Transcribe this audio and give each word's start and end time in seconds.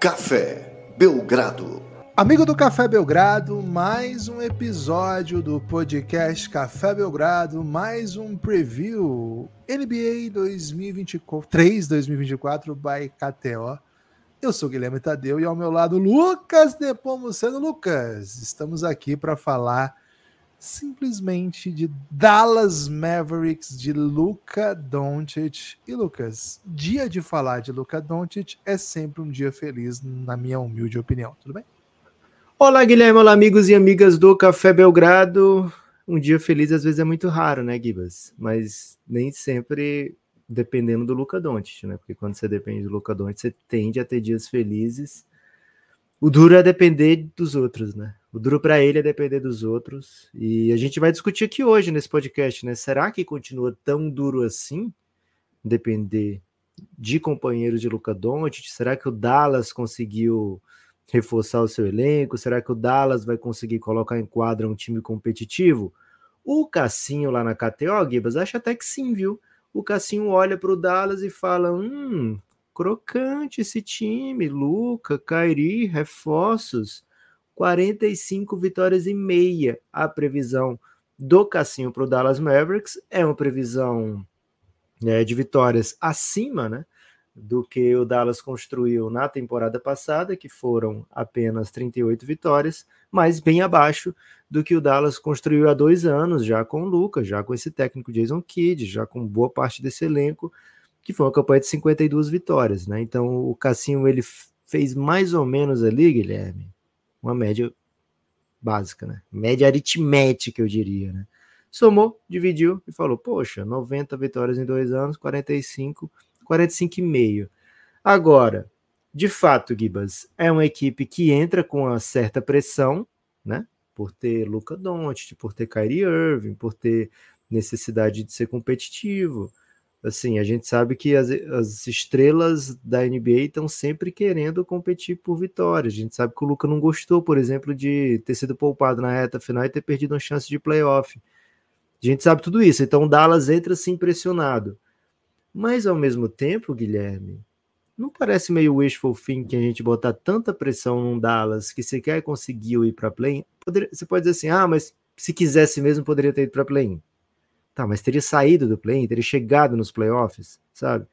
Café 0.00 0.94
Belgrado. 0.96 1.82
Amigo 2.16 2.46
do 2.46 2.56
Café 2.56 2.88
Belgrado, 2.88 3.60
mais 3.60 4.28
um 4.28 4.40
episódio 4.40 5.42
do 5.42 5.60
podcast 5.60 6.48
Café 6.48 6.94
Belgrado, 6.94 7.62
mais 7.62 8.16
um 8.16 8.34
preview 8.34 9.46
NBA 9.68 10.30
2023 10.32 11.86
2024 11.86 12.74
by 12.74 13.10
KTO. 13.10 13.78
Eu 14.40 14.54
sou 14.54 14.70
Guilherme 14.70 15.00
Tadeu 15.00 15.38
e 15.38 15.44
ao 15.44 15.54
meu 15.54 15.70
lado 15.70 15.98
Lucas 15.98 16.78
Nepomuceno. 16.78 17.58
Lucas, 17.58 18.38
estamos 18.38 18.82
aqui 18.82 19.18
para 19.18 19.36
falar 19.36 19.94
simplesmente 20.60 21.72
de 21.72 21.90
Dallas 22.10 22.86
Mavericks 22.86 23.76
de 23.76 23.94
Luca 23.94 24.74
Doncic. 24.74 25.78
E 25.88 25.94
Lucas, 25.94 26.60
dia 26.66 27.08
de 27.08 27.22
falar 27.22 27.60
de 27.60 27.72
Luca 27.72 28.00
Doncic 28.00 28.58
é 28.66 28.76
sempre 28.76 29.22
um 29.22 29.30
dia 29.30 29.50
feliz, 29.50 30.02
na 30.02 30.36
minha 30.36 30.60
humilde 30.60 30.98
opinião. 30.98 31.34
Tudo 31.40 31.54
bem? 31.54 31.64
Olá, 32.58 32.84
Guilherme. 32.84 33.18
Olá, 33.18 33.32
amigos 33.32 33.70
e 33.70 33.74
amigas 33.74 34.18
do 34.18 34.36
Café 34.36 34.70
Belgrado. 34.70 35.72
Um 36.06 36.20
dia 36.20 36.38
feliz 36.38 36.70
às 36.70 36.84
vezes 36.84 37.00
é 37.00 37.04
muito 37.04 37.26
raro, 37.28 37.64
né, 37.64 37.80
Gibas? 37.82 38.34
Mas 38.38 38.98
nem 39.08 39.32
sempre 39.32 40.14
dependendo 40.46 41.06
do 41.06 41.14
Luca 41.14 41.40
Doncic, 41.40 41.84
né? 41.84 41.96
Porque 41.96 42.14
quando 42.14 42.34
você 42.34 42.46
depende 42.46 42.82
do 42.82 42.90
Luca 42.90 43.14
Doncic, 43.14 43.40
você 43.40 43.54
tende 43.66 43.98
a 43.98 44.04
ter 44.04 44.20
dias 44.20 44.46
felizes. 44.46 45.24
O 46.20 46.28
duro 46.28 46.54
é 46.54 46.62
depender 46.62 47.30
dos 47.34 47.54
outros, 47.54 47.94
né? 47.94 48.14
O 48.32 48.38
duro 48.38 48.60
para 48.60 48.80
ele 48.80 49.00
é 49.00 49.02
depender 49.02 49.40
dos 49.40 49.64
outros. 49.64 50.30
E 50.32 50.72
a 50.72 50.76
gente 50.76 51.00
vai 51.00 51.10
discutir 51.10 51.44
aqui 51.44 51.64
hoje 51.64 51.90
nesse 51.90 52.08
podcast, 52.08 52.64
né? 52.64 52.76
Será 52.76 53.10
que 53.10 53.24
continua 53.24 53.76
tão 53.84 54.08
duro 54.08 54.42
assim 54.42 54.92
depender 55.64 56.40
de 56.96 57.18
companheiros 57.18 57.80
de 57.80 57.88
Luca 57.88 58.14
Doncic? 58.14 58.70
Será 58.70 58.96
que 58.96 59.08
o 59.08 59.12
Dallas 59.12 59.72
conseguiu 59.72 60.62
reforçar 61.12 61.60
o 61.60 61.68
seu 61.68 61.86
elenco? 61.86 62.38
Será 62.38 62.62
que 62.62 62.70
o 62.70 62.74
Dallas 62.74 63.24
vai 63.24 63.36
conseguir 63.36 63.80
colocar 63.80 64.16
em 64.16 64.24
quadra 64.24 64.68
um 64.68 64.76
time 64.76 65.00
competitivo? 65.00 65.92
O 66.44 66.68
Cassinho 66.68 67.32
lá 67.32 67.42
na 67.42 67.54
KTO, 67.54 68.08
Gibas, 68.08 68.36
acha 68.36 68.58
até 68.58 68.76
que 68.76 68.84
sim, 68.84 69.12
viu? 69.12 69.40
O 69.74 69.82
Cassinho 69.82 70.28
olha 70.28 70.56
para 70.56 70.70
o 70.72 70.76
Dallas 70.76 71.22
e 71.22 71.30
fala: 71.30 71.72
hum, 71.72 72.38
crocante 72.72 73.60
esse 73.60 73.82
time, 73.82 74.48
Luca, 74.48 75.18
Kairi, 75.18 75.86
reforços 75.86 77.04
45 77.60 78.56
vitórias 78.56 79.06
e 79.06 79.12
meia 79.12 79.78
a 79.92 80.08
previsão 80.08 80.80
do 81.18 81.44
Cassinho 81.44 81.92
para 81.92 82.04
o 82.04 82.06
Dallas 82.06 82.40
Mavericks. 82.40 82.98
É 83.10 83.22
uma 83.22 83.34
previsão 83.34 84.26
é, 85.04 85.22
de 85.24 85.34
vitórias 85.34 85.94
acima 86.00 86.70
né, 86.70 86.86
do 87.36 87.62
que 87.62 87.94
o 87.94 88.06
Dallas 88.06 88.40
construiu 88.40 89.10
na 89.10 89.28
temporada 89.28 89.78
passada, 89.78 90.34
que 90.38 90.48
foram 90.48 91.04
apenas 91.10 91.70
38 91.70 92.24
vitórias, 92.24 92.86
mas 93.10 93.40
bem 93.40 93.60
abaixo 93.60 94.16
do 94.50 94.64
que 94.64 94.74
o 94.74 94.80
Dallas 94.80 95.18
construiu 95.18 95.68
há 95.68 95.74
dois 95.74 96.06
anos, 96.06 96.46
já 96.46 96.64
com 96.64 96.84
o 96.84 96.88
Lucas, 96.88 97.28
já 97.28 97.42
com 97.42 97.52
esse 97.52 97.70
técnico 97.70 98.10
Jason 98.10 98.40
Kidd, 98.40 98.86
já 98.86 99.04
com 99.04 99.26
boa 99.26 99.50
parte 99.50 99.82
desse 99.82 100.06
elenco, 100.06 100.50
que 101.02 101.12
foi 101.12 101.26
uma 101.26 101.32
campanha 101.32 101.60
de 101.60 101.66
52 101.66 102.30
vitórias. 102.30 102.86
Né? 102.86 103.02
Então 103.02 103.28
o 103.28 103.54
Cassinho 103.54 104.08
ele 104.08 104.22
fez 104.66 104.94
mais 104.94 105.34
ou 105.34 105.44
menos 105.44 105.84
ali, 105.84 106.10
Guilherme, 106.10 106.72
uma 107.22 107.34
média 107.34 107.72
básica, 108.60 109.06
né? 109.06 109.22
Média 109.30 109.66
aritmética, 109.66 110.60
eu 110.60 110.66
diria, 110.66 111.12
né? 111.12 111.26
Somou, 111.70 112.20
dividiu 112.28 112.82
e 112.86 112.92
falou: 112.92 113.16
Poxa, 113.16 113.64
90 113.64 114.16
vitórias 114.16 114.58
em 114.58 114.64
dois 114.64 114.92
anos, 114.92 115.16
45, 115.16 116.10
45,5. 116.44 117.48
Agora, 118.02 118.70
de 119.12 119.28
fato, 119.28 119.76
Gibas, 119.78 120.28
é 120.36 120.50
uma 120.50 120.64
equipe 120.64 121.06
que 121.06 121.30
entra 121.30 121.62
com 121.62 121.82
uma 121.84 122.00
certa 122.00 122.42
pressão, 122.42 123.06
né? 123.44 123.66
Por 123.94 124.12
ter 124.12 124.48
Luca 124.48 124.76
Doncic, 124.76 125.34
por 125.36 125.52
ter 125.52 125.66
Kyrie 125.66 126.02
Irving, 126.02 126.54
por 126.54 126.74
ter 126.74 127.10
necessidade 127.48 128.22
de 128.22 128.32
ser 128.32 128.46
competitivo, 128.46 129.52
assim, 130.02 130.38
a 130.38 130.44
gente 130.44 130.66
sabe 130.66 130.96
que 130.96 131.14
as, 131.14 131.30
as 131.30 131.86
estrelas 131.86 132.74
da 132.76 133.04
NBA 133.06 133.42
estão 133.42 133.68
sempre 133.68 134.10
querendo 134.10 134.64
competir 134.64 135.16
por 135.16 135.36
vitórias. 135.36 135.92
A 135.92 135.96
gente 135.96 136.14
sabe 136.14 136.34
que 136.34 136.44
o 136.44 136.48
Luca 136.48 136.66
não 136.66 136.80
gostou, 136.80 137.22
por 137.22 137.36
exemplo, 137.38 137.74
de 137.74 138.22
ter 138.24 138.34
sido 138.34 138.56
poupado 138.56 139.02
na 139.02 139.12
reta 139.12 139.38
final 139.40 139.64
e 139.64 139.70
ter 139.70 139.82
perdido 139.82 140.12
uma 140.12 140.20
chance 140.20 140.48
de 140.48 140.58
playoff. 140.58 141.20
A 142.02 142.06
gente 142.06 142.22
sabe 142.22 142.42
tudo 142.42 142.62
isso. 142.62 142.82
Então 142.82 143.04
o 143.04 143.08
Dallas 143.08 143.48
entra 143.48 143.74
assim 143.74 143.92
impressionado. 143.92 144.78
Mas 145.52 145.86
ao 145.86 145.96
mesmo 145.96 146.28
tempo, 146.28 146.74
Guilherme, 146.74 147.40
não 147.98 148.08
parece 148.08 148.52
meio 148.52 148.76
wishful 148.76 149.14
thinking 149.14 149.58
a 149.58 149.60
gente 149.60 149.82
botar 149.82 150.12
tanta 150.14 150.54
pressão 150.54 151.02
num 151.02 151.18
Dallas 151.18 151.72
que 151.72 151.82
sequer 151.82 152.22
conseguiu 152.22 152.84
ir 152.84 152.92
para 152.92 153.10
play? 153.10 153.44
Você 153.92 154.06
pode 154.06 154.24
dizer 154.24 154.30
assim: 154.38 154.48
"Ah, 154.48 154.66
mas 154.66 154.94
se 155.16 155.34
quisesse 155.34 155.82
mesmo 155.82 156.04
poderia 156.04 156.32
ter 156.32 156.42
ido 156.44 156.52
para 156.52 156.64
play". 156.64 157.00
Tá, 157.74 157.86
mas 157.86 158.02
teria 158.02 158.20
saído 158.20 158.66
do 158.68 158.76
play, 158.76 159.06
teria 159.06 159.22
chegado 159.22 159.76
nos 159.76 159.90
playoffs, 159.90 160.60
sabe? 160.72 161.06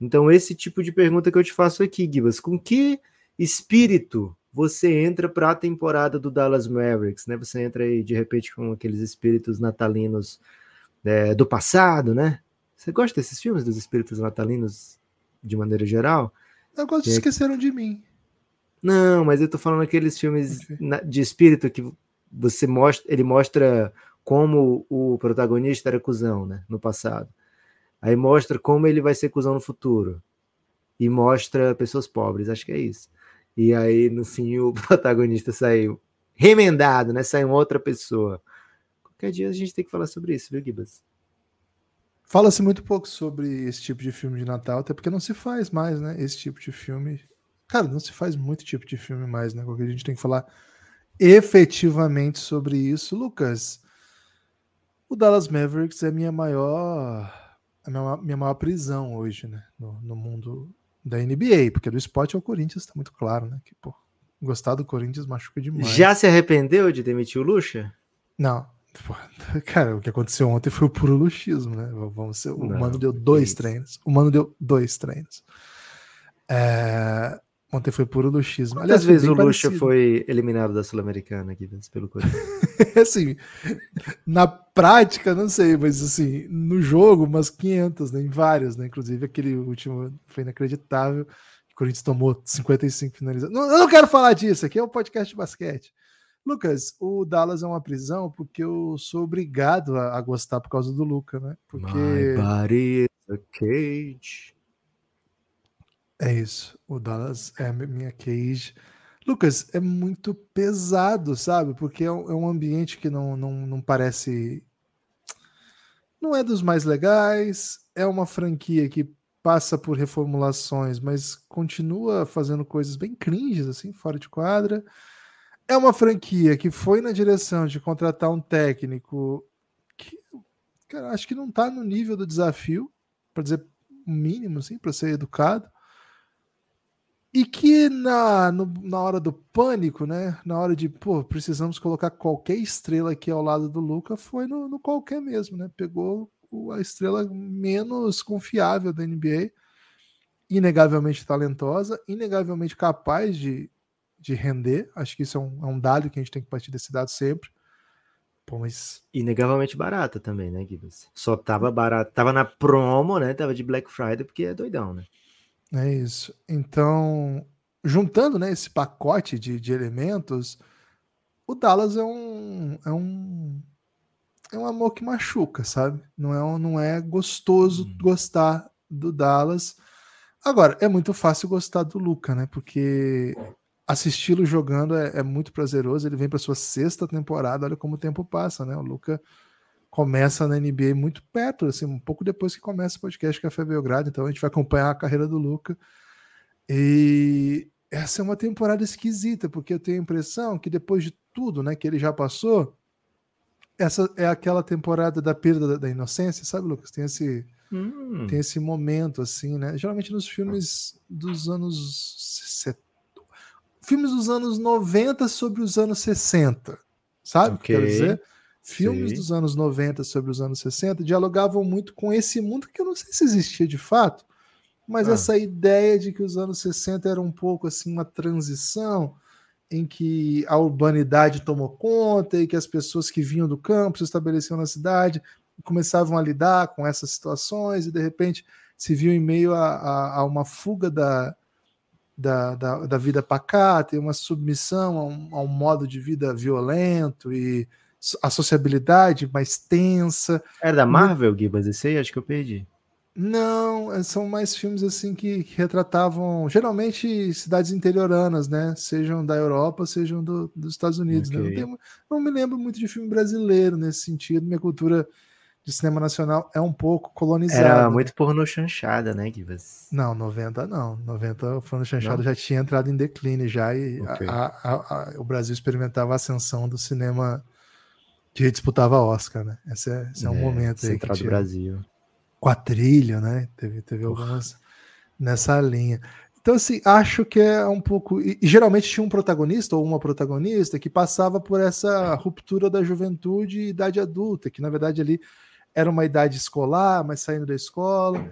Então, 0.00 0.30
esse 0.30 0.54
tipo 0.54 0.82
de 0.82 0.92
pergunta 0.92 1.30
que 1.30 1.38
eu 1.38 1.44
te 1.44 1.52
faço 1.52 1.82
aqui, 1.82 2.08
Gibas, 2.10 2.38
com 2.38 2.58
que 2.58 3.00
espírito 3.38 4.36
você 4.52 5.00
entra 5.00 5.28
para 5.28 5.50
a 5.50 5.54
temporada 5.54 6.18
do 6.18 6.30
Dallas 6.30 6.66
Mavericks, 6.66 7.26
né? 7.26 7.36
Você 7.36 7.62
entra 7.62 7.84
aí 7.84 8.02
de 8.02 8.14
repente 8.14 8.54
com 8.54 8.72
aqueles 8.72 9.00
espíritos 9.00 9.58
natalinos 9.58 10.40
é, 11.04 11.34
do 11.34 11.44
passado, 11.44 12.14
né? 12.14 12.40
Você 12.74 12.90
gosta 12.92 13.20
desses 13.20 13.40
filmes 13.40 13.64
dos 13.64 13.76
espíritos 13.76 14.18
natalinos 14.18 14.98
de 15.42 15.56
maneira 15.56 15.84
geral? 15.84 16.32
Eu 16.76 16.86
gosto 16.86 17.04
de 17.04 17.10
Esqueceram 17.10 17.56
de 17.56 17.70
Mim. 17.70 18.02
Não, 18.82 19.24
mas 19.24 19.40
eu 19.40 19.48
tô 19.48 19.58
falando 19.58 19.82
aqueles 19.82 20.18
filmes 20.18 20.60
de 21.04 21.20
espírito 21.20 21.70
que 21.70 21.90
você 22.30 22.66
mostra, 22.66 23.12
ele 23.12 23.24
mostra 23.24 23.92
como 24.26 24.84
o 24.90 25.16
protagonista 25.18 25.88
era 25.88 26.00
cuzão, 26.00 26.44
né, 26.44 26.64
no 26.68 26.80
passado. 26.80 27.32
Aí 28.02 28.16
mostra 28.16 28.58
como 28.58 28.88
ele 28.88 29.00
vai 29.00 29.14
ser 29.14 29.28
cuzão 29.28 29.54
no 29.54 29.60
futuro. 29.60 30.20
E 30.98 31.08
mostra 31.08 31.76
pessoas 31.76 32.08
pobres, 32.08 32.48
acho 32.48 32.66
que 32.66 32.72
é 32.72 32.78
isso. 32.78 33.08
E 33.56 33.72
aí, 33.72 34.10
no 34.10 34.24
fim, 34.24 34.58
o 34.58 34.72
protagonista 34.74 35.52
saiu 35.52 36.00
remendado, 36.34 37.12
né? 37.12 37.22
Saiu 37.22 37.50
outra 37.50 37.78
pessoa. 37.78 38.42
Qualquer 39.00 39.30
dia 39.30 39.48
a 39.48 39.52
gente 39.52 39.72
tem 39.72 39.84
que 39.84 39.90
falar 39.92 40.08
sobre 40.08 40.34
isso, 40.34 40.48
viu, 40.50 40.60
Gibas? 40.60 41.04
Fala-se 42.24 42.62
muito 42.62 42.82
pouco 42.82 43.06
sobre 43.06 43.48
esse 43.68 43.80
tipo 43.80 44.02
de 44.02 44.10
filme 44.10 44.40
de 44.40 44.44
Natal, 44.44 44.80
até 44.80 44.92
porque 44.92 45.08
não 45.08 45.20
se 45.20 45.34
faz 45.34 45.70
mais, 45.70 46.00
né? 46.00 46.20
Esse 46.20 46.36
tipo 46.38 46.58
de 46.58 46.72
filme. 46.72 47.20
Cara, 47.68 47.86
não 47.86 48.00
se 48.00 48.10
faz 48.10 48.34
muito 48.34 48.64
tipo 48.64 48.84
de 48.86 48.96
filme 48.96 49.24
mais, 49.24 49.54
né? 49.54 49.62
Porque 49.64 49.84
a 49.84 49.88
gente 49.88 50.02
tem 50.02 50.16
que 50.16 50.20
falar 50.20 50.44
efetivamente 51.16 52.40
sobre 52.40 52.76
isso. 52.76 53.14
Lucas, 53.14 53.85
o 55.08 55.16
Dallas 55.16 55.48
Mavericks 55.48 56.02
é 56.02 56.10
minha 56.10 56.32
maior, 56.32 57.32
a 57.84 57.90
minha, 57.90 58.16
minha 58.18 58.36
maior 58.36 58.54
prisão 58.54 59.14
hoje, 59.14 59.46
né? 59.46 59.62
No, 59.78 60.00
no, 60.02 60.16
mundo 60.16 60.70
da 61.04 61.18
NBA, 61.18 61.70
porque 61.72 61.90
do 61.90 61.98
esporte 61.98 62.34
é 62.34 62.38
o 62.38 62.42
Corinthians, 62.42 62.86
tá 62.86 62.92
muito 62.96 63.12
claro, 63.12 63.46
né? 63.46 63.60
Que, 63.64 63.74
pô, 63.80 63.94
gostar 64.42 64.74
do 64.74 64.84
Corinthians 64.84 65.26
machuca 65.26 65.60
demais. 65.60 65.88
Já 65.88 66.14
se 66.14 66.26
arrependeu 66.26 66.90
de 66.90 67.02
demitir 67.02 67.40
o 67.40 67.44
Lucha? 67.44 67.92
Não. 68.38 68.66
Cara, 69.66 69.96
o 69.96 70.00
que 70.00 70.10
aconteceu 70.10 70.48
ontem 70.48 70.70
foi 70.70 70.86
o 70.86 70.90
puro 70.90 71.16
luxismo, 71.16 71.74
né? 71.74 71.88
Vamos 72.14 72.38
ser, 72.38 72.50
o 72.50 72.64
Não, 72.64 72.78
Mano 72.78 72.98
deu 72.98 73.12
dois 73.12 73.54
treinos. 73.54 74.00
O 74.04 74.10
Mano 74.10 74.30
deu 74.30 74.54
dois 74.58 74.96
treinos. 74.96 75.44
É, 76.48 77.38
Ontem 77.72 77.90
foi 77.90 78.06
puro 78.06 78.30
luxismo. 78.30 78.80
Quantas 78.80 79.04
vezes 79.04 79.28
o 79.28 79.34
Lucha 79.34 79.70
foi 79.72 80.24
eliminado 80.28 80.72
da 80.72 80.84
Sul-Americana 80.84 81.52
aqui 81.52 81.68
pelo 81.92 82.08
Corinthians? 82.08 82.44
assim, 82.96 83.36
na 84.24 84.46
prática, 84.46 85.34
não 85.34 85.48
sei, 85.48 85.76
mas 85.76 86.00
assim, 86.00 86.46
no 86.48 86.80
jogo, 86.80 87.24
umas 87.24 87.50
500, 87.50 88.12
né, 88.12 88.20
em 88.20 88.28
vários, 88.28 88.76
né? 88.76 88.86
Inclusive 88.86 89.26
aquele 89.26 89.56
último 89.56 90.16
foi 90.26 90.44
inacreditável. 90.44 91.22
O 91.22 91.74
Corinthians 91.74 92.02
tomou 92.02 92.40
55 92.44 93.16
finalizações. 93.16 93.54
Não, 93.54 93.70
eu 93.70 93.78
não 93.78 93.88
quero 93.88 94.06
falar 94.06 94.32
disso, 94.32 94.64
aqui 94.64 94.78
é 94.78 94.82
um 94.82 94.88
podcast 94.88 95.28
de 95.28 95.36
basquete. 95.36 95.92
Lucas, 96.46 96.94
o 97.00 97.24
Dallas 97.24 97.64
é 97.64 97.66
uma 97.66 97.80
prisão 97.80 98.30
porque 98.30 98.62
eu 98.62 98.94
sou 98.96 99.24
obrigado 99.24 99.96
a, 99.96 100.16
a 100.16 100.20
gostar 100.20 100.60
por 100.60 100.68
causa 100.68 100.92
do 100.92 101.02
Luca, 101.02 101.40
né? 101.40 101.56
Porque... 101.66 101.92
My 101.92 102.36
body 102.36 103.02
is 103.02 103.08
a 103.28 103.38
cage. 103.52 104.55
É 106.18 106.32
isso. 106.32 106.78
O 106.88 106.98
Dallas 106.98 107.52
é 107.58 107.70
minha 107.72 108.12
cage. 108.12 108.74
Lucas, 109.26 109.68
é 109.74 109.80
muito 109.80 110.34
pesado, 110.34 111.36
sabe? 111.36 111.74
Porque 111.74 112.04
é 112.04 112.12
um, 112.12 112.30
é 112.30 112.34
um 112.34 112.48
ambiente 112.48 112.98
que 112.98 113.10
não, 113.10 113.36
não, 113.36 113.52
não 113.66 113.80
parece. 113.80 114.64
Não 116.20 116.34
é 116.34 116.42
dos 116.42 116.62
mais 116.62 116.84
legais. 116.84 117.80
É 117.94 118.06
uma 118.06 118.24
franquia 118.24 118.88
que 118.88 119.12
passa 119.42 119.78
por 119.78 119.96
reformulações, 119.96 120.98
mas 120.98 121.36
continua 121.48 122.26
fazendo 122.26 122.64
coisas 122.64 122.96
bem 122.96 123.14
cringes, 123.14 123.68
assim, 123.68 123.92
fora 123.92 124.18
de 124.18 124.28
quadra. 124.28 124.84
É 125.68 125.76
uma 125.76 125.92
franquia 125.92 126.56
que 126.56 126.70
foi 126.70 127.00
na 127.00 127.12
direção 127.12 127.66
de 127.66 127.78
contratar 127.78 128.30
um 128.30 128.40
técnico 128.40 129.44
que, 129.96 130.18
cara, 130.88 131.10
acho 131.10 131.28
que 131.28 131.34
não 131.34 131.48
está 131.48 131.70
no 131.70 131.84
nível 131.84 132.16
do 132.16 132.26
desafio, 132.26 132.92
para 133.32 133.42
dizer 133.42 133.64
o 134.06 134.10
mínimo, 134.10 134.58
assim, 134.58 134.78
para 134.78 134.92
ser 134.92 135.10
educado. 135.10 135.68
E 137.36 137.44
que 137.44 137.90
na, 137.90 138.50
no, 138.50 138.64
na 138.80 138.98
hora 138.98 139.20
do 139.20 139.30
pânico, 139.30 140.06
né? 140.06 140.40
Na 140.42 140.58
hora 140.58 140.74
de, 140.74 140.88
pô, 140.88 141.22
precisamos 141.22 141.78
colocar 141.78 142.10
qualquer 142.10 142.56
estrela 142.56 143.12
aqui 143.12 143.30
ao 143.30 143.42
lado 143.42 143.68
do 143.68 143.78
Luca, 143.78 144.16
foi 144.16 144.46
no, 144.46 144.66
no 144.66 144.80
qualquer 144.80 145.20
mesmo, 145.20 145.54
né? 145.54 145.70
Pegou 145.76 146.32
a 146.72 146.80
estrela 146.80 147.28
menos 147.30 148.22
confiável 148.22 148.90
da 148.90 149.06
NBA, 149.06 149.50
inegavelmente 150.48 151.26
talentosa, 151.26 152.00
inegavelmente 152.08 152.74
capaz 152.74 153.36
de, 153.36 153.70
de 154.18 154.32
render. 154.32 154.90
Acho 154.96 155.14
que 155.14 155.22
isso 155.22 155.36
é 155.36 155.40
um, 155.42 155.60
é 155.62 155.66
um 155.66 155.78
dado 155.78 156.08
que 156.08 156.18
a 156.18 156.22
gente 156.22 156.32
tem 156.32 156.40
que 156.40 156.48
partir 156.48 156.70
desse 156.70 156.90
dado 156.90 157.10
sempre. 157.10 157.50
Pô, 158.46 158.60
mas... 158.60 159.02
Inegavelmente 159.12 159.76
barata 159.76 160.18
também, 160.18 160.50
né, 160.50 160.64
Gibbs? 160.66 161.10
Só 161.14 161.36
tava 161.36 161.70
barata, 161.70 162.10
tava 162.10 162.32
na 162.32 162.46
promo, 162.46 163.18
né? 163.18 163.34
Tava 163.34 163.54
de 163.54 163.62
Black 163.62 163.92
Friday, 163.92 164.24
porque 164.24 164.44
é 164.44 164.54
doidão, 164.54 164.94
né? 164.94 165.04
É 165.72 165.92
isso. 165.92 166.34
Então, 166.48 167.44
juntando 167.84 168.38
né, 168.38 168.50
esse 168.50 168.70
pacote 168.70 169.38
de, 169.38 169.58
de 169.60 169.72
elementos, 169.72 170.58
o 171.46 171.54
Dallas 171.54 171.96
é 171.96 172.04
um, 172.04 172.78
é 172.84 172.92
um 172.92 173.62
é 174.52 174.58
um 174.58 174.66
amor 174.66 174.92
que 174.92 175.04
machuca, 175.04 175.64
sabe? 175.64 176.02
Não 176.16 176.32
é, 176.32 176.58
não 176.58 176.80
é 176.80 177.00
gostoso 177.00 177.84
hum. 177.84 177.98
gostar 178.00 178.70
do 178.88 179.12
Dallas. 179.12 179.76
Agora, 180.44 180.76
é 180.80 180.88
muito 180.88 181.12
fácil 181.12 181.48
gostar 181.48 181.82
do 181.82 181.98
Luca, 181.98 182.34
né? 182.34 182.46
Porque 182.46 183.34
assisti-lo 183.86 184.44
jogando 184.44 184.96
é, 184.96 185.18
é, 185.18 185.22
muito 185.22 185.52
prazeroso. 185.52 186.06
Ele 186.06 186.16
vem 186.16 186.28
para 186.28 186.38
sua 186.38 186.54
sexta 186.54 187.06
temporada, 187.08 187.66
olha 187.66 187.76
como 187.76 187.94
o 187.94 187.98
tempo 187.98 188.24
passa, 188.24 188.64
né? 188.64 188.76
O 188.76 188.82
Luca 188.82 189.20
começa 189.96 190.46
na 190.46 190.60
NBA 190.60 190.94
muito 190.94 191.22
perto, 191.32 191.64
assim, 191.64 191.86
um 191.86 191.98
pouco 191.98 192.22
depois 192.22 192.54
que 192.54 192.60
começa 192.60 192.98
o 192.98 193.00
podcast 193.00 193.40
Café 193.40 193.64
Belgrado, 193.64 194.10
então 194.10 194.26
a 194.26 194.28
gente 194.28 194.42
vai 194.42 194.48
acompanhar 194.48 194.90
a 194.90 194.94
carreira 194.94 195.26
do 195.26 195.38
Luca. 195.38 195.74
E 196.68 197.66
essa 197.90 198.20
é 198.20 198.22
uma 198.22 198.36
temporada 198.36 198.84
esquisita, 198.84 199.48
porque 199.48 199.72
eu 199.72 199.80
tenho 199.80 199.98
a 199.98 200.02
impressão 200.02 200.58
que 200.58 200.68
depois 200.68 201.02
de 201.02 201.16
tudo, 201.32 201.62
né, 201.62 201.74
que 201.74 201.86
ele 201.86 201.98
já 201.98 202.12
passou, 202.12 202.76
essa 203.78 204.06
é 204.18 204.26
aquela 204.26 204.62
temporada 204.62 205.22
da 205.22 205.34
perda 205.34 205.66
da, 205.66 205.76
da 205.78 205.88
inocência, 205.88 206.44
sabe, 206.44 206.68
Lucas? 206.68 206.90
Tem 206.90 207.04
esse 207.04 207.46
hum. 207.72 208.26
tem 208.26 208.40
esse 208.40 208.60
momento 208.60 209.22
assim, 209.22 209.56
né? 209.56 209.78
Geralmente 209.78 210.12
nos 210.12 210.28
filmes 210.28 211.00
dos 211.08 211.48
anos 211.48 212.62
filmes 213.80 214.10
dos 214.10 214.28
anos 214.28 214.58
90 214.58 215.26
sobre 215.26 215.62
os 215.62 215.78
anos 215.78 216.00
60, 216.00 216.78
sabe? 217.24 217.54
Okay. 217.54 217.76
Quer 217.76 217.86
dizer, 217.86 218.22
filmes 218.66 219.10
Sim. 219.10 219.16
dos 219.16 219.30
anos 219.30 219.54
90 219.54 220.02
sobre 220.02 220.28
os 220.28 220.40
anos 220.40 220.58
60 220.58 221.04
dialogavam 221.04 221.62
muito 221.62 221.94
com 221.94 222.12
esse 222.12 222.40
mundo 222.40 222.66
que 222.66 222.80
eu 222.80 222.84
não 222.84 222.96
sei 222.96 223.12
se 223.12 223.22
existia 223.22 223.64
de 223.64 223.78
fato, 223.78 224.24
mas 224.88 225.08
ah. 225.08 225.12
essa 225.12 225.38
ideia 225.38 225.96
de 225.96 226.12
que 226.12 226.20
os 226.20 226.36
anos 226.36 226.58
60 226.58 227.08
era 227.08 227.20
um 227.20 227.30
pouco 227.30 227.68
assim 227.68 227.92
uma 227.92 228.04
transição 228.04 229.14
em 229.70 229.86
que 229.86 230.44
a 230.48 230.58
urbanidade 230.58 231.42
tomou 231.42 231.68
conta 231.68 232.38
e 232.38 232.46
que 232.48 232.56
as 232.56 232.66
pessoas 232.66 233.08
que 233.08 233.22
vinham 233.22 233.46
do 233.46 233.56
campo 233.56 233.98
se 233.98 234.04
estabeleciam 234.04 234.58
na 234.58 234.66
cidade 234.66 235.22
começavam 235.62 236.18
a 236.18 236.22
lidar 236.22 236.66
com 236.74 236.84
essas 236.84 237.12
situações 237.12 237.86
e 237.86 237.92
de 237.92 238.02
repente 238.02 238.44
se 238.76 238.96
viu 238.96 239.12
em 239.12 239.20
meio 239.20 239.54
a, 239.54 239.76
a, 239.76 240.16
a 240.16 240.24
uma 240.24 240.44
fuga 240.44 240.90
da, 240.90 241.36
da, 242.18 242.56
da, 242.56 242.86
da, 242.86 242.98
vida 242.98 243.22
pacata 243.22 243.94
e 243.94 243.98
uma 243.98 244.12
submissão 244.12 244.98
a 244.98 245.04
um, 245.04 245.28
a 245.36 245.40
um 245.40 245.46
modo 245.46 245.86
de 245.86 246.00
vida 246.00 246.34
violento 246.34 247.32
e 247.32 247.68
a 248.22 248.30
sociabilidade 248.30 249.28
mais 249.32 249.58
tensa. 249.58 250.42
Era 250.62 250.76
da 250.76 250.86
Marvel, 250.86 251.36
Gibas, 251.36 251.66
esse 251.66 251.88
aí? 251.88 251.98
Acho 251.98 252.12
que 252.12 252.18
eu 252.18 252.22
perdi. 252.22 252.66
Não, 253.16 253.90
é, 253.94 254.02
são 254.02 254.28
mais 254.28 254.54
filmes 254.54 254.82
assim 254.82 255.14
que, 255.14 255.42
que, 255.42 255.56
retratavam 255.56 256.46
geralmente 256.50 257.32
cidades 257.32 257.72
interioranas, 257.72 258.46
né? 258.46 258.74
Sejam 258.76 259.24
da 259.24 259.34
Europa, 259.34 259.86
sejam 259.86 260.22
do, 260.22 260.52
dos 260.54 260.72
Estados 260.72 260.98
Unidos. 260.98 261.30
Okay. 261.30 261.40
Né? 261.40 261.48
Não, 261.48 261.54
tenho, 261.54 261.78
não, 262.10 262.20
me 262.20 262.30
lembro 262.30 262.58
muito 262.58 262.78
de 262.78 262.86
filme 262.86 263.08
brasileiro 263.08 263.78
nesse 263.78 264.00
sentido. 264.00 264.44
Minha 264.44 264.60
cultura 264.60 265.08
de 265.64 265.72
cinema 265.72 265.98
nacional 265.98 266.50
é 266.54 266.60
um 266.60 266.72
pouco 266.72 267.10
colonizada. 267.14 267.64
Era 267.64 267.90
muito 267.90 268.14
porno 268.14 268.46
chanchada, 268.46 269.14
né, 269.14 269.32
Gibas? 269.32 269.88
Não, 269.90 270.14
90 270.14 270.66
não. 270.66 270.96
90 270.98 271.56
o 271.56 271.62
porno 271.62 271.86
chanchada 271.86 272.22
já 272.22 272.34
tinha 272.34 272.60
entrado 272.60 272.90
em 272.90 272.96
declínio 272.96 273.48
já 273.48 273.74
e 273.74 274.00
okay. 274.02 274.28
a, 274.28 274.52
a, 274.62 274.74
a, 274.74 275.14
o 275.16 275.24
Brasil 275.24 275.54
experimentava 275.54 276.12
a 276.12 276.16
ascensão 276.16 276.68
do 276.68 276.76
cinema 276.76 277.42
que 278.36 278.50
disputava 278.50 279.00
Oscar, 279.00 279.44
né? 279.44 279.56
Esse 279.72 279.90
é, 279.90 280.10
esse 280.14 280.26
é 280.26 280.30
um 280.30 280.36
é, 280.36 280.40
momento 280.40 280.86
aí 280.86 280.98
que 280.98 281.08
tinha 281.08 281.28
Brasil. 281.28 281.80
Quatrilho, 282.38 283.20
né? 283.20 283.48
Teve, 283.56 283.80
teve 283.80 284.04
algumas 284.04 284.56
nessa 285.18 285.58
linha. 285.60 286.00
Então, 286.40 286.54
assim, 286.54 286.80
acho 286.84 287.24
que 287.24 287.40
é 287.40 287.66
um 287.66 287.80
pouco. 287.80 288.20
E, 288.20 288.38
e, 288.40 288.46
geralmente 288.46 288.88
tinha 288.88 289.02
um 289.02 289.08
protagonista 289.08 289.74
ou 289.74 289.82
uma 289.82 289.98
protagonista 289.98 290.78
que 290.78 290.90
passava 290.90 291.40
por 291.40 291.60
essa 291.60 292.14
ruptura 292.14 292.68
da 292.68 292.84
juventude 292.84 293.60
e 293.60 293.68
idade 293.70 293.98
adulta, 293.98 294.50
que 294.50 294.60
na 294.60 294.68
verdade 294.68 295.00
ali 295.00 295.18
era 295.74 295.88
uma 295.90 296.04
idade 296.04 296.36
escolar, 296.36 297.02
mas 297.04 297.20
saindo 297.20 297.46
da 297.46 297.54
escola. 297.54 298.30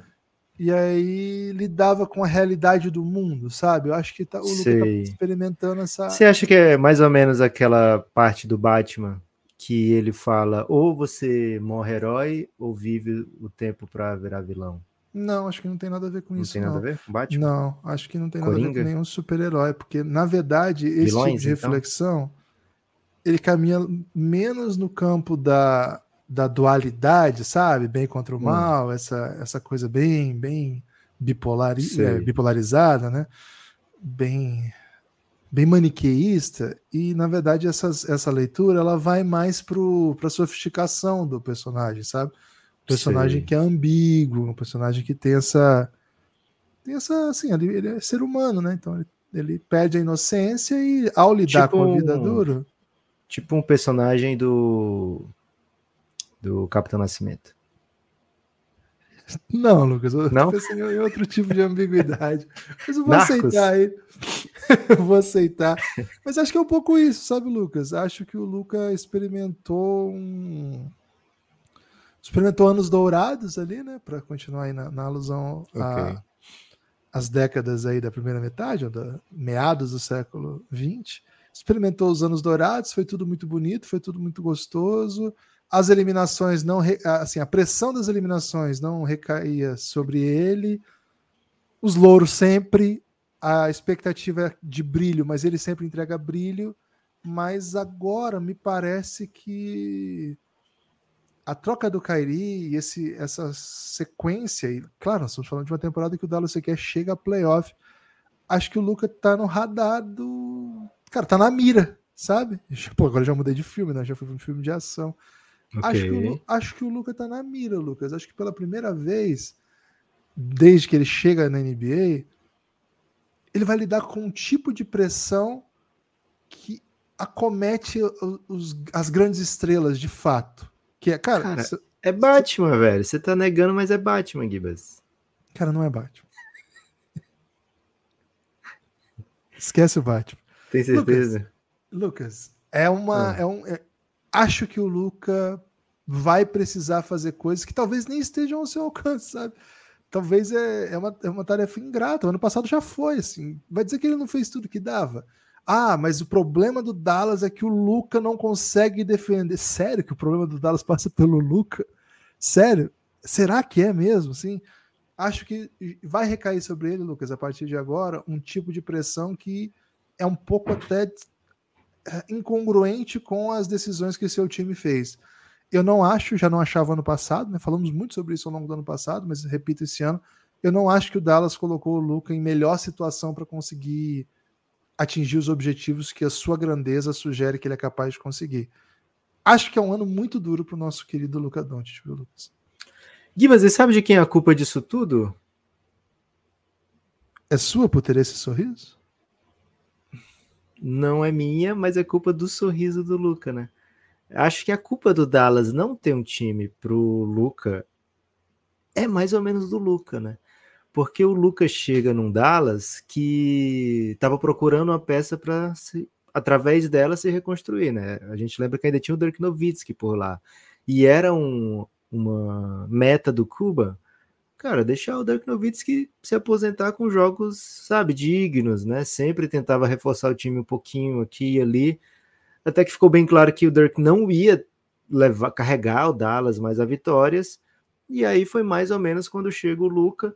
E 0.58 0.70
aí 0.70 1.50
lidava 1.52 2.06
com 2.06 2.22
a 2.22 2.26
realidade 2.26 2.90
do 2.90 3.02
mundo, 3.02 3.50
sabe? 3.50 3.88
Eu 3.88 3.94
acho 3.94 4.14
que 4.14 4.24
tá, 4.24 4.40
o 4.40 4.46
Luca 4.46 4.78
tá 4.78 4.86
experimentando 4.86 5.80
essa. 5.80 6.08
Você 6.10 6.24
acha 6.24 6.46
que 6.46 6.54
é 6.54 6.76
mais 6.76 7.00
ou 7.00 7.10
menos 7.10 7.40
aquela 7.40 8.04
parte 8.14 8.46
do 8.46 8.56
Batman 8.56 9.20
que 9.66 9.92
ele 9.92 10.12
fala 10.12 10.66
ou 10.68 10.94
você 10.94 11.58
morre 11.58 11.94
herói 11.94 12.48
ou 12.58 12.74
vive 12.74 13.26
o 13.40 13.48
tempo 13.48 13.86
para 13.86 14.14
virar 14.14 14.42
vilão? 14.42 14.78
Não, 15.12 15.48
acho 15.48 15.62
que 15.62 15.68
não 15.68 15.78
tem 15.78 15.88
nada 15.88 16.06
a 16.06 16.10
ver 16.10 16.20
com 16.20 16.34
não 16.34 16.42
isso. 16.42 16.52
Tem 16.52 16.60
nada 16.60 16.76
a 16.76 16.80
ver 16.80 16.98
com 16.98 17.10
Batman? 17.10 17.46
Não, 17.46 17.78
acho 17.84 18.08
que 18.10 18.18
não 18.18 18.28
tem 18.28 18.42
Coringa? 18.42 18.58
nada 18.60 18.70
a 18.70 18.74
ver 18.74 18.80
com 18.82 18.88
nenhum 18.90 19.04
super-herói, 19.04 19.72
porque 19.72 20.02
na 20.02 20.26
verdade 20.26 20.86
esse 20.86 21.06
Vilões, 21.06 21.32
tipo 21.32 21.38
de 21.40 21.48
então? 21.48 21.70
reflexão 21.70 22.16
então? 22.16 22.30
ele 23.24 23.38
caminha 23.38 23.78
menos 24.14 24.76
no 24.76 24.90
campo 24.90 25.34
da, 25.34 26.02
da 26.28 26.46
dualidade, 26.46 27.42
sabe? 27.42 27.88
Bem 27.88 28.06
contra 28.06 28.34
o 28.34 28.38
hum. 28.38 28.42
mal, 28.42 28.88
hum. 28.88 28.92
essa, 28.92 29.34
essa 29.40 29.58
coisa 29.58 29.88
bem 29.88 30.38
bem 30.38 30.84
bipolari, 31.18 31.88
é, 31.98 32.20
bipolarizada, 32.20 33.08
né? 33.08 33.26
Bem 33.98 34.70
bem 35.54 35.66
maniqueísta 35.66 36.76
e 36.92 37.14
na 37.14 37.28
verdade 37.28 37.68
essas, 37.68 38.08
essa 38.08 38.28
leitura 38.28 38.80
ela 38.80 38.98
vai 38.98 39.22
mais 39.22 39.62
para 39.62 39.78
a 40.24 40.30
sofisticação 40.30 41.24
do 41.24 41.40
personagem, 41.40 42.02
sabe? 42.02 42.32
Um 42.32 42.86
personagem 42.88 43.38
Sim. 43.38 43.46
que 43.46 43.54
é 43.54 43.58
ambíguo, 43.58 44.48
um 44.48 44.52
personagem 44.52 45.04
que 45.04 45.14
tem 45.14 45.36
essa 45.36 45.88
tem 46.82 46.96
essa 46.96 47.30
assim, 47.30 47.52
ele, 47.52 47.68
ele 47.68 47.88
é 47.88 48.00
ser 48.00 48.20
humano, 48.20 48.60
né? 48.60 48.74
Então 48.74 48.96
ele, 48.96 49.06
ele 49.32 49.58
perde 49.60 49.96
a 49.96 50.00
inocência 50.00 50.74
e 50.74 51.08
ao 51.14 51.32
lidar 51.32 51.68
tipo 51.68 51.76
com 51.76 51.92
a 51.92 51.96
vida 51.96 52.18
um, 52.18 52.22
dura, 52.24 52.66
tipo 53.28 53.54
um 53.54 53.62
personagem 53.62 54.36
do 54.36 55.24
do 56.42 56.66
Capitão 56.66 56.98
Nascimento. 56.98 57.53
Não, 59.52 59.84
Lucas, 59.84 60.12
eu 60.12 60.30
não? 60.30 60.50
pensei 60.50 60.76
em 60.76 60.98
outro 60.98 61.24
tipo 61.26 61.54
de 61.54 61.62
ambiguidade. 61.62 62.46
Mas 62.86 62.96
eu 62.96 63.04
vou 63.04 63.16
Narcos. 63.16 63.36
aceitar 63.36 63.72
aí. 63.72 63.94
eu 64.90 65.04
vou 65.04 65.16
aceitar. 65.16 65.76
Mas 66.24 66.36
acho 66.36 66.52
que 66.52 66.58
é 66.58 66.60
um 66.60 66.66
pouco 66.66 66.98
isso, 66.98 67.24
sabe, 67.24 67.48
Lucas? 67.48 67.92
Acho 67.92 68.26
que 68.26 68.36
o 68.36 68.44
Luca 68.44 68.92
experimentou 68.92 70.10
um. 70.10 70.88
Experimentou 72.22 72.68
anos 72.68 72.88
dourados 72.90 73.58
ali, 73.58 73.82
né? 73.82 74.00
Para 74.04 74.20
continuar 74.20 74.64
aí 74.64 74.72
na, 74.72 74.90
na 74.90 75.04
alusão 75.04 75.66
okay. 75.74 76.18
às 77.12 77.28
décadas 77.28 77.86
aí 77.86 78.00
da 78.00 78.10
primeira 78.10 78.40
metade, 78.40 78.84
ou 78.84 78.90
da 78.90 79.20
meados 79.30 79.92
do 79.92 79.98
século 79.98 80.64
XX. 80.72 81.22
Experimentou 81.52 82.10
os 82.10 82.22
anos 82.22 82.42
dourados, 82.42 82.92
foi 82.92 83.04
tudo 83.04 83.26
muito 83.26 83.46
bonito, 83.46 83.86
foi 83.86 84.00
tudo 84.00 84.18
muito 84.18 84.42
gostoso 84.42 85.32
as 85.70 85.88
eliminações 85.88 86.62
não 86.62 86.80
assim 87.04 87.40
a 87.40 87.46
pressão 87.46 87.92
das 87.92 88.08
eliminações 88.08 88.80
não 88.80 89.02
recaía 89.02 89.76
sobre 89.76 90.20
ele 90.20 90.80
os 91.80 91.96
louros 91.96 92.30
sempre 92.30 93.02
a 93.40 93.68
expectativa 93.68 94.46
é 94.46 94.56
de 94.62 94.82
brilho 94.82 95.24
mas 95.26 95.44
ele 95.44 95.58
sempre 95.58 95.86
entrega 95.86 96.16
brilho 96.16 96.76
mas 97.22 97.74
agora 97.74 98.38
me 98.38 98.54
parece 98.54 99.26
que 99.26 100.38
a 101.46 101.54
troca 101.54 101.90
do 101.90 102.00
Kairi 102.00 102.68
e 102.68 102.76
esse, 102.76 103.14
essa 103.14 103.52
sequência, 103.52 104.70
e 104.70 104.82
claro, 104.98 105.22
nós 105.22 105.32
estamos 105.32 105.48
falando 105.48 105.66
de 105.66 105.72
uma 105.72 105.78
temporada 105.78 106.16
que 106.16 106.24
o 106.24 106.28
Dallas 106.28 106.54
quer 106.54 106.76
chega 106.76 107.12
a 107.12 107.16
playoff. 107.16 107.74
Acho 108.48 108.70
que 108.70 108.78
o 108.78 108.82
Luca 108.82 109.08
tá 109.08 109.36
no 109.36 109.44
radar 109.44 110.02
do. 110.02 110.88
Cara, 111.10 111.26
tá 111.26 111.36
na 111.36 111.50
mira, 111.50 111.98
sabe? 112.14 112.60
Pô, 112.96 113.06
agora 113.06 113.24
já 113.24 113.34
mudei 113.34 113.54
de 113.54 113.62
filme, 113.62 113.92
né? 113.92 114.04
Já 114.04 114.14
fui 114.14 114.28
um 114.28 114.38
filme 114.38 114.62
de 114.62 114.70
ação. 114.70 115.14
Okay. 115.78 115.90
Acho, 115.90 116.02
que 116.02 116.10
o, 116.10 116.42
acho 116.46 116.74
que 116.76 116.84
o 116.84 116.88
Lucas 116.88 117.16
tá 117.16 117.26
na 117.26 117.42
mira, 117.42 117.78
Lucas. 117.78 118.12
Acho 118.12 118.28
que 118.28 118.34
pela 118.34 118.52
primeira 118.52 118.94
vez, 118.94 119.56
desde 120.36 120.88
que 120.88 120.96
ele 120.96 121.04
chega 121.04 121.48
na 121.48 121.58
NBA, 121.58 122.24
ele 123.52 123.64
vai 123.64 123.76
lidar 123.76 124.02
com 124.02 124.24
um 124.24 124.30
tipo 124.30 124.72
de 124.72 124.84
pressão 124.84 125.64
que 126.48 126.82
acomete 127.18 128.00
os, 128.48 128.76
as 128.92 129.08
grandes 129.08 129.40
estrelas 129.40 129.98
de 129.98 130.08
fato. 130.08 130.70
Que 131.00 131.12
é, 131.12 131.18
cara, 131.18 131.42
cara 131.42 131.64
cê, 131.64 131.78
é 132.02 132.12
Batman, 132.12 132.72
cê... 132.72 132.78
velho. 132.78 133.04
Você 133.04 133.18
tá 133.18 133.34
negando, 133.36 133.74
mas 133.74 133.90
é 133.90 133.98
Batman, 133.98 134.50
Gibas. 134.50 135.02
Cara, 135.54 135.72
não 135.72 135.82
é 135.82 135.90
Batman. 135.90 136.28
Esquece 139.56 139.98
o 139.98 140.02
Batman. 140.02 140.40
Tem 140.70 140.82
certeza? 140.82 141.50
Lucas, 141.92 142.50
Lucas 142.50 142.54
é 142.72 142.90
uma. 142.90 143.30
Ah. 143.30 143.36
É 143.38 143.46
um, 143.46 143.66
é, 143.66 143.80
acho 144.34 144.66
que 144.66 144.80
o 144.80 144.86
Luca 144.86 145.62
vai 146.06 146.44
precisar 146.44 147.02
fazer 147.02 147.32
coisas 147.32 147.64
que 147.64 147.72
talvez 147.72 148.06
nem 148.06 148.18
estejam 148.18 148.58
ao 148.58 148.66
seu 148.66 148.82
alcance, 148.82 149.30
sabe? 149.30 149.54
Talvez 150.10 150.52
é, 150.52 150.92
é, 150.92 150.98
uma, 150.98 151.16
é 151.22 151.30
uma 151.30 151.44
tarefa 151.44 151.80
ingrata. 151.80 152.26
O 152.26 152.30
ano 152.30 152.38
passado 152.38 152.68
já 152.68 152.80
foi, 152.80 153.18
assim. 153.18 153.60
Vai 153.70 153.84
dizer 153.84 153.98
que 153.98 154.06
ele 154.06 154.16
não 154.16 154.26
fez 154.26 154.48
tudo 154.48 154.68
que 154.68 154.78
dava. 154.78 155.26
Ah, 155.66 155.96
mas 155.96 156.20
o 156.20 156.26
problema 156.26 156.82
do 156.82 156.92
Dallas 156.92 157.42
é 157.42 157.48
que 157.48 157.64
o 157.64 157.68
Luca 157.68 158.20
não 158.20 158.36
consegue 158.36 159.02
defender. 159.02 159.56
Sério 159.56 160.04
que 160.04 160.12
o 160.12 160.16
problema 160.16 160.46
do 160.46 160.60
Dallas 160.60 160.82
passa 160.82 161.08
pelo 161.08 161.38
Luca? 161.38 161.86
Sério? 162.38 162.92
Será 163.22 163.62
que 163.62 163.82
é 163.82 163.92
mesmo? 163.92 164.32
Assim, 164.32 164.60
acho 165.16 165.46
que 165.46 165.70
vai 166.02 166.26
recair 166.26 166.60
sobre 166.60 166.92
ele, 166.92 167.02
Lucas, 167.02 167.30
a 167.30 167.36
partir 167.36 167.64
de 167.64 167.76
agora, 167.76 168.22
um 168.28 168.38
tipo 168.38 168.72
de 168.72 168.82
pressão 168.82 169.34
que 169.34 169.72
é 170.18 170.26
um 170.26 170.34
pouco 170.34 170.72
até 170.72 171.10
incongruente 172.28 173.18
com 173.18 173.50
as 173.50 173.66
decisões 173.66 174.16
que 174.16 174.28
seu 174.28 174.46
time 174.48 174.74
fez. 174.74 175.18
Eu 175.72 175.82
não 175.82 176.04
acho, 176.04 176.36
já 176.36 176.48
não 176.50 176.60
achava 176.60 176.92
ano 176.92 177.02
passado, 177.02 177.50
né? 177.50 177.58
Falamos 177.58 177.90
muito 177.90 178.14
sobre 178.14 178.34
isso 178.34 178.48
ao 178.48 178.54
longo 178.54 178.66
do 178.66 178.74
ano 178.74 178.84
passado, 178.84 179.26
mas 179.26 179.44
repito 179.44 179.84
esse 179.84 180.02
ano, 180.02 180.20
eu 180.62 180.70
não 180.70 180.88
acho 180.88 181.10
que 181.10 181.18
o 181.18 181.20
Dallas 181.20 181.56
colocou 181.56 181.96
o 181.96 182.00
Luca 182.00 182.34
em 182.34 182.40
melhor 182.40 182.78
situação 182.78 183.34
para 183.34 183.44
conseguir 183.44 184.26
atingir 184.96 185.38
os 185.38 185.48
objetivos 185.48 186.12
que 186.12 186.24
a 186.24 186.30
sua 186.30 186.56
grandeza 186.56 187.12
sugere 187.12 187.58
que 187.58 187.66
ele 187.66 187.74
é 187.74 187.78
capaz 187.78 188.14
de 188.14 188.20
conseguir. 188.20 188.70
Acho 189.44 189.70
que 189.70 189.78
é 189.78 189.82
um 189.82 189.92
ano 189.92 190.06
muito 190.06 190.40
duro 190.40 190.64
para 190.64 190.74
o 190.74 190.78
nosso 190.78 191.06
querido 191.06 191.38
Luca 191.38 191.62
Doncic, 191.62 192.02
viu, 192.04 192.14
Lucas? 192.14 192.52
Gui, 193.36 193.48
mas 193.48 193.62
você 193.62 193.70
sabe 193.70 193.92
de 193.92 194.00
quem 194.00 194.16
é 194.16 194.20
a 194.20 194.26
culpa 194.26 194.54
disso 194.54 194.80
tudo? 194.80 195.34
É 197.50 197.56
sua 197.56 197.88
por 197.88 198.00
ter 198.00 198.16
esse 198.16 198.34
sorriso? 198.34 198.98
Não 200.80 201.24
é 201.24 201.32
minha, 201.32 201.74
mas 201.74 201.96
é 201.96 202.04
culpa 202.04 202.32
do 202.32 202.48
sorriso 202.48 203.02
do 203.04 203.16
Luca, 203.16 203.52
né? 203.52 203.68
Acho 204.30 204.64
que 204.64 204.72
a 204.72 204.78
culpa 204.78 205.14
do 205.14 205.26
Dallas 205.26 205.72
não 205.72 205.94
ter 205.94 206.14
um 206.14 206.22
time 206.22 206.68
pro 206.68 206.98
Luca 207.24 207.86
é 208.94 209.06
mais 209.06 209.32
ou 209.32 209.42
menos 209.42 209.70
do 209.70 209.78
Luca, 209.78 210.20
né? 210.20 210.38
Porque 210.92 211.24
o 211.24 211.32
Lucas 211.32 211.70
chega 211.70 212.14
num 212.14 212.30
Dallas 212.30 213.00
que 213.06 214.12
estava 214.12 214.38
procurando 214.38 214.90
uma 214.90 215.00
peça 215.00 215.36
para 215.36 215.72
através 216.32 216.88
dela 216.88 217.16
se 217.16 217.30
reconstruir, 217.30 217.92
né? 217.92 218.18
A 218.30 218.36
gente 218.36 218.60
lembra 218.60 218.78
que 218.78 218.86
ainda 218.86 219.00
tinha 219.00 219.14
o 219.14 219.18
Dirk 219.18 219.40
Nowitzki 219.40 219.94
por 219.94 220.16
lá. 220.16 220.40
E 220.86 221.06
era 221.06 221.32
um, 221.32 221.86
uma 222.10 222.86
meta 222.88 223.32
do 223.32 223.46
Cuba, 223.46 223.98
cara, 224.58 224.84
deixar 224.84 225.18
o 225.18 225.24
Dirk 225.24 225.46
Nowitzki 225.46 226.10
se 226.22 226.34
aposentar 226.34 226.92
com 226.92 227.10
jogos, 227.10 227.60
sabe, 227.86 228.14
dignos, 228.14 228.84
né? 228.84 229.04
Sempre 229.04 229.48
tentava 229.48 229.86
reforçar 229.86 230.30
o 230.30 230.34
time 230.34 230.58
um 230.58 230.64
pouquinho 230.64 231.20
aqui 231.20 231.56
e 231.56 231.60
ali, 231.60 232.00
até 232.64 232.84
que 232.84 232.92
ficou 232.92 233.10
bem 233.10 233.26
claro 233.26 233.52
que 233.52 233.66
o 233.66 233.70
Dirk 233.70 234.00
não 234.00 234.30
ia 234.30 234.64
levar, 235.10 235.50
carregar 235.50 236.08
o 236.08 236.12
Dallas 236.12 236.58
mais 236.58 236.80
a 236.80 236.84
vitórias, 236.84 237.60
e 238.08 238.24
aí 238.24 238.44
foi 238.44 238.62
mais 238.62 238.90
ou 238.90 238.98
menos 238.98 239.28
quando 239.28 239.50
chega 239.52 239.82
o 239.82 239.88
Luca, 239.88 240.34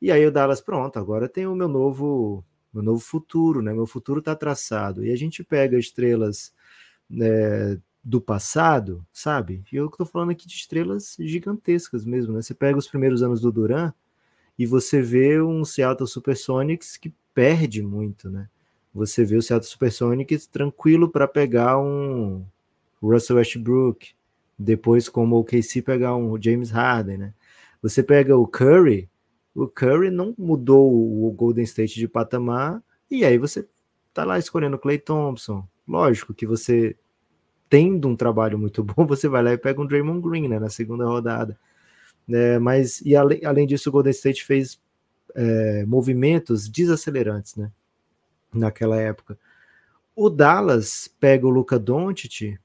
e 0.00 0.10
aí 0.12 0.26
o 0.26 0.30
Dallas, 0.30 0.60
pronto, 0.60 0.98
agora 0.98 1.28
tem 1.28 1.46
o 1.46 1.54
meu 1.54 1.68
novo, 1.68 2.44
meu 2.72 2.82
novo 2.82 3.00
futuro, 3.00 3.62
né? 3.62 3.72
Meu 3.72 3.86
futuro 3.86 4.20
está 4.20 4.36
traçado. 4.36 5.04
E 5.04 5.10
a 5.10 5.16
gente 5.16 5.42
pega 5.42 5.78
estrelas 5.78 6.52
né, 7.08 7.80
do 8.06 8.20
passado, 8.20 9.04
sabe? 9.12 9.64
E 9.72 9.74
eu 9.74 9.86
estou 9.86 10.06
falando 10.06 10.30
aqui 10.30 10.46
de 10.46 10.54
estrelas 10.54 11.16
gigantescas 11.18 12.04
mesmo, 12.04 12.32
né? 12.32 12.40
Você 12.40 12.54
pega 12.54 12.78
os 12.78 12.86
primeiros 12.86 13.20
anos 13.20 13.40
do 13.40 13.50
Duran 13.50 13.92
e 14.56 14.64
você 14.64 15.02
vê 15.02 15.42
um 15.42 15.64
Seattle 15.64 16.06
Supersonics 16.06 16.96
que 16.96 17.12
perde 17.34 17.82
muito, 17.82 18.30
né? 18.30 18.48
Você 18.94 19.24
vê 19.24 19.36
o 19.36 19.42
Seattle 19.42 19.68
Supersonics 19.68 20.46
tranquilo 20.46 21.10
para 21.10 21.26
pegar 21.26 21.80
um 21.80 22.46
Russell 23.02 23.38
Westbrook, 23.38 24.14
depois 24.56 25.08
como 25.08 25.36
o 25.36 25.44
KC 25.44 25.82
pegar 25.82 26.14
um 26.14 26.40
James 26.40 26.70
Harden, 26.70 27.18
né? 27.18 27.34
Você 27.82 28.04
pega 28.04 28.36
o 28.36 28.46
Curry, 28.46 29.10
o 29.52 29.66
Curry 29.66 30.12
não 30.12 30.32
mudou 30.38 30.92
o 31.26 31.32
Golden 31.32 31.64
State 31.64 31.96
de 31.96 32.06
patamar, 32.06 32.80
e 33.10 33.24
aí 33.24 33.36
você 33.36 33.66
tá 34.14 34.24
lá 34.24 34.38
escolhendo 34.38 34.78
Clay 34.78 34.98
Thompson. 34.98 35.66
Lógico 35.88 36.32
que 36.32 36.46
você, 36.46 36.96
tendo 37.68 38.08
um 38.08 38.16
trabalho 38.16 38.58
muito 38.58 38.82
bom, 38.84 39.06
você 39.06 39.28
vai 39.28 39.42
lá 39.42 39.52
e 39.52 39.58
pega 39.58 39.80
um 39.80 39.86
Draymond 39.86 40.20
Green 40.20 40.48
né, 40.48 40.58
na 40.58 40.68
segunda 40.68 41.04
rodada. 41.04 41.58
É, 42.28 42.58
mas, 42.58 43.00
e 43.02 43.14
além, 43.14 43.44
além 43.44 43.66
disso, 43.66 43.88
o 43.88 43.92
Golden 43.92 44.10
State 44.10 44.44
fez 44.44 44.80
é, 45.34 45.84
movimentos 45.86 46.68
desacelerantes, 46.68 47.54
né? 47.54 47.70
Naquela 48.52 48.96
época. 48.96 49.38
O 50.14 50.30
Dallas 50.30 51.08
pega 51.20 51.46
o 51.46 51.50
Luca 51.50 51.78
Doncic 51.78 52.58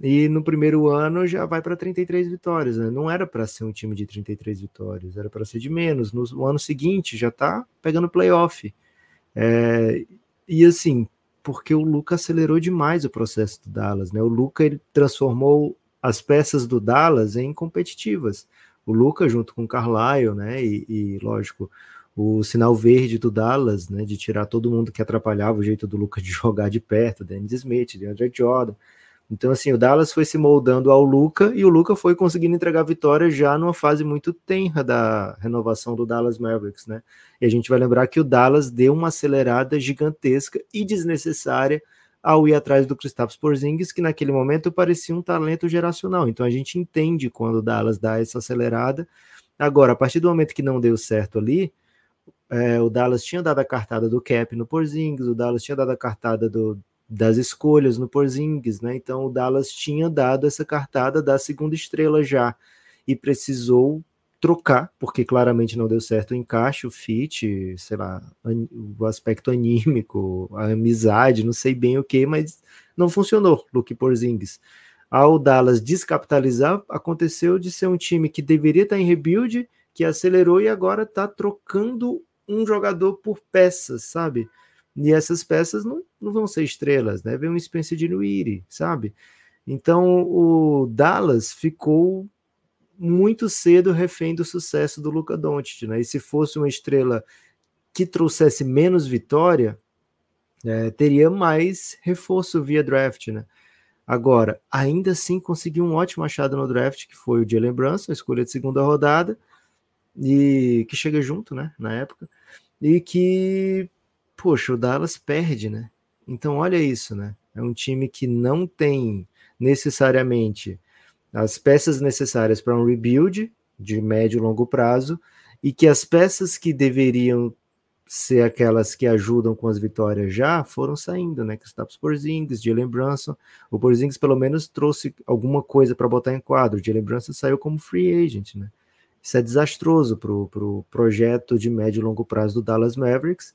e 0.00 0.28
no 0.28 0.42
primeiro 0.42 0.88
ano 0.88 1.26
já 1.26 1.46
vai 1.46 1.62
para 1.62 1.76
33 1.76 2.28
vitórias. 2.28 2.76
Né? 2.76 2.90
Não 2.90 3.10
era 3.10 3.26
para 3.26 3.46
ser 3.46 3.64
um 3.64 3.72
time 3.72 3.94
de 3.94 4.04
33 4.06 4.60
vitórias, 4.60 5.16
era 5.16 5.30
para 5.30 5.44
ser 5.44 5.58
de 5.58 5.70
menos. 5.70 6.12
No, 6.12 6.24
no, 6.24 6.44
ano 6.44 6.58
seguinte 6.58 7.16
já 7.16 7.28
está 7.28 7.64
pegando 7.80 8.08
playoff. 8.08 8.74
É, 9.34 10.04
e 10.48 10.64
assim, 10.64 11.08
porque 11.46 11.72
o 11.72 11.82
Luca 11.82 12.16
acelerou 12.16 12.58
demais 12.58 13.04
o 13.04 13.08
processo 13.08 13.62
do 13.62 13.70
Dallas. 13.70 14.10
Né? 14.10 14.20
O 14.20 14.26
Luca 14.26 14.64
ele 14.64 14.80
transformou 14.92 15.78
as 16.02 16.20
peças 16.20 16.66
do 16.66 16.80
Dallas 16.80 17.36
em 17.36 17.54
competitivas. 17.54 18.48
O 18.84 18.92
Luca, 18.92 19.28
junto 19.28 19.54
com 19.54 19.62
o 19.62 19.68
Carlisle, 19.68 20.34
né? 20.34 20.60
E, 20.60 20.84
e, 20.88 21.18
lógico, 21.22 21.70
o 22.16 22.42
sinal 22.42 22.74
verde 22.74 23.16
do 23.16 23.30
Dallas, 23.30 23.88
né? 23.88 24.04
De 24.04 24.16
tirar 24.16 24.46
todo 24.46 24.72
mundo 24.72 24.90
que 24.90 25.00
atrapalhava 25.00 25.56
o 25.56 25.62
jeito 25.62 25.86
do 25.86 25.96
Luca 25.96 26.20
de 26.20 26.32
jogar 26.34 26.68
de 26.68 26.80
perto, 26.80 27.24
Dennis 27.24 27.52
Smith, 27.52 27.96
DeAndre 27.96 28.28
Jordan. 28.34 28.74
Então, 29.28 29.50
assim, 29.50 29.72
o 29.72 29.78
Dallas 29.78 30.12
foi 30.12 30.24
se 30.24 30.38
moldando 30.38 30.90
ao 30.90 31.02
Luca 31.02 31.52
e 31.54 31.64
o 31.64 31.68
Luca 31.68 31.96
foi 31.96 32.14
conseguindo 32.14 32.54
entregar 32.54 32.84
vitória 32.84 33.28
já 33.28 33.58
numa 33.58 33.74
fase 33.74 34.04
muito 34.04 34.32
tenra 34.32 34.84
da 34.84 35.36
renovação 35.40 35.96
do 35.96 36.06
Dallas 36.06 36.38
Mavericks, 36.38 36.86
né? 36.86 37.02
E 37.40 37.46
a 37.46 37.48
gente 37.48 37.68
vai 37.68 37.78
lembrar 37.78 38.06
que 38.06 38.20
o 38.20 38.24
Dallas 38.24 38.70
deu 38.70 38.94
uma 38.94 39.08
acelerada 39.08 39.80
gigantesca 39.80 40.60
e 40.72 40.84
desnecessária 40.84 41.82
ao 42.22 42.46
ir 42.46 42.54
atrás 42.54 42.86
do 42.86 42.94
Kristaps 42.96 43.36
Porzingis, 43.36 43.92
que 43.92 44.00
naquele 44.00 44.30
momento 44.30 44.70
parecia 44.70 45.14
um 45.14 45.22
talento 45.22 45.68
geracional. 45.68 46.28
Então 46.28 46.46
a 46.46 46.50
gente 46.50 46.78
entende 46.78 47.28
quando 47.28 47.56
o 47.56 47.62
Dallas 47.62 47.98
dá 47.98 48.20
essa 48.20 48.38
acelerada. 48.38 49.08
Agora, 49.58 49.92
a 49.92 49.96
partir 49.96 50.20
do 50.20 50.28
momento 50.28 50.54
que 50.54 50.62
não 50.62 50.80
deu 50.80 50.96
certo 50.96 51.38
ali, 51.38 51.72
é, 52.50 52.80
o 52.80 52.88
Dallas 52.88 53.24
tinha 53.24 53.42
dado 53.42 53.58
a 53.58 53.64
cartada 53.64 54.08
do 54.08 54.20
cap 54.20 54.54
no 54.54 54.66
Porzingis, 54.66 55.26
o 55.26 55.34
Dallas 55.34 55.62
tinha 55.62 55.76
dado 55.76 55.90
a 55.90 55.96
cartada 55.96 56.48
do, 56.48 56.78
das 57.08 57.36
escolhas 57.36 57.98
no 57.98 58.08
Porzingis, 58.08 58.80
né? 58.80 58.96
Então 58.96 59.26
o 59.26 59.30
Dallas 59.30 59.70
tinha 59.70 60.10
dado 60.10 60.46
essa 60.46 60.64
cartada 60.64 61.22
da 61.22 61.38
segunda 61.38 61.74
estrela 61.74 62.22
já 62.22 62.54
e 63.06 63.14
precisou 63.14 64.02
trocar, 64.40 64.92
porque 64.98 65.24
claramente 65.24 65.78
não 65.78 65.88
deu 65.88 66.00
certo 66.00 66.32
o 66.32 66.34
encaixe, 66.34 66.86
o 66.86 66.90
fit, 66.90 67.74
sei 67.78 67.96
lá, 67.96 68.22
o 68.98 69.06
aspecto 69.06 69.50
anímico, 69.50 70.50
a 70.54 70.66
amizade, 70.66 71.44
não 71.44 71.52
sei 71.52 71.74
bem 71.74 71.98
o 71.98 72.04
que, 72.04 72.26
mas 72.26 72.62
não 72.96 73.08
funcionou, 73.08 73.64
Luke 73.72 73.94
Porzingis. 73.94 74.60
Ao 75.10 75.38
Dallas 75.38 75.80
descapitalizar, 75.80 76.82
aconteceu 76.88 77.58
de 77.58 77.70
ser 77.70 77.86
um 77.86 77.96
time 77.96 78.28
que 78.28 78.42
deveria 78.42 78.82
estar 78.82 78.98
em 78.98 79.06
rebuild, 79.06 79.68
que 79.94 80.04
acelerou 80.04 80.60
e 80.60 80.68
agora 80.68 81.04
está 81.04 81.26
trocando 81.26 82.22
um 82.48 82.66
jogador 82.66 83.14
por 83.14 83.40
peças, 83.50 84.04
sabe? 84.04 84.48
E 84.96 85.12
essas 85.12 85.44
peças 85.44 85.84
não, 85.84 86.02
não 86.20 86.32
vão 86.32 86.46
ser 86.46 86.64
estrelas, 86.64 87.22
né? 87.22 87.36
Vem 87.36 87.50
um 87.50 87.58
Spencer 87.58 87.98
de 87.98 88.08
Nuiri, 88.08 88.64
sabe? 88.68 89.14
Então 89.66 90.22
o 90.22 90.86
Dallas 90.86 91.52
ficou 91.52 92.28
muito 92.98 93.48
cedo 93.48 93.92
refém 93.92 94.34
do 94.34 94.44
sucesso 94.44 95.02
do 95.02 95.10
Luca 95.10 95.36
Doncic, 95.36 95.86
né? 95.86 96.00
E 96.00 96.04
se 96.04 96.18
fosse 96.18 96.58
uma 96.58 96.68
estrela 96.68 97.22
que 97.92 98.06
trouxesse 98.06 98.64
menos 98.64 99.06
vitória, 99.06 99.78
é, 100.64 100.90
teria 100.90 101.30
mais 101.30 101.98
reforço 102.02 102.62
via 102.62 102.82
draft, 102.82 103.28
né? 103.28 103.44
Agora, 104.06 104.60
ainda 104.70 105.10
assim 105.10 105.40
conseguiu 105.40 105.84
um 105.84 105.94
ótimo 105.94 106.24
achado 106.24 106.56
no 106.56 106.68
draft, 106.68 107.06
que 107.08 107.16
foi 107.16 107.42
o 107.42 107.48
Jalen 107.48 107.72
Brunson, 107.72 108.12
a 108.12 108.14
escolha 108.14 108.44
de 108.44 108.50
segunda 108.50 108.80
rodada, 108.80 109.36
e 110.16 110.86
que 110.88 110.96
chega 110.96 111.20
junto, 111.20 111.54
né, 111.54 111.74
na 111.78 111.92
época, 111.92 112.28
e 112.80 113.00
que 113.00 113.90
poxa, 114.46 114.74
o 114.74 114.76
Dallas 114.76 115.18
perde, 115.18 115.68
né? 115.68 115.90
Então, 116.24 116.58
olha 116.58 116.76
isso, 116.76 117.16
né? 117.16 117.34
É 117.52 117.60
um 117.60 117.74
time 117.74 118.08
que 118.08 118.28
não 118.28 118.64
tem 118.64 119.26
necessariamente 119.58 120.78
as 121.32 121.58
peças 121.58 122.00
necessárias 122.00 122.60
para 122.60 122.76
um 122.76 122.84
rebuild 122.84 123.52
de 123.76 124.00
médio 124.00 124.38
e 124.38 124.40
longo 124.40 124.64
prazo 124.64 125.20
e 125.60 125.72
que 125.72 125.88
as 125.88 126.04
peças 126.04 126.56
que 126.56 126.72
deveriam 126.72 127.52
ser 128.06 128.44
aquelas 128.44 128.94
que 128.94 129.08
ajudam 129.08 129.52
com 129.52 129.66
as 129.66 129.80
vitórias 129.80 130.32
já 130.32 130.62
foram 130.62 130.94
saindo, 130.94 131.44
né? 131.44 131.58
Por 131.74 131.88
Porzingis, 132.00 132.62
Jalen 132.62 132.86
Brunson. 132.86 133.34
O 133.68 133.80
Porzingis 133.80 134.16
pelo 134.16 134.36
menos 134.36 134.68
trouxe 134.68 135.12
alguma 135.26 135.60
coisa 135.60 135.92
para 135.92 136.06
botar 136.06 136.32
em 136.34 136.40
quadro. 136.40 136.80
Jalen 136.80 137.02
Brunson 137.02 137.32
saiu 137.32 137.58
como 137.58 137.80
free 137.80 138.24
agent, 138.24 138.54
né? 138.54 138.70
Isso 139.20 139.36
é 139.38 139.42
desastroso 139.42 140.16
para 140.16 140.30
o 140.30 140.46
pro 140.46 140.84
projeto 140.88 141.58
de 141.58 141.68
médio 141.68 141.98
e 141.98 142.04
longo 142.04 142.24
prazo 142.24 142.54
do 142.54 142.62
Dallas 142.62 142.94
Mavericks 142.94 143.52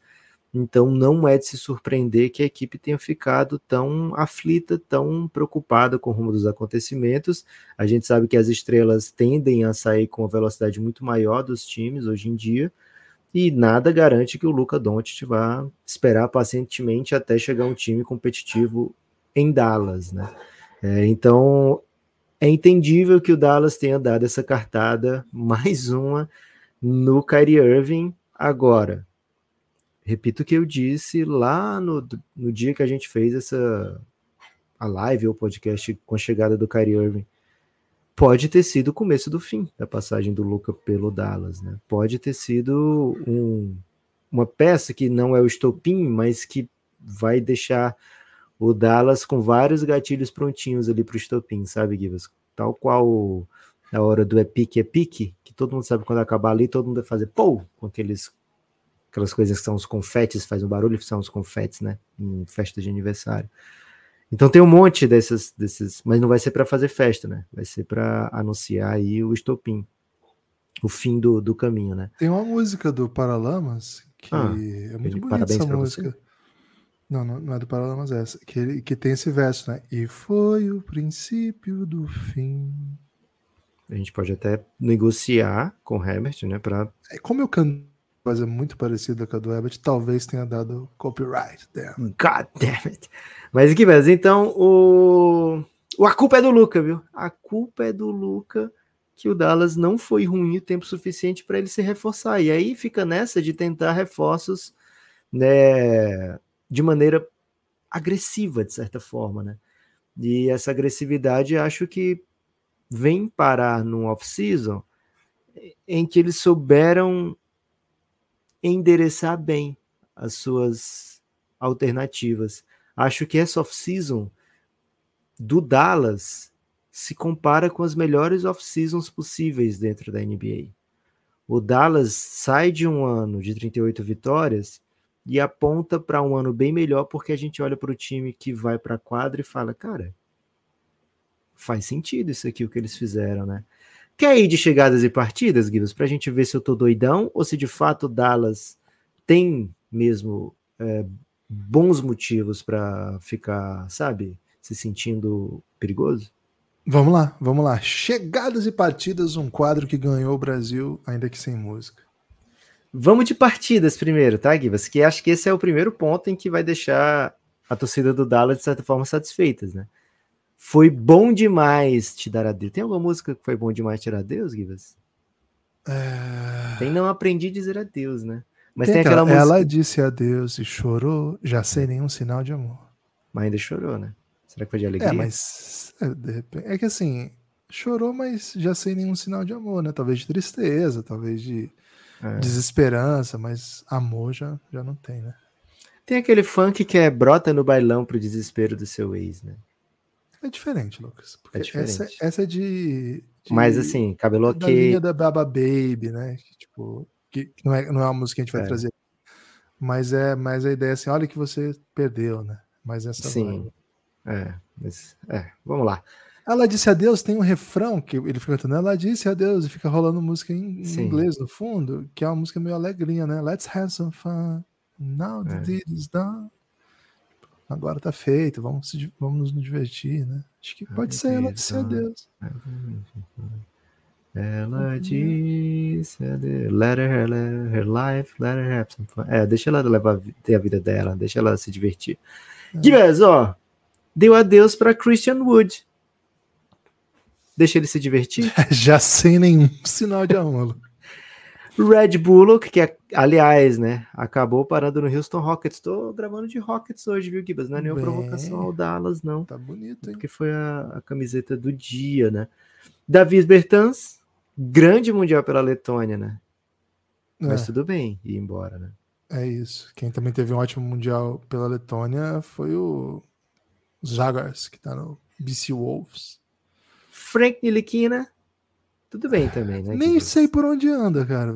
Então 0.53 0.91
não 0.91 1.25
é 1.25 1.37
de 1.37 1.45
se 1.45 1.57
surpreender 1.57 2.29
que 2.29 2.43
a 2.43 2.45
equipe 2.45 2.77
tenha 2.77 2.99
ficado 2.99 3.57
tão 3.57 4.13
aflita, 4.15 4.77
tão 4.77 5.27
preocupada 5.27 5.97
com 5.97 6.09
o 6.09 6.13
rumo 6.13 6.31
dos 6.31 6.45
acontecimentos. 6.45 7.45
A 7.77 7.85
gente 7.85 8.05
sabe 8.05 8.27
que 8.27 8.35
as 8.35 8.49
estrelas 8.49 9.11
tendem 9.11 9.63
a 9.63 9.73
sair 9.73 10.07
com 10.07 10.23
uma 10.23 10.27
velocidade 10.27 10.79
muito 10.81 11.05
maior 11.05 11.41
dos 11.41 11.65
times 11.65 12.05
hoje 12.05 12.29
em 12.29 12.35
dia, 12.35 12.71
e 13.33 13.49
nada 13.49 13.93
garante 13.93 14.37
que 14.37 14.45
o 14.45 14.51
Luca 14.51 14.77
Doncic 14.77 15.25
vá 15.25 15.65
esperar 15.85 16.27
pacientemente 16.27 17.15
até 17.15 17.37
chegar 17.37 17.65
um 17.65 17.73
time 17.73 18.03
competitivo 18.03 18.93
em 19.33 19.53
Dallas, 19.53 20.11
né? 20.11 20.35
É, 20.83 21.05
então 21.05 21.81
é 22.41 22.49
entendível 22.49 23.21
que 23.21 23.31
o 23.31 23.37
Dallas 23.37 23.77
tenha 23.77 23.97
dado 23.97 24.25
essa 24.25 24.43
cartada, 24.43 25.25
mais 25.31 25.89
uma, 25.89 26.29
no 26.81 27.23
Kyrie 27.23 27.57
Irving 27.57 28.13
agora 28.35 29.07
repito 30.11 30.43
o 30.43 30.45
que 30.45 30.55
eu 30.55 30.65
disse 30.65 31.23
lá 31.23 31.79
no, 31.79 32.05
no 32.35 32.51
dia 32.51 32.73
que 32.73 32.83
a 32.83 32.87
gente 32.87 33.07
fez 33.07 33.33
essa 33.33 34.01
a 34.77 34.87
live 34.87 35.27
ou 35.27 35.33
podcast 35.33 35.97
com 36.05 36.15
a 36.15 36.17
chegada 36.17 36.57
do 36.57 36.67
Kyrie 36.67 36.95
Irving. 36.95 37.25
Pode 38.15 38.49
ter 38.49 38.63
sido 38.63 38.89
o 38.89 38.93
começo 38.93 39.29
do 39.29 39.39
fim 39.39 39.69
da 39.77 39.87
passagem 39.87 40.33
do 40.33 40.43
Luca 40.43 40.73
pelo 40.73 41.09
Dallas, 41.09 41.61
né? 41.61 41.77
Pode 41.87 42.19
ter 42.19 42.33
sido 42.33 43.15
um, 43.25 43.75
uma 44.31 44.45
peça 44.45 44.93
que 44.93 45.07
não 45.07 45.35
é 45.35 45.41
o 45.41 45.45
estopim, 45.45 46.07
mas 46.07 46.45
que 46.45 46.69
vai 46.99 47.39
deixar 47.39 47.95
o 48.59 48.73
Dallas 48.73 49.23
com 49.23 49.39
vários 49.39 49.83
gatilhos 49.83 50.29
prontinhos 50.29 50.89
ali 50.89 51.03
para 51.03 51.13
o 51.13 51.17
estopim, 51.17 51.65
sabe, 51.65 51.97
Givas? 51.97 52.29
Tal 52.55 52.73
qual 52.73 53.47
a 53.93 54.01
hora 54.01 54.25
do 54.25 54.37
é 54.37 54.43
pique, 54.43 54.79
é 54.79 54.83
pique, 54.83 55.33
que 55.43 55.53
todo 55.53 55.73
mundo 55.73 55.85
sabe 55.85 56.03
quando 56.03 56.19
acabar 56.19 56.51
ali, 56.51 56.67
todo 56.67 56.87
mundo 56.87 56.97
vai 56.97 57.05
fazer 57.05 57.27
pou 57.27 57.65
com 57.77 57.85
aqueles 57.85 58.31
aquelas 59.11 59.33
coisas 59.33 59.59
que 59.59 59.65
são 59.65 59.75
os 59.75 59.85
confetes, 59.85 60.45
faz 60.45 60.63
um 60.63 60.67
barulho, 60.67 60.99
são 61.01 61.19
os 61.19 61.29
confetes, 61.29 61.81
né? 61.81 61.99
Em 62.17 62.45
festa 62.45 62.81
de 62.81 62.89
aniversário. 62.89 63.49
Então 64.31 64.49
tem 64.49 64.61
um 64.61 64.67
monte 64.67 65.05
desses, 65.05 65.53
desses 65.57 66.01
mas 66.05 66.21
não 66.21 66.29
vai 66.29 66.39
ser 66.39 66.51
para 66.51 66.65
fazer 66.65 66.87
festa, 66.87 67.27
né? 67.27 67.45
Vai 67.51 67.65
ser 67.65 67.83
para 67.83 68.29
anunciar 68.31 68.93
aí 68.93 69.21
o 69.21 69.33
estopim, 69.33 69.85
o 70.81 70.87
fim 70.87 71.19
do, 71.19 71.41
do 71.41 71.53
caminho, 71.53 71.93
né? 71.93 72.09
Tem 72.17 72.29
uma 72.29 72.43
música 72.43 72.91
do 72.91 73.09
Paralamas 73.09 74.07
que 74.17 74.33
ah, 74.33 74.55
é 74.93 74.97
muito 74.97 75.19
bonita 75.19 75.43
essa 75.43 75.65
música. 75.65 76.11
Você? 76.11 76.17
Não, 77.09 77.25
não, 77.25 77.53
é 77.53 77.59
do 77.59 77.67
Paralamas 77.67 78.09
essa, 78.13 78.39
que, 78.39 78.81
que 78.81 78.95
tem 78.95 79.11
esse 79.11 79.29
verso, 79.29 79.69
né? 79.69 79.83
E 79.91 80.07
foi 80.07 80.71
o 80.71 80.81
princípio 80.81 81.85
do 81.85 82.07
fim. 82.07 82.73
A 83.89 83.95
gente 83.95 84.13
pode 84.13 84.31
até 84.31 84.65
negociar 84.79 85.75
com 85.83 85.97
o 85.97 86.05
Herbert, 86.05 86.37
né? 86.43 86.57
Pra... 86.57 86.89
É, 87.11 87.19
como 87.19 87.41
eu 87.41 87.49
canto 87.49 87.90
coisa 88.23 88.45
muito 88.45 88.77
parecida 88.77 89.25
com 89.25 89.35
a 89.35 89.39
do 89.39 89.51
Abbott, 89.51 89.79
talvez 89.79 90.25
tenha 90.25 90.45
dado 90.45 90.89
copyright. 90.97 91.67
God 91.97 92.47
damn 92.59 92.81
it. 92.85 93.09
Mas 93.51 93.73
que 93.73 93.85
beleza. 93.85 94.11
Então, 94.11 94.53
o... 94.55 95.63
o. 95.97 96.05
A 96.05 96.13
culpa 96.13 96.37
é 96.37 96.41
do 96.41 96.51
Luca, 96.51 96.81
viu? 96.81 97.01
A 97.13 97.29
culpa 97.29 97.85
é 97.85 97.93
do 97.93 98.09
Luca 98.09 98.71
que 99.15 99.29
o 99.29 99.35
Dallas 99.35 99.75
não 99.75 99.99
foi 99.99 100.25
ruim 100.25 100.57
o 100.57 100.61
tempo 100.61 100.83
suficiente 100.83 101.43
para 101.43 101.59
ele 101.59 101.67
se 101.67 101.81
reforçar. 101.81 102.41
E 102.41 102.49
aí 102.49 102.73
fica 102.73 103.05
nessa 103.05 103.39
de 103.39 103.53
tentar 103.53 103.91
reforços 103.91 104.73
né, 105.31 106.39
de 106.67 106.81
maneira 106.81 107.27
agressiva, 107.89 108.65
de 108.65 108.73
certa 108.73 108.99
forma, 108.99 109.43
né? 109.43 109.57
E 110.17 110.49
essa 110.49 110.71
agressividade 110.71 111.55
acho 111.55 111.87
que 111.87 112.23
vem 112.89 113.29
parar 113.29 113.85
no 113.85 114.05
off-season 114.05 114.83
em 115.87 116.05
que 116.05 116.19
eles 116.19 116.37
souberam 116.37 117.37
endereçar 118.63 119.37
bem 119.37 119.77
as 120.15 120.35
suas 120.35 121.21
alternativas. 121.59 122.63
Acho 122.95 123.25
que 123.25 123.37
essa 123.37 123.61
off-season 123.61 124.29
do 125.39 125.59
Dallas 125.59 126.51
se 126.91 127.15
compara 127.15 127.69
com 127.69 127.83
as 127.83 127.95
melhores 127.95 128.45
off-seasons 128.45 129.09
possíveis 129.09 129.79
dentro 129.79 130.11
da 130.11 130.19
NBA. 130.19 130.69
O 131.47 131.59
Dallas 131.59 132.13
sai 132.13 132.71
de 132.71 132.87
um 132.87 133.05
ano 133.05 133.41
de 133.41 133.55
38 133.55 134.03
vitórias 134.03 134.81
e 135.25 135.39
aponta 135.39 135.99
para 135.99 136.21
um 136.21 136.35
ano 136.35 136.53
bem 136.53 136.71
melhor 136.71 137.05
porque 137.05 137.31
a 137.31 137.37
gente 137.37 137.61
olha 137.61 137.77
para 137.77 137.91
o 137.91 137.95
time 137.95 138.33
que 138.33 138.53
vai 138.53 138.77
para 138.77 138.95
a 138.95 138.99
quadra 138.99 139.41
e 139.41 139.43
fala, 139.43 139.73
cara, 139.73 140.13
faz 141.55 141.85
sentido 141.85 142.31
isso 142.31 142.47
aqui 142.47 142.63
o 142.63 142.69
que 142.69 142.79
eles 142.79 142.97
fizeram, 142.97 143.45
né? 143.45 143.63
Quer 144.21 144.37
ir 144.37 144.47
de 144.47 144.55
chegadas 144.55 145.03
e 145.03 145.09
partidas, 145.09 145.67
Guilherme, 145.67 145.95
para 145.95 146.05
a 146.05 146.07
gente 146.07 146.29
ver 146.29 146.45
se 146.45 146.55
eu 146.55 146.61
tô 146.61 146.75
doidão 146.75 147.31
ou 147.33 147.43
se 147.43 147.57
de 147.57 147.65
fato 147.65 148.07
Dallas 148.07 148.77
tem 149.25 149.73
mesmo 149.91 150.55
é, 150.77 151.03
bons 151.49 152.01
motivos 152.01 152.61
para 152.61 153.17
ficar, 153.19 153.89
sabe, 153.89 154.37
se 154.61 154.75
sentindo 154.75 155.63
perigoso? 155.79 156.31
Vamos 156.85 157.11
lá, 157.11 157.35
vamos 157.41 157.65
lá. 157.65 157.79
Chegadas 157.79 158.67
e 158.67 158.71
partidas, 158.71 159.37
um 159.37 159.49
quadro 159.49 159.87
que 159.87 159.97
ganhou 159.97 160.35
o 160.35 160.37
Brasil, 160.37 161.01
ainda 161.03 161.27
que 161.27 161.39
sem 161.39 161.55
música. 161.55 162.03
Vamos 162.93 163.25
de 163.25 163.33
partidas 163.33 163.97
primeiro, 163.97 164.37
tá, 164.37 164.55
Givas? 164.55 164.87
Que 164.87 165.01
acho 165.01 165.23
que 165.23 165.31
esse 165.31 165.49
é 165.49 165.53
o 165.53 165.57
primeiro 165.57 165.91
ponto 165.91 166.29
em 166.29 166.35
que 166.35 166.47
vai 166.47 166.61
deixar 166.61 167.33
a 167.67 167.75
torcida 167.75 168.13
do 168.13 168.23
Dallas, 168.23 168.59
de 168.59 168.63
certa 168.65 168.83
forma, 168.83 169.03
satisfeitas, 169.03 169.73
né? 169.73 169.87
Foi 170.63 170.91
bom 170.91 171.33
demais 171.33 172.15
te 172.15 172.29
dar 172.29 172.45
adeus. 172.45 172.71
Tem 172.71 172.83
alguma 172.83 172.99
música 172.99 173.33
que 173.33 173.43
foi 173.43 173.57
bom 173.57 173.73
demais 173.73 173.99
te 173.99 174.11
dar 174.11 174.19
adeus, 174.19 174.53
Givas? 174.53 174.95
É... 175.87 176.77
Tem 176.77 176.91
Não 176.91 177.07
Aprendi 177.07 177.47
a 177.47 177.51
Dizer 177.51 177.79
Adeus, 177.79 178.23
né? 178.23 178.43
Mas 178.75 178.85
tem, 178.85 178.93
tem 178.93 179.01
aquela, 179.01 179.23
aquela 179.23 179.39
música... 179.39 179.55
Ela 179.55 179.65
disse 179.65 179.99
adeus 179.99 180.59
e 180.59 180.63
chorou, 180.63 181.39
já 181.43 181.63
sem 181.63 181.87
nenhum 181.87 182.07
sinal 182.07 182.43
de 182.43 182.53
amor. 182.53 182.77
Mas 183.33 183.45
ainda 183.45 183.57
chorou, 183.57 183.97
né? 183.97 184.13
Será 184.47 184.65
que 184.65 184.69
foi 184.69 184.79
de 184.79 184.85
alegria? 184.85 185.09
É, 185.09 185.11
mas 185.11 185.95
é, 185.99 186.31
repente, 186.31 186.67
é 186.67 186.77
que 186.77 186.85
assim, 186.85 187.31
chorou, 187.67 188.13
mas 188.13 188.53
já 188.55 188.75
sem 188.75 188.93
nenhum 188.93 189.15
sinal 189.15 189.43
de 189.43 189.53
amor, 189.53 189.81
né? 189.81 189.91
Talvez 189.91 190.19
de 190.19 190.27
tristeza, 190.27 191.01
talvez 191.01 191.41
de 191.41 191.71
é. 192.21 192.37
desesperança, 192.37 193.35
mas 193.35 193.83
amor 193.87 194.31
já, 194.31 194.59
já 194.71 194.83
não 194.83 194.93
tem, 194.93 195.23
né? 195.23 195.33
Tem 196.05 196.19
aquele 196.19 196.43
funk 196.43 196.85
que 196.85 196.99
é 196.99 197.09
brota 197.09 197.51
no 197.51 197.63
bailão 197.63 198.05
pro 198.05 198.19
desespero 198.19 198.77
do 198.77 198.85
seu 198.85 199.15
ex, 199.15 199.41
né? 199.41 199.55
É 200.43 200.49
diferente, 200.49 201.01
Lucas. 201.01 201.37
Porque 201.41 201.59
é 201.59 201.61
diferente. 201.61 201.89
Essa, 201.89 202.07
essa 202.19 202.43
é 202.43 202.45
de, 202.45 203.23
de, 203.43 203.53
Mas 203.53 203.77
assim, 203.77 204.15
cabelo. 204.15 204.53
Da 204.53 204.67
linha 204.67 204.99
da 204.99 205.13
Baba 205.13 205.45
Baby, 205.45 206.11
né? 206.11 206.35
Que, 206.35 206.57
tipo, 206.57 207.07
que, 207.29 207.45
que, 207.45 207.65
não, 207.65 207.73
é, 207.73 207.91
não 207.91 208.01
é 208.01 208.05
uma 208.05 208.13
música 208.13 208.35
que 208.35 208.41
a 208.41 208.45
gente 208.45 208.53
vai 208.53 208.63
é. 208.63 208.67
trazer. 208.67 208.91
Mas 209.79 210.13
é 210.13 210.35
mas 210.35 210.65
a 210.65 210.71
ideia 210.71 210.91
é 210.91 210.93
assim, 210.93 211.09
olha 211.09 211.27
que 211.27 211.37
você 211.37 211.75
perdeu, 211.93 212.43
né? 212.43 212.59
Mas 212.83 213.05
essa 213.05 213.29
Sim. 213.29 213.71
É, 214.25 214.53
mas, 214.77 215.15
é, 215.29 215.51
vamos 215.65 215.85
lá. 215.85 216.03
Ela 216.47 216.67
disse 216.67 216.89
adeus, 216.89 217.21
tem 217.21 217.35
um 217.35 217.41
refrão 217.41 218.01
que 218.01 218.17
ele 218.17 218.39
fica 218.39 218.57
cantando, 218.57 218.75
ela 218.75 218.97
disse 218.97 219.29
adeus, 219.29 219.65
e 219.65 219.69
fica 219.69 219.89
rolando 219.89 220.21
música 220.21 220.51
em, 220.51 220.81
em 220.81 221.01
inglês 221.01 221.37
no 221.37 221.47
fundo, 221.47 222.09
que 222.15 222.23
é 222.23 222.27
uma 222.27 222.35
música 222.35 222.59
meio 222.59 222.75
alegrinha, 222.75 223.27
né? 223.27 223.41
Let's 223.41 223.67
have 223.75 223.91
some 223.91 224.11
fun. 224.11 224.63
Now 224.99 225.43
the 225.43 225.55
é. 225.55 225.59
deed 225.61 225.83
is 225.87 226.07
done 226.07 226.49
agora 227.71 227.99
tá 227.99 228.11
feito, 228.11 228.61
vamos, 228.61 228.91
vamos 229.19 229.51
nos 229.51 229.63
divertir, 229.63 230.25
né? 230.25 230.43
Acho 230.61 230.75
que 230.75 230.85
pode 230.85 231.15
ser 231.15 231.33
ela 231.33 231.51
disse 231.51 231.75
adeus. 231.75 232.27
Ela 234.33 234.99
disse 234.99 236.23
adeus. 236.23 236.71
Let 236.71 236.99
her 236.99 237.29
live 237.29 237.75
her 237.75 237.85
life, 237.85 238.33
let 238.39 238.55
her 238.55 238.79
have 238.79 238.93
some 238.95 239.07
fun. 239.07 239.25
É, 239.27 239.45
deixa 239.45 239.69
ela 239.69 239.81
levar, 239.81 240.19
ter 240.43 240.55
a 240.55 240.59
vida 240.59 240.79
dela, 240.79 241.15
deixa 241.15 241.39
ela 241.39 241.57
se 241.57 241.71
divertir. 241.71 242.17
É. 242.73 243.23
ó, 243.23 243.53
deu 244.15 244.33
adeus 244.33 244.75
para 244.75 244.93
Christian 244.93 245.43
Wood. 245.43 245.85
Deixa 247.55 247.77
ele 247.77 247.87
se 247.87 247.99
divertir. 247.99 248.51
Já 248.71 248.99
sem 248.99 249.39
nenhum 249.39 249.69
sinal 249.83 250.25
de 250.25 250.35
amor. 250.35 250.75
Red 251.87 252.17
Bullock, 252.17 252.69
que 252.69 252.81
é, 252.81 252.97
aliás, 253.13 253.77
né, 253.77 254.07
acabou 254.13 254.65
parando 254.65 255.01
no 255.01 255.07
Houston 255.07 255.39
Rockets. 255.39 255.77
Estou 255.77 256.13
gravando 256.13 256.47
de 256.47 256.59
Rockets 256.59 257.07
hoje, 257.07 257.29
viu, 257.29 257.45
Gibas? 257.45 257.69
Não 257.69 257.77
é 257.77 257.81
nenhuma 257.81 258.01
Bem, 258.01 258.11
provocação 258.11 258.59
ao 258.59 258.73
Dallas, 258.73 259.21
não. 259.21 259.45
Tá 259.45 259.57
bonito, 259.57 260.09
hein? 260.09 260.13
Porque 260.13 260.27
foi 260.27 260.51
a, 260.51 260.91
a 260.95 261.01
camiseta 261.01 261.55
do 261.55 261.71
dia, 261.71 262.31
né? 262.31 262.47
Davi 263.07 263.41
Bertans, 263.43 264.19
grande 264.57 265.11
mundial 265.11 265.43
pela 265.43 265.61
Letônia, 265.61 266.17
né? 266.17 266.39
É. 267.39 267.45
Mas 267.45 267.65
tudo 267.65 267.83
bem 267.83 268.19
ir 268.23 268.37
embora, 268.37 268.77
né? 268.77 268.91
É 269.29 269.47
isso. 269.47 269.91
Quem 269.95 270.11
também 270.11 270.33
teve 270.33 270.53
um 270.53 270.57
ótimo 270.57 270.85
mundial 270.85 271.41
pela 271.47 271.67
Letônia 271.67 272.41
foi 272.41 272.75
o 272.75 273.23
Jaguars, 274.03 274.67
que 274.67 274.77
tá 274.77 274.93
no 274.93 275.17
BC 275.39 275.73
Wolves. 275.73 276.39
Frank 277.09 277.59
Nilikina, 277.63 278.27
tudo 279.11 279.27
bem 279.27 279.49
também, 279.49 279.83
né? 279.83 279.93
Nem 279.93 280.21
sei 280.21 280.47
por 280.47 280.63
onde 280.63 280.87
anda, 280.87 281.25
cara. 281.25 281.53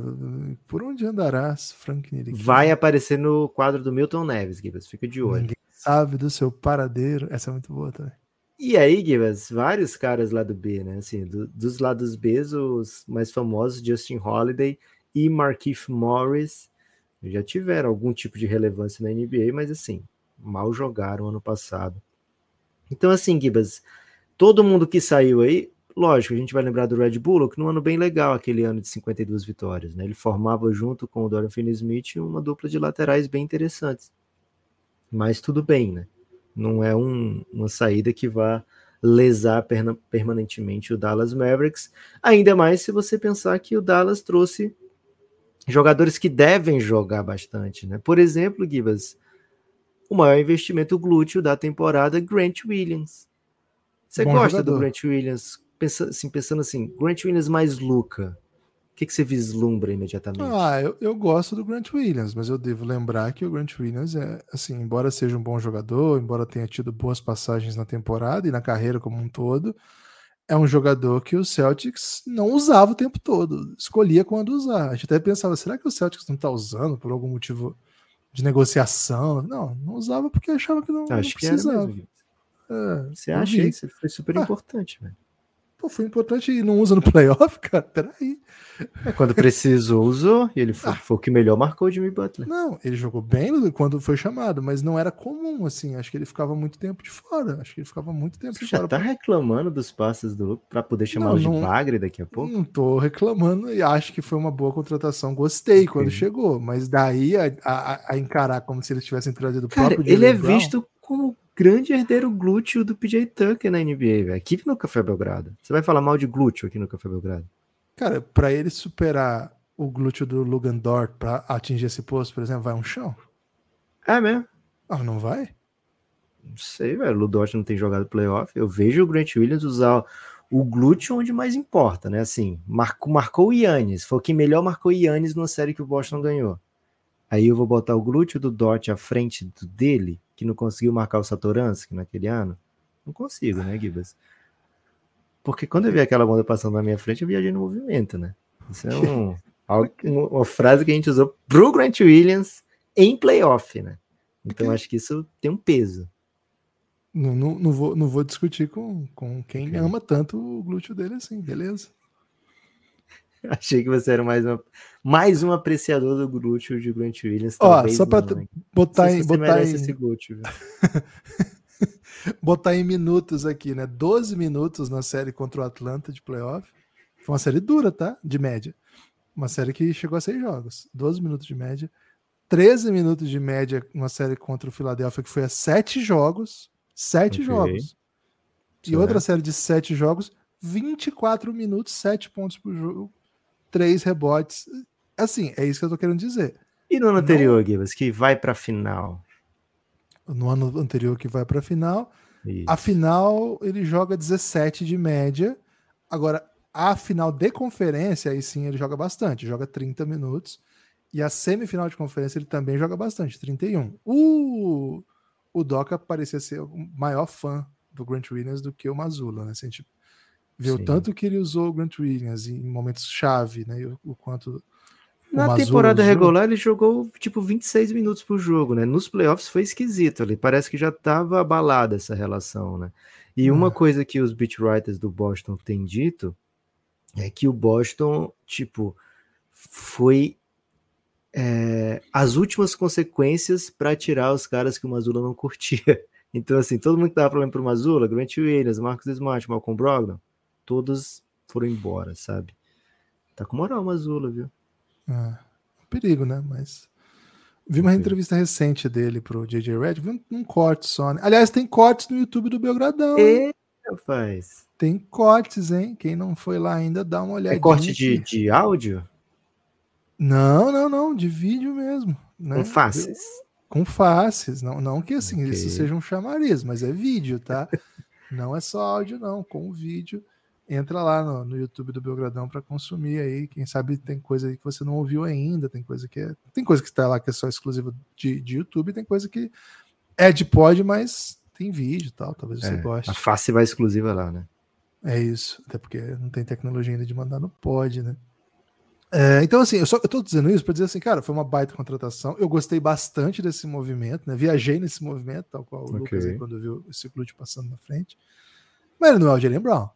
Por 0.67 0.83
onde 0.83 1.05
andarás, 1.05 1.71
Frank 1.71 2.13
Nirick? 2.13 2.37
Vai 2.37 2.69
aparecer 2.69 3.17
no 3.17 3.47
quadro 3.47 3.81
do 3.81 3.93
Milton 3.93 4.25
Neves, 4.25 4.57
Gibas. 4.57 4.85
Fica 4.85 5.07
de 5.07 5.23
olho. 5.23 5.43
Ninguém 5.43 5.55
sabe 5.71 6.17
do 6.17 6.29
seu 6.29 6.51
paradeiro. 6.51 7.29
Essa 7.31 7.49
é 7.49 7.53
muito 7.53 7.71
boa 7.71 7.93
também. 7.93 8.11
E 8.59 8.75
aí, 8.75 9.03
Gibas, 9.05 9.49
vários 9.49 9.95
caras 9.95 10.31
lá 10.31 10.43
do 10.43 10.53
B, 10.53 10.83
né? 10.83 10.97
Assim, 10.97 11.23
do, 11.25 11.47
dos 11.47 11.79
lados 11.79 12.17
B, 12.17 12.41
os 12.41 13.05
mais 13.07 13.31
famosos, 13.31 13.81
Justin 13.81 14.17
Holiday 14.17 14.77
e 15.13 15.29
Markif 15.29 15.89
Morris. 15.89 16.69
Já 17.23 17.41
tiveram 17.41 17.87
algum 17.87 18.11
tipo 18.13 18.37
de 18.37 18.45
relevância 18.45 19.01
na 19.01 19.15
NBA, 19.15 19.53
mas 19.53 19.71
assim, 19.71 20.03
mal 20.37 20.73
jogaram 20.73 21.29
ano 21.29 21.39
passado. 21.39 22.01
Então, 22.91 23.11
assim, 23.11 23.39
Gibas, 23.39 23.81
todo 24.37 24.61
mundo 24.61 24.85
que 24.85 24.99
saiu 24.99 25.39
aí, 25.39 25.71
lógico, 25.95 26.33
a 26.33 26.37
gente 26.37 26.53
vai 26.53 26.63
lembrar 26.63 26.85
do 26.85 26.95
Red 26.95 27.17
Bull, 27.19 27.49
que 27.49 27.57
num 27.57 27.69
ano 27.69 27.81
bem 27.81 27.97
legal, 27.97 28.33
aquele 28.33 28.63
ano 28.63 28.81
de 28.81 28.87
52 28.87 29.45
vitórias, 29.45 29.95
né? 29.95 30.03
Ele 30.03 30.13
formava 30.13 30.71
junto 30.73 31.07
com 31.07 31.23
o 31.23 31.29
Dorian 31.29 31.49
Finney-Smith 31.49 32.17
uma 32.17 32.41
dupla 32.41 32.69
de 32.69 32.77
laterais 32.77 33.27
bem 33.27 33.43
interessantes. 33.43 34.11
Mas 35.11 35.39
tudo 35.39 35.63
bem, 35.63 35.91
né? 35.91 36.07
Não 36.55 36.83
é 36.83 36.95
um, 36.95 37.43
uma 37.51 37.69
saída 37.69 38.11
que 38.11 38.27
vá 38.27 38.63
lesar 39.01 39.65
permanentemente 40.09 40.93
o 40.93 40.97
Dallas 40.97 41.33
Mavericks, 41.33 41.91
ainda 42.23 42.55
mais 42.55 42.81
se 42.81 42.91
você 42.91 43.19
pensar 43.19 43.57
que 43.59 43.77
o 43.77 43.81
Dallas 43.81 44.21
trouxe 44.21 44.75
jogadores 45.67 46.17
que 46.17 46.29
devem 46.29 46.79
jogar 46.79 47.23
bastante, 47.23 47.87
né? 47.87 47.97
Por 47.97 48.19
exemplo, 48.19 48.69
Gibas, 48.69 49.17
o 50.09 50.15
maior 50.15 50.39
investimento 50.39 50.97
glúteo 50.97 51.41
da 51.41 51.55
temporada, 51.55 52.19
Grant 52.19 52.65
Williams. 52.65 53.27
Você 54.07 54.23
Bom 54.23 54.33
gosta 54.33 54.57
jogador. 54.57 54.71
do 54.71 54.79
Grant 54.79 55.03
Williams? 55.03 55.64
Pensa, 55.85 56.05
assim, 56.05 56.29
pensando 56.31 56.61
assim, 56.61 56.87
Grant 56.99 57.23
Williams 57.23 57.47
mais 57.47 57.77
Luca. 57.77 58.35
O 58.91 58.95
que, 58.95 59.05
que 59.05 59.13
você 59.13 59.23
vislumbra 59.23 59.93
imediatamente? 59.93 60.41
Ah, 60.51 60.81
eu, 60.81 60.97
eu 60.99 61.13
gosto 61.13 61.55
do 61.55 61.63
Grant 61.63 61.93
Williams, 61.93 62.33
mas 62.33 62.49
eu 62.49 62.57
devo 62.57 62.83
lembrar 62.83 63.31
que 63.33 63.45
o 63.45 63.51
Grant 63.51 63.77
Williams 63.79 64.15
é, 64.15 64.41
assim, 64.51 64.73
embora 64.73 65.11
seja 65.11 65.37
um 65.37 65.43
bom 65.43 65.59
jogador, 65.59 66.19
embora 66.19 66.43
tenha 66.43 66.65
tido 66.65 66.91
boas 66.91 67.21
passagens 67.21 67.75
na 67.75 67.85
temporada 67.85 68.47
e 68.47 68.51
na 68.51 68.61
carreira 68.61 68.99
como 68.99 69.17
um 69.17 69.29
todo, 69.29 69.75
é 70.47 70.57
um 70.57 70.65
jogador 70.65 71.21
que 71.21 71.35
o 71.35 71.45
Celtics 71.45 72.23
não 72.25 72.51
usava 72.51 72.93
o 72.93 72.95
tempo 72.95 73.19
todo, 73.19 73.75
escolhia 73.77 74.25
quando 74.25 74.49
usar. 74.49 74.89
A 74.89 74.95
gente 74.95 75.05
até 75.05 75.19
pensava, 75.19 75.55
será 75.55 75.77
que 75.77 75.87
o 75.87 75.91
Celtics 75.91 76.27
não 76.27 76.35
está 76.35 76.49
usando 76.49 76.97
por 76.97 77.11
algum 77.11 77.27
motivo 77.27 77.77
de 78.33 78.43
negociação? 78.43 79.43
Não, 79.43 79.75
não 79.75 79.93
usava 79.93 80.31
porque 80.31 80.49
achava 80.49 80.81
que 80.81 80.91
não, 80.91 81.03
Acho 81.03 81.29
não 81.29 81.49
precisava. 81.51 81.91
Que 81.91 82.07
é, 82.69 83.09
Você 83.13 83.31
acha 83.31 83.57
isso? 83.57 83.87
Foi 83.99 84.09
super 84.09 84.37
ah, 84.37 84.41
importante, 84.41 84.99
velho. 84.99 85.15
Pô, 85.85 85.89
foi 85.89 86.05
importante 86.05 86.51
e 86.51 86.63
não 86.63 86.79
usa 86.79 86.95
no 86.95 87.01
playoff, 87.11 87.59
cara. 87.59 87.83
Peraí. 87.83 88.39
É, 89.05 89.11
quando 89.11 89.35
precisou, 89.35 90.03
usou. 90.03 90.49
E 90.55 90.59
ele 90.59 90.73
foi, 90.73 90.91
ah. 90.91 90.95
foi, 90.95 91.15
o 91.15 91.19
que 91.19 91.29
melhor 91.29 91.55
marcou 91.55 91.87
o 91.87 91.91
Jimmy 91.91 92.09
Butler. 92.09 92.47
Não, 92.47 92.79
ele 92.83 92.95
jogou 92.95 93.21
bem 93.21 93.69
quando 93.71 94.01
foi 94.01 94.17
chamado, 94.17 94.63
mas 94.63 94.81
não 94.81 94.97
era 94.97 95.11
comum, 95.11 95.65
assim. 95.65 95.95
Acho 95.95 96.09
que 96.09 96.17
ele 96.17 96.25
ficava 96.25 96.55
muito 96.55 96.79
tempo 96.79 97.03
de 97.03 97.09
fora. 97.11 97.59
Acho 97.61 97.75
que 97.75 97.81
ele 97.81 97.87
ficava 97.87 98.11
muito 98.11 98.39
tempo 98.39 98.53
Você 98.53 98.65
de 98.65 98.71
já 98.71 98.77
fora. 98.77 98.89
tá 98.89 98.97
reclamando 98.97 99.69
dos 99.69 99.91
passes 99.91 100.35
do 100.35 100.59
pra 100.69 100.81
poder 100.81 101.05
chamá-lo 101.05 101.39
de 101.39 101.47
bagre 101.47 101.99
daqui 101.99 102.21
a 102.21 102.25
pouco? 102.25 102.51
Não 102.51 102.63
tô 102.63 102.97
reclamando 102.97 103.71
e 103.71 103.81
acho 103.83 104.11
que 104.11 104.21
foi 104.21 104.37
uma 104.37 104.51
boa 104.51 104.73
contratação. 104.73 105.35
Gostei 105.35 105.81
okay. 105.81 105.87
quando 105.87 106.09
chegou, 106.09 106.59
mas 106.59 106.89
daí 106.89 107.37
a, 107.37 107.55
a, 107.63 108.13
a, 108.13 108.17
encarar 108.17 108.61
como 108.61 108.81
se 108.81 108.91
eles 108.91 109.05
tivessem 109.05 109.31
trazido 109.31 109.67
o 109.67 109.69
Cara, 109.69 109.95
próprio 109.95 110.11
Ele 110.11 110.25
é 110.25 110.33
Brown, 110.33 110.57
visto 110.57 110.85
como 110.99 111.37
grande 111.55 111.93
herdeiro 111.93 112.29
glúteo 112.29 112.83
do 112.83 112.95
PJ 112.95 113.27
Tucker 113.27 113.71
na 113.71 113.79
NBA, 113.79 113.95
velho. 114.25 114.35
Aqui 114.35 114.61
no 114.65 114.75
Café 114.75 115.01
Belgrado. 115.01 115.55
Você 115.61 115.71
vai 115.71 115.81
falar 115.81 116.01
mal 116.01 116.17
de 116.17 116.27
glúteo 116.27 116.67
aqui 116.67 116.77
no 116.77 116.87
Café 116.87 117.07
Belgrado? 117.07 117.47
Cara, 117.95 118.19
para 118.19 118.51
ele 118.51 118.69
superar 118.69 119.55
o 119.77 119.89
glúteo 119.89 120.25
do 120.25 120.43
Lugan 120.43 120.77
Dort 120.77 121.13
para 121.17 121.37
atingir 121.47 121.85
esse 121.85 122.01
posto, 122.01 122.33
por 122.33 122.43
exemplo, 122.43 122.63
vai 122.63 122.73
um 122.73 122.83
chão? 122.83 123.15
É 124.05 124.19
mesmo? 124.19 124.45
Ah, 124.89 125.03
não 125.03 125.17
vai? 125.17 125.49
Não 126.43 126.57
sei, 126.57 126.95
velho. 126.97 127.15
O 127.15 127.19
Ludort 127.19 127.55
não 127.55 127.63
tem 127.63 127.77
jogado 127.77 128.05
playoff. 128.05 128.51
Eu 128.53 128.67
vejo 128.67 129.03
o 129.03 129.07
Grant 129.07 129.35
Williams 129.35 129.63
usar 129.63 130.03
o 130.51 130.63
glúteo 130.63 131.17
onde 131.17 131.33
mais 131.33 131.55
importa, 131.55 132.09
né? 132.09 132.19
Assim, 132.19 132.59
marcou, 132.67 133.11
marcou 133.11 133.47
o 133.47 133.53
Yannis. 133.53 134.03
Foi 134.03 134.19
o 134.19 134.21
que 134.21 134.33
melhor 134.33 134.61
marcou 134.61 134.91
o 134.91 134.95
Yannis 134.95 135.33
numa 135.33 135.47
série 135.47 135.73
que 135.73 135.81
o 135.81 135.87
Boston 135.87 136.21
ganhou. 136.21 136.59
Aí 137.29 137.47
eu 137.47 137.55
vou 137.55 137.65
botar 137.65 137.95
o 137.95 138.01
glúteo 138.01 138.39
do 138.39 138.51
Dort 138.51 138.89
à 138.89 138.97
frente 138.97 139.45
do 139.45 139.65
dele 139.65 140.21
que 140.35 140.45
não 140.45 140.53
conseguiu 140.53 140.91
marcar 140.91 141.19
o 141.19 141.23
Satoransky 141.23 141.95
naquele 141.95 142.27
ano? 142.27 142.57
Não 143.05 143.13
consigo, 143.13 143.63
né, 143.63 143.77
Gibas? 143.77 144.15
Porque 145.43 145.67
quando 145.67 145.85
eu 145.85 145.91
vi 145.91 145.99
aquela 145.99 146.25
bola 146.25 146.43
passando 146.43 146.73
na 146.73 146.83
minha 146.83 146.97
frente, 146.97 147.21
eu 147.21 147.27
viajei 147.27 147.51
no 147.51 147.59
movimento, 147.59 148.17
né? 148.17 148.35
Isso 148.69 148.87
é 148.87 148.95
um, 148.97 149.35
uma 150.07 150.45
frase 150.45 150.83
que 150.83 150.91
a 150.91 150.95
gente 150.95 151.09
usou 151.09 151.37
pro 151.47 151.71
Grant 151.71 151.99
Williams 151.99 152.63
em 152.95 153.15
playoff, 153.15 153.81
né? 153.81 153.97
Então 154.43 154.71
acho 154.71 154.89
que 154.89 154.95
isso 154.95 155.25
tem 155.39 155.51
um 155.51 155.57
peso. 155.57 156.09
Não, 157.13 157.33
não, 157.35 157.57
não, 157.57 157.71
vou, 157.71 157.95
não 157.95 158.07
vou 158.07 158.23
discutir 158.23 158.67
com, 158.67 159.07
com 159.15 159.41
quem 159.43 159.69
okay. 159.69 159.79
ama 159.79 160.01
tanto 160.01 160.37
o 160.37 160.61
glúteo 160.61 160.93
dele 160.93 161.15
assim, 161.15 161.39
beleza? 161.39 161.87
Achei 163.57 163.83
que 163.83 163.89
você 163.89 164.11
era 164.11 164.23
mais, 164.23 164.45
uma, 164.45 164.63
mais 165.03 165.43
um 165.43 165.51
apreciador 165.51 166.17
do 166.17 166.27
glúteo 166.27 166.79
de 166.79 166.91
Grant 166.91 167.23
Williams. 167.23 167.57
Ó, 167.59 167.87
só 167.87 168.05
para 168.05 168.21
botar 168.21 168.41
em. 169.11 169.23
Botar 169.23 169.63
em... 169.63 169.71
esse 169.73 169.93
glúteo, 169.93 170.41
botar 172.41 172.75
em 172.75 172.83
minutos 172.83 173.45
aqui, 173.45 173.75
né? 173.75 173.85
12 173.85 174.35
minutos 174.35 174.89
na 174.89 175.01
série 175.01 175.31
contra 175.31 175.61
o 175.61 175.63
Atlanta 175.63 176.11
de 176.11 176.21
playoff. 176.21 176.67
Foi 177.17 177.33
uma 177.33 177.39
série 177.39 177.59
dura, 177.59 177.91
tá? 177.91 178.17
De 178.23 178.37
média. 178.37 178.75
Uma 179.35 179.47
série 179.47 179.73
que 179.73 179.93
chegou 179.93 180.17
a 180.17 180.21
seis 180.21 180.39
jogos. 180.39 180.87
12 180.93 181.21
minutos 181.21 181.45
de 181.45 181.55
média. 181.55 181.91
13 182.47 182.91
minutos 182.91 183.29
de 183.29 183.39
média 183.39 183.85
uma 183.93 184.07
série 184.07 184.35
contra 184.35 184.69
o 184.69 184.71
Philadelphia, 184.71 185.23
que 185.23 185.29
foi 185.29 185.43
a 185.43 185.49
sete 185.49 185.99
jogos. 186.01 186.69
Sete 186.93 187.41
okay. 187.41 187.45
jogos. 187.45 187.97
E 188.87 188.95
outra 188.95 189.19
série 189.19 189.41
de 189.41 189.51
sete 189.51 189.95
jogos, 189.95 190.31
24 190.65 191.53
minutos, 191.53 191.93
7 191.93 192.29
pontos 192.29 192.57
por 192.57 192.73
jogo, 192.73 193.13
três 193.75 194.03
rebotes. 194.03 194.69
Assim, 195.17 195.53
é 195.57 195.65
isso 195.65 195.79
que 195.79 195.85
eu 195.85 195.89
tô 195.89 195.97
querendo 195.97 196.17
dizer. 196.17 196.55
E 196.89 196.97
no 196.97 197.09
ano 197.09 197.17
anterior. 197.17 197.61
Gibas, 197.61 197.93
que 197.93 198.09
vai 198.09 198.33
para 198.33 198.53
a 198.53 198.55
final? 198.55 199.21
No 200.25 200.47
ano 200.49 200.79
anterior 200.79 201.17
que 201.17 201.27
vai 201.27 201.43
para 201.43 201.59
a 201.59 201.61
final. 201.61 202.09
Isso. 202.45 202.63
A 202.69 202.77
final 202.77 203.59
ele 203.61 203.83
joga 203.83 204.15
17 204.15 204.85
de 204.85 204.97
média. 204.97 205.57
Agora, 206.09 206.41
a 206.73 206.95
final 206.95 207.33
de 207.33 207.51
conferência, 207.51 208.31
aí 208.31 208.41
sim 208.41 208.65
ele 208.65 208.77
joga 208.77 208.95
bastante, 208.95 209.45
joga 209.45 209.67
30 209.67 210.05
minutos. 210.05 210.61
E 211.13 211.21
a 211.21 211.29
semifinal 211.29 211.89
de 211.89 211.97
conferência 211.97 212.37
ele 212.39 212.45
também 212.45 212.77
joga 212.77 212.95
bastante, 212.95 213.37
31. 213.37 213.93
O, 214.05 215.03
o 215.53 215.63
Doca 215.65 215.99
parecia 215.99 216.39
ser 216.39 216.61
o 216.61 216.77
maior 216.95 217.25
fã 217.25 217.67
do 217.91 218.05
Grant 218.05 218.31
Williams 218.31 218.61
do 218.61 218.71
que 218.71 218.89
o 218.89 218.95
Mazula, 218.95 219.43
né? 219.43 219.53
Se 219.53 219.65
a 219.65 219.69
gente 219.69 219.85
Ver 220.57 220.71
o 220.71 220.79
tanto 220.79 221.13
que 221.13 221.25
ele 221.25 221.37
usou 221.37 221.67
o 221.67 221.73
Grant 221.73 221.99
Williams 221.99 222.47
em 222.47 222.61
momentos 222.61 223.05
chave, 223.05 223.65
né? 223.67 223.85
O, 223.85 224.11
o 224.11 224.15
quanto. 224.15 224.63
Na 225.31 225.53
temporada 225.55 226.01
usou. 226.01 226.09
regular 226.09 226.45
ele 226.45 226.55
jogou 226.55 227.11
tipo 227.19 227.41
26 227.41 227.91
minutos 227.91 228.23
por 228.23 228.39
jogo, 228.39 228.73
né? 228.73 228.85
Nos 228.85 229.09
playoffs 229.09 229.49
foi 229.49 229.63
esquisito 229.63 230.23
ali, 230.23 230.37
parece 230.37 230.69
que 230.69 230.77
já 230.77 230.89
estava 230.89 231.41
abalada 231.41 231.95
essa 231.97 232.15
relação, 232.15 232.77
né? 232.77 232.91
E 233.35 233.51
uma 233.51 233.69
coisa 233.69 234.05
que 234.05 234.21
os 234.21 234.31
beat 234.31 234.59
writers 234.59 234.97
do 234.97 235.09
Boston 235.09 235.57
têm 235.57 235.83
dito 235.83 236.33
é 237.17 237.29
que 237.29 237.49
o 237.49 237.53
Boston, 237.53 238.31
tipo, 238.45 238.95
foi 239.51 240.37
é, 241.33 242.01
as 242.13 242.37
últimas 242.37 242.73
consequências 242.73 243.69
para 243.69 243.93
tirar 243.93 244.31
os 244.31 244.47
caras 244.47 244.77
que 244.77 244.85
o 244.85 244.89
Mazula 244.89 245.21
não 245.21 245.33
curtia. 245.33 245.79
Então, 246.37 246.57
assim, 246.57 246.77
todo 246.77 246.97
mundo 246.97 247.11
que 247.11 247.15
dava 247.15 247.29
problema 247.29 247.49
pro 247.49 247.63
Mazula, 247.63 248.09
Grant 248.09 248.35
Williams, 248.35 248.77
Marcos 248.77 249.05
Smart, 249.05 249.49
Malcolm 249.49 249.77
Brogdon, 249.77 250.19
todas 250.65 251.23
foram 251.47 251.67
embora, 251.67 252.15
sabe? 252.15 252.55
Tá 253.35 253.45
com 253.45 253.57
moral 253.57 253.81
o 253.81 253.85
Mazula, 253.85 254.31
viu? 254.31 254.49
É, 255.09 255.37
perigo, 255.89 256.25
né? 256.25 256.41
Mas. 256.45 256.87
Vi 257.67 257.81
uma 257.81 257.95
entrevista 257.95 258.35
recente 258.35 258.87
dele 258.87 259.19
pro 259.19 259.45
JJ 259.45 259.77
Red, 259.79 259.95
vi 259.95 260.09
um, 260.11 260.19
um, 260.31 260.43
corte 260.43 260.87
só. 260.87 261.13
Né? 261.13 261.19
Aliás, 261.23 261.49
tem 261.49 261.65
cortes 261.65 262.07
no 262.09 262.17
YouTube 262.17 262.49
do 262.49 262.59
Belgradão. 262.59 263.17
É, 263.17 263.51
faz. 264.05 264.67
Tem 264.77 264.99
cortes, 264.99 265.71
hein? 265.71 265.95
Quem 265.95 266.15
não 266.15 266.35
foi 266.35 266.59
lá 266.59 266.75
ainda, 266.75 267.03
dá 267.03 267.23
uma 267.23 267.33
olhada. 267.33 267.55
É 267.55 267.59
corte 267.59 267.91
de, 267.91 268.19
de 268.19 268.49
áudio? 268.51 269.07
Não, 270.17 270.71
não, 270.71 270.87
não, 270.87 271.15
de 271.15 271.27
vídeo 271.27 271.73
mesmo. 271.73 272.15
Né? 272.39 272.57
Com 272.57 272.65
faces. 272.65 273.17
Com 273.67 273.83
faces. 273.83 274.61
Não, 274.61 274.79
não 274.79 275.01
que 275.01 275.15
assim, 275.15 275.41
okay. 275.41 275.49
isso 275.49 275.69
seja 275.69 275.95
um 275.95 276.01
chamariz, 276.01 276.63
mas 276.63 276.83
é 276.83 276.91
vídeo, 276.91 277.39
tá? 277.39 277.67
não 278.31 278.55
é 278.55 278.61
só 278.61 278.79
áudio, 278.79 279.17
não, 279.17 279.43
com 279.43 279.71
vídeo 279.71 280.23
entra 280.67 281.01
lá 281.03 281.23
no, 281.23 281.45
no 281.45 281.57
YouTube 281.57 281.91
do 281.91 282.01
Belgradão 282.01 282.49
para 282.49 282.61
consumir 282.61 283.19
aí. 283.19 283.47
Quem 283.47 283.65
sabe 283.65 283.97
tem 283.97 284.19
coisa 284.19 284.47
aí 284.47 284.57
que 284.57 284.63
você 284.63 284.83
não 284.83 284.95
ouviu 284.95 285.23
ainda, 285.23 285.69
tem 285.69 285.83
coisa 285.83 286.07
que 286.07 286.19
é, 286.19 286.35
tem 286.53 286.63
coisa 286.63 286.81
que 286.81 286.89
está 286.89 287.07
lá 287.07 287.19
que 287.19 287.29
é 287.29 287.33
só 287.33 287.47
exclusiva 287.47 287.93
de, 288.15 288.39
de 288.41 288.57
YouTube, 288.57 288.93
tem 288.93 289.05
coisa 289.05 289.29
que 289.29 289.51
é 290.17 290.31
de 290.31 290.43
pod, 290.43 290.83
mas 290.83 291.39
tem 291.57 291.71
vídeo 291.71 292.07
e 292.07 292.11
tal, 292.11 292.33
talvez 292.33 292.61
você 292.61 292.73
é, 292.73 292.77
goste. 292.77 293.09
A 293.09 293.13
face 293.13 293.51
vai 293.51 293.63
exclusiva 293.63 294.13
lá, 294.13 294.31
né? 294.31 294.45
É 295.03 295.19
isso, 295.21 295.63
até 295.67 295.77
porque 295.77 295.99
não 296.19 296.29
tem 296.29 296.43
tecnologia 296.43 296.93
ainda 296.93 297.05
de 297.05 297.13
mandar 297.13 297.39
no 297.39 297.49
pod, 297.49 298.01
né? 298.01 298.15
É, 299.11 299.43
então, 299.43 299.61
assim, 299.61 299.77
eu 299.77 299.85
só 299.85 299.97
eu 299.97 300.09
tô 300.09 300.21
dizendo 300.21 300.49
isso 300.49 300.65
para 300.65 300.73
dizer 300.73 300.85
assim, 300.85 300.99
cara, 300.99 301.21
foi 301.21 301.33
uma 301.33 301.43
baita 301.43 301.75
contratação. 301.75 302.35
Eu 302.39 302.49
gostei 302.49 302.79
bastante 302.79 303.41
desse 303.41 303.67
movimento, 303.67 304.23
né? 304.27 304.35
Viajei 304.35 304.79
nesse 304.79 305.01
movimento, 305.03 305.45
tal 305.51 305.63
qual 305.63 305.83
o 305.83 305.85
okay. 305.85 305.99
Lucas 305.99 306.25
aí, 306.25 306.37
quando 306.37 306.59
viu 306.59 306.85
esse 306.89 307.07
glúteo 307.07 307.35
passando 307.37 307.69
na 307.69 307.77
frente. 307.77 308.17
Mas 308.99 309.11
ele 309.11 309.19
não 309.19 309.29
é 309.29 309.33
o 309.35 309.39
Jalen 309.39 309.59
Brown 309.59 309.89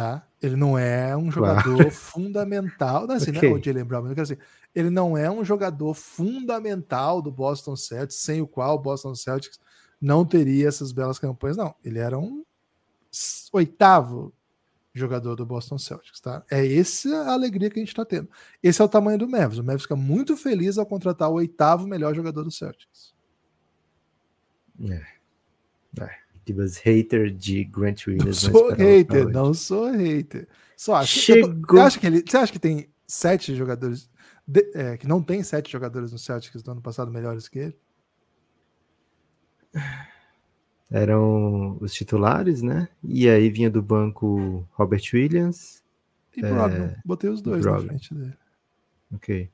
tá? 0.00 0.26
Ele 0.40 0.56
não 0.56 0.78
é 0.78 1.14
um 1.14 1.30
jogador 1.30 1.76
claro. 1.76 1.90
fundamental. 1.92 3.06
Não, 3.06 3.16
assim, 3.16 3.30
okay. 3.30 3.50
não 3.50 3.56
é 3.56 3.60
o 3.60 3.62
Jalen 3.62 3.84
Brown, 3.84 4.00
mas 4.00 4.10
eu 4.10 4.14
quero 4.14 4.28
dizer, 4.28 4.38
ele 4.74 4.88
não 4.88 5.14
é 5.14 5.30
um 5.30 5.44
jogador 5.44 5.92
fundamental 5.92 7.20
do 7.20 7.30
Boston 7.30 7.76
Celtics, 7.76 8.16
sem 8.16 8.40
o 8.40 8.46
qual 8.46 8.76
o 8.76 8.78
Boston 8.78 9.14
Celtics 9.14 9.60
não 10.00 10.24
teria 10.24 10.66
essas 10.66 10.90
belas 10.90 11.18
campanhas. 11.18 11.58
Não, 11.58 11.74
ele 11.84 11.98
era 11.98 12.18
um 12.18 12.42
oitavo 13.52 14.32
jogador 14.94 15.36
do 15.36 15.44
Boston 15.44 15.76
Celtics, 15.76 16.18
tá? 16.18 16.42
É 16.50 16.66
essa 16.78 17.14
a 17.24 17.34
alegria 17.34 17.68
que 17.68 17.78
a 17.78 17.82
gente 17.82 17.92
está 17.92 18.04
tendo. 18.06 18.30
Esse 18.62 18.80
é 18.80 18.84
o 18.84 18.88
tamanho 18.88 19.18
do 19.18 19.28
Mavis. 19.28 19.58
O 19.58 19.64
Mavis 19.64 19.82
fica 19.82 19.96
muito 19.96 20.34
feliz 20.34 20.78
ao 20.78 20.86
contratar 20.86 21.28
o 21.28 21.34
oitavo 21.34 21.86
melhor 21.86 22.14
jogador 22.14 22.42
do 22.42 22.50
Celtics. 22.50 23.14
É. 24.82 25.04
é. 26.02 26.29
Hater 26.78 27.30
de 27.30 27.64
Grant 27.64 28.06
Williams. 28.06 28.44
Não 28.44 28.52
sou 28.52 28.72
hater, 28.72 29.28
não 29.28 29.54
sou 29.54 29.90
hater. 29.90 30.48
Só 30.76 30.94
acho. 30.96 31.18
Chegou. 31.18 31.78
Você 31.78 31.80
acha 31.80 32.00
que 32.00 32.06
ele, 32.06 32.24
você 32.26 32.36
acha 32.36 32.52
que 32.52 32.58
tem 32.58 32.88
sete 33.06 33.54
jogadores 33.54 34.08
de, 34.46 34.70
é, 34.74 34.96
que 34.96 35.06
não 35.06 35.22
tem 35.22 35.42
sete 35.42 35.70
jogadores 35.70 36.10
no 36.10 36.18
Celtics 36.18 36.62
do 36.62 36.72
ano 36.72 36.80
passado 36.80 37.10
melhores 37.10 37.48
que 37.48 37.58
ele? 37.58 37.78
Eram 40.90 41.78
os 41.80 41.92
titulares, 41.92 42.62
né? 42.62 42.88
E 43.04 43.28
aí 43.28 43.48
vinha 43.48 43.70
do 43.70 43.80
banco 43.80 44.66
Robert 44.72 45.02
Williams. 45.14 45.84
E 46.36 46.44
é, 46.44 46.50
Brogdon. 46.50 46.94
Botei 47.04 47.30
os 47.30 47.40
dois 47.40 47.62
Brogdon. 47.62 47.82
na 47.82 47.88
frente 47.90 48.14
dele. 48.14 48.34
Ok. 49.14 49.50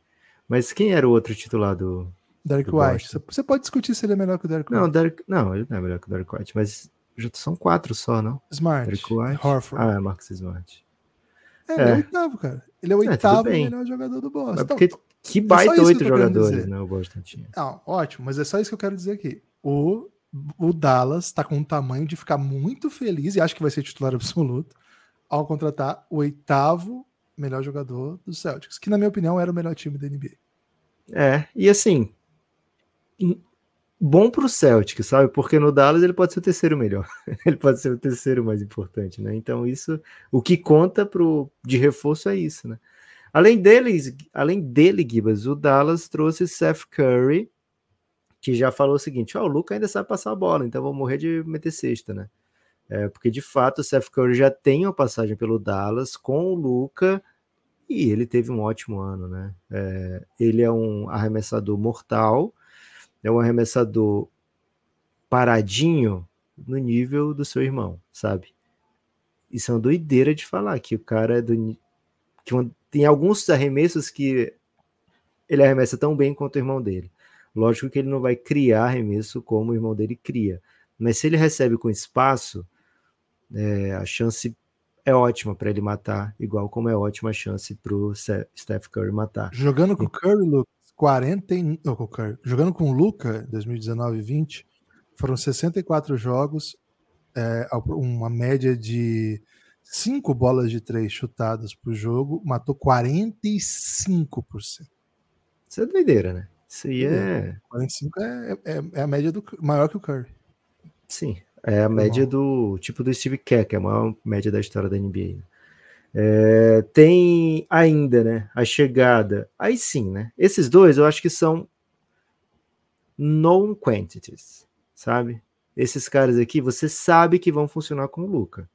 Mas 0.49 0.73
quem 0.73 0.93
era 0.93 1.07
o 1.07 1.11
outro 1.11 1.35
titular 1.35 1.77
do, 1.77 2.11
Derek 2.47 2.71
White. 2.73 3.09
Você 3.27 3.43
pode 3.43 3.63
discutir 3.63 3.95
se 3.95 4.07
ele 4.07 4.13
é 4.13 4.17
melhor 4.17 4.39
que 4.39 4.47
o 4.47 4.49
Derek 4.49 4.73
White. 4.73 4.81
Não, 4.81 4.89
Derek, 4.89 5.23
não, 5.27 5.55
ele 5.55 5.67
não 5.69 5.79
é 5.79 5.81
melhor 5.81 5.99
que 5.99 6.07
o 6.07 6.11
Derek 6.11 6.33
White, 6.33 6.53
mas 6.55 6.91
já 7.17 7.29
são 7.33 7.57
quatro 7.57 7.95
só, 7.95 8.23
não? 8.23 8.41
Smart. 8.53 8.87
Derek 8.87 9.13
White. 9.13 9.45
Horford. 9.45 9.85
Ah, 9.85 9.95
é 9.95 9.99
Marcus 9.99 10.31
Smart. 10.31 10.87
É, 11.69 11.73
ele 11.73 11.83
é, 11.83 11.89
é 11.89 11.93
o 11.93 11.97
oitavo, 11.97 12.39
cara. 12.39 12.65
Ele 12.81 12.93
é 12.93 12.97
o 12.97 13.03
é, 13.03 13.09
oitavo 13.09 13.49
é, 13.49 13.53
melhor 13.53 13.85
jogador 13.85 14.21
do 14.21 14.31
Boston. 14.31 14.55
Mas 14.55 14.65
porque, 14.65 14.89
que 15.23 15.41
baita 15.41 15.83
oito 15.83 16.05
jogadores, 16.05 16.67
né? 16.67 16.79
O 16.79 16.87
Boston 16.87 17.21
tinha. 17.21 17.49
Não, 17.57 17.81
ótimo, 17.85 18.25
mas 18.27 18.39
é 18.39 18.45
só 18.45 18.61
isso 18.61 18.71
que 18.71 18.75
eu 18.75 18.79
quero 18.79 18.95
dizer 18.95 19.13
aqui. 19.13 19.43
O, 19.61 20.09
o 20.57 20.73
Dallas 20.73 21.33
tá 21.33 21.43
com 21.43 21.57
um 21.57 21.65
tamanho 21.65 22.07
de 22.07 22.15
ficar 22.15 22.39
muito 22.39 22.89
feliz, 22.89 23.35
e 23.35 23.41
acho 23.41 23.57
que 23.57 23.63
vai 23.63 23.73
ser 23.73 23.83
titular 23.83 24.15
absoluto, 24.15 24.77
ao 25.29 25.45
contratar 25.45 26.07
o 26.09 26.19
oitavo 26.19 27.05
melhor 27.37 27.63
jogador 27.65 28.21
do 28.25 28.33
Celtics, 28.33 28.79
que 28.79 28.89
na 28.89 28.97
minha 28.97 29.09
opinião 29.09 29.41
era 29.41 29.51
o 29.51 29.55
melhor 29.55 29.75
time 29.75 29.99
da 29.99 30.09
NBA. 30.09 30.37
É, 31.13 31.45
e 31.55 31.69
assim, 31.69 32.15
bom 34.01 34.31
para 34.31 34.45
o 34.45 34.49
Celtic, 34.49 35.03
sabe? 35.03 35.33
Porque 35.33 35.59
no 35.59 35.73
Dallas 35.73 36.03
ele 36.03 36.13
pode 36.13 36.33
ser 36.33 36.39
o 36.39 36.43
terceiro 36.43 36.77
melhor, 36.77 37.09
ele 37.45 37.57
pode 37.57 37.81
ser 37.81 37.93
o 37.93 37.99
terceiro 37.99 38.45
mais 38.45 38.63
importante, 38.63 39.21
né? 39.21 39.35
Então 39.35 39.67
isso, 39.67 40.01
o 40.31 40.43
que 40.43 40.57
conta 40.57 41.05
pro 41.07 41.51
de 41.65 41.77
reforço 41.79 42.29
é 42.29 42.37
isso, 42.37 42.69
né? 42.69 42.79
Além 43.33 43.61
deles, 43.61 44.17
além 44.33 44.61
dele, 44.61 45.07
Gibas, 45.09 45.47
o 45.47 45.55
Dallas 45.55 46.09
trouxe 46.09 46.49
Seth 46.49 46.85
Curry, 46.91 47.51
que 48.41 48.55
já 48.55 48.71
falou 48.71 48.95
o 48.97 48.99
seguinte: 48.99 49.37
ó, 49.37 49.43
oh, 49.43 49.45
o 49.45 49.49
Luca 49.49 49.75
ainda 49.75 49.89
sabe 49.89 50.09
passar 50.09 50.33
a 50.33 50.37
bola, 50.37 50.67
então 50.67 50.83
vou 50.83 50.95
morrer 50.95 51.19
de 51.19 51.43
meter 51.47 51.71
cesta, 51.71 52.15
né? 52.15 52.29
É, 52.89 53.09
porque 53.09 53.31
de 53.31 53.43
fato 53.43 53.81
o 53.81 53.85
Seth 53.85 54.09
Curry 54.11 54.35
já 54.35 54.51
tem 54.51 54.87
uma 54.87 54.93
passagem 54.93 55.37
pelo 55.37 55.59
Dallas 55.59 56.17
com 56.17 56.53
o 56.53 56.55
Luca 56.55 57.23
e 57.89 58.11
ele 58.11 58.27
teve 58.27 58.51
um 58.51 58.61
ótimo 58.61 59.01
ano, 59.01 59.29
né? 59.29 59.55
É, 59.71 60.25
ele 60.39 60.63
é 60.63 60.71
um 60.71 61.09
arremessador 61.11 61.77
mortal 61.77 62.55
é 63.27 63.31
um 63.31 63.41
arremessador 63.41 64.29
paradinho 65.29 66.27
no 66.57 66.77
nível 66.77 67.35
do 67.35 67.45
seu 67.45 67.61
irmão, 67.61 68.01
sabe? 68.13 68.55
Isso 69.51 69.73
é 69.73 69.75
uma 69.75 69.81
doideira 69.81 70.33
de 70.33 70.47
falar, 70.47 70.79
que 70.79 70.95
o 70.95 70.99
cara 70.99 71.39
é 71.39 71.43
do. 71.43 71.77
que 72.45 72.55
tem 72.89 73.05
alguns 73.05 73.49
arremessos 73.51 74.11
que 74.11 74.55
ele 75.49 75.63
arremessa 75.63 75.99
tão 75.99 76.17
bem 76.17 76.33
quanto 76.33 76.55
o 76.55 76.59
irmão 76.61 76.81
dele. 76.81 77.11
Lógico 77.55 77.91
que 77.91 77.99
ele 77.99 78.09
não 78.09 78.21
vai 78.21 78.37
criar 78.37 78.85
arremesso 78.85 79.43
como 79.43 79.73
o 79.73 79.75
irmão 79.75 79.95
dele 79.95 80.15
cria, 80.15 80.63
mas 80.97 81.19
se 81.19 81.27
ele 81.27 81.37
recebe 81.37 81.77
com 81.77 81.91
espaço, 81.91 82.65
é, 83.53 83.93
a 83.95 84.07
chance 84.07 84.57
é 85.05 85.13
ótima 85.13 85.55
para 85.55 85.71
ele 85.71 85.81
matar, 85.81 86.33
igual 86.39 86.69
como 86.69 86.89
é 86.89 86.97
ótima 86.97 87.31
a 87.31 87.33
chance 87.33 87.75
para 87.75 87.95
o 87.95 88.15
Steph 88.15 88.87
Curry 88.89 89.11
matar. 89.11 89.51
Jogando 89.53 89.97
com 89.97 90.05
o 90.05 90.11
Curry, 90.11 90.49
Lucas, 90.49 90.76
40 90.97 91.55
em, 91.55 91.79
oh, 91.87 92.09
jogando 92.43 92.73
com 92.73 92.91
o 92.91 92.93
Luca 92.93 93.47
2019 93.51 94.19
e 94.19 94.23
20 94.23 94.67
foram 95.15 95.37
64 95.37 96.17
jogos, 96.17 96.77
é, 97.35 97.69
uma 97.87 98.29
média 98.29 98.77
de 98.77 99.41
5 99.83 100.35
bolas 100.35 100.71
de 100.71 100.81
3 100.81 101.11
chutadas 101.13 101.75
por 101.75 101.95
jogo, 101.95 102.43
matou 102.45 102.75
45%. 102.75 104.87
Isso 105.69 105.83
é 105.83 105.87
doideira, 105.87 106.33
né? 106.33 106.49
Isso 106.69 106.89
aí 106.89 107.05
é. 107.05 107.57
45 107.69 108.21
é, 108.21 108.59
é, 108.65 108.83
é 108.95 109.03
a 109.03 109.07
média 109.07 109.31
do 109.31 109.45
maior 109.61 109.89
que 109.89 109.97
o 109.97 110.01
Curry. 110.01 110.27
Sim, 111.07 111.37
é 111.63 111.83
a 111.83 111.89
média 111.89 112.27
do 112.27 112.79
tipo 112.79 113.05
do 113.05 113.13
Steve 113.13 113.39
Kerr, 113.39 113.67
que 113.67 113.77
é 113.77 113.79
a 113.79 113.83
maior 113.83 114.15
média 114.25 114.51
da 114.51 114.61
história 114.61 114.89
da 114.89 114.99
NBA. 114.99 115.43
É, 116.19 116.81
tem 116.95 117.67
ainda, 117.69 118.25
né, 118.25 118.51
a 118.55 118.65
chegada. 118.65 119.51
Aí 119.59 119.77
sim, 119.77 120.11
né? 120.11 120.33
Esses 120.39 120.71
dois 120.71 120.97
eu 120.97 121.05
acho 121.05 121.21
que 121.21 121.29
são 121.29 121.69
known 123.19 123.75
quantities, 123.75 124.67
sabe? 124.95 125.43
Esses 125.77 126.09
caras 126.09 126.39
aqui, 126.39 126.59
você 126.59 126.89
sabe 126.89 127.39
que 127.39 127.53
vão 127.53 127.69
funcionar 127.69 128.09
com 128.09 128.23
o 128.23 128.27
Luca. 128.27 128.67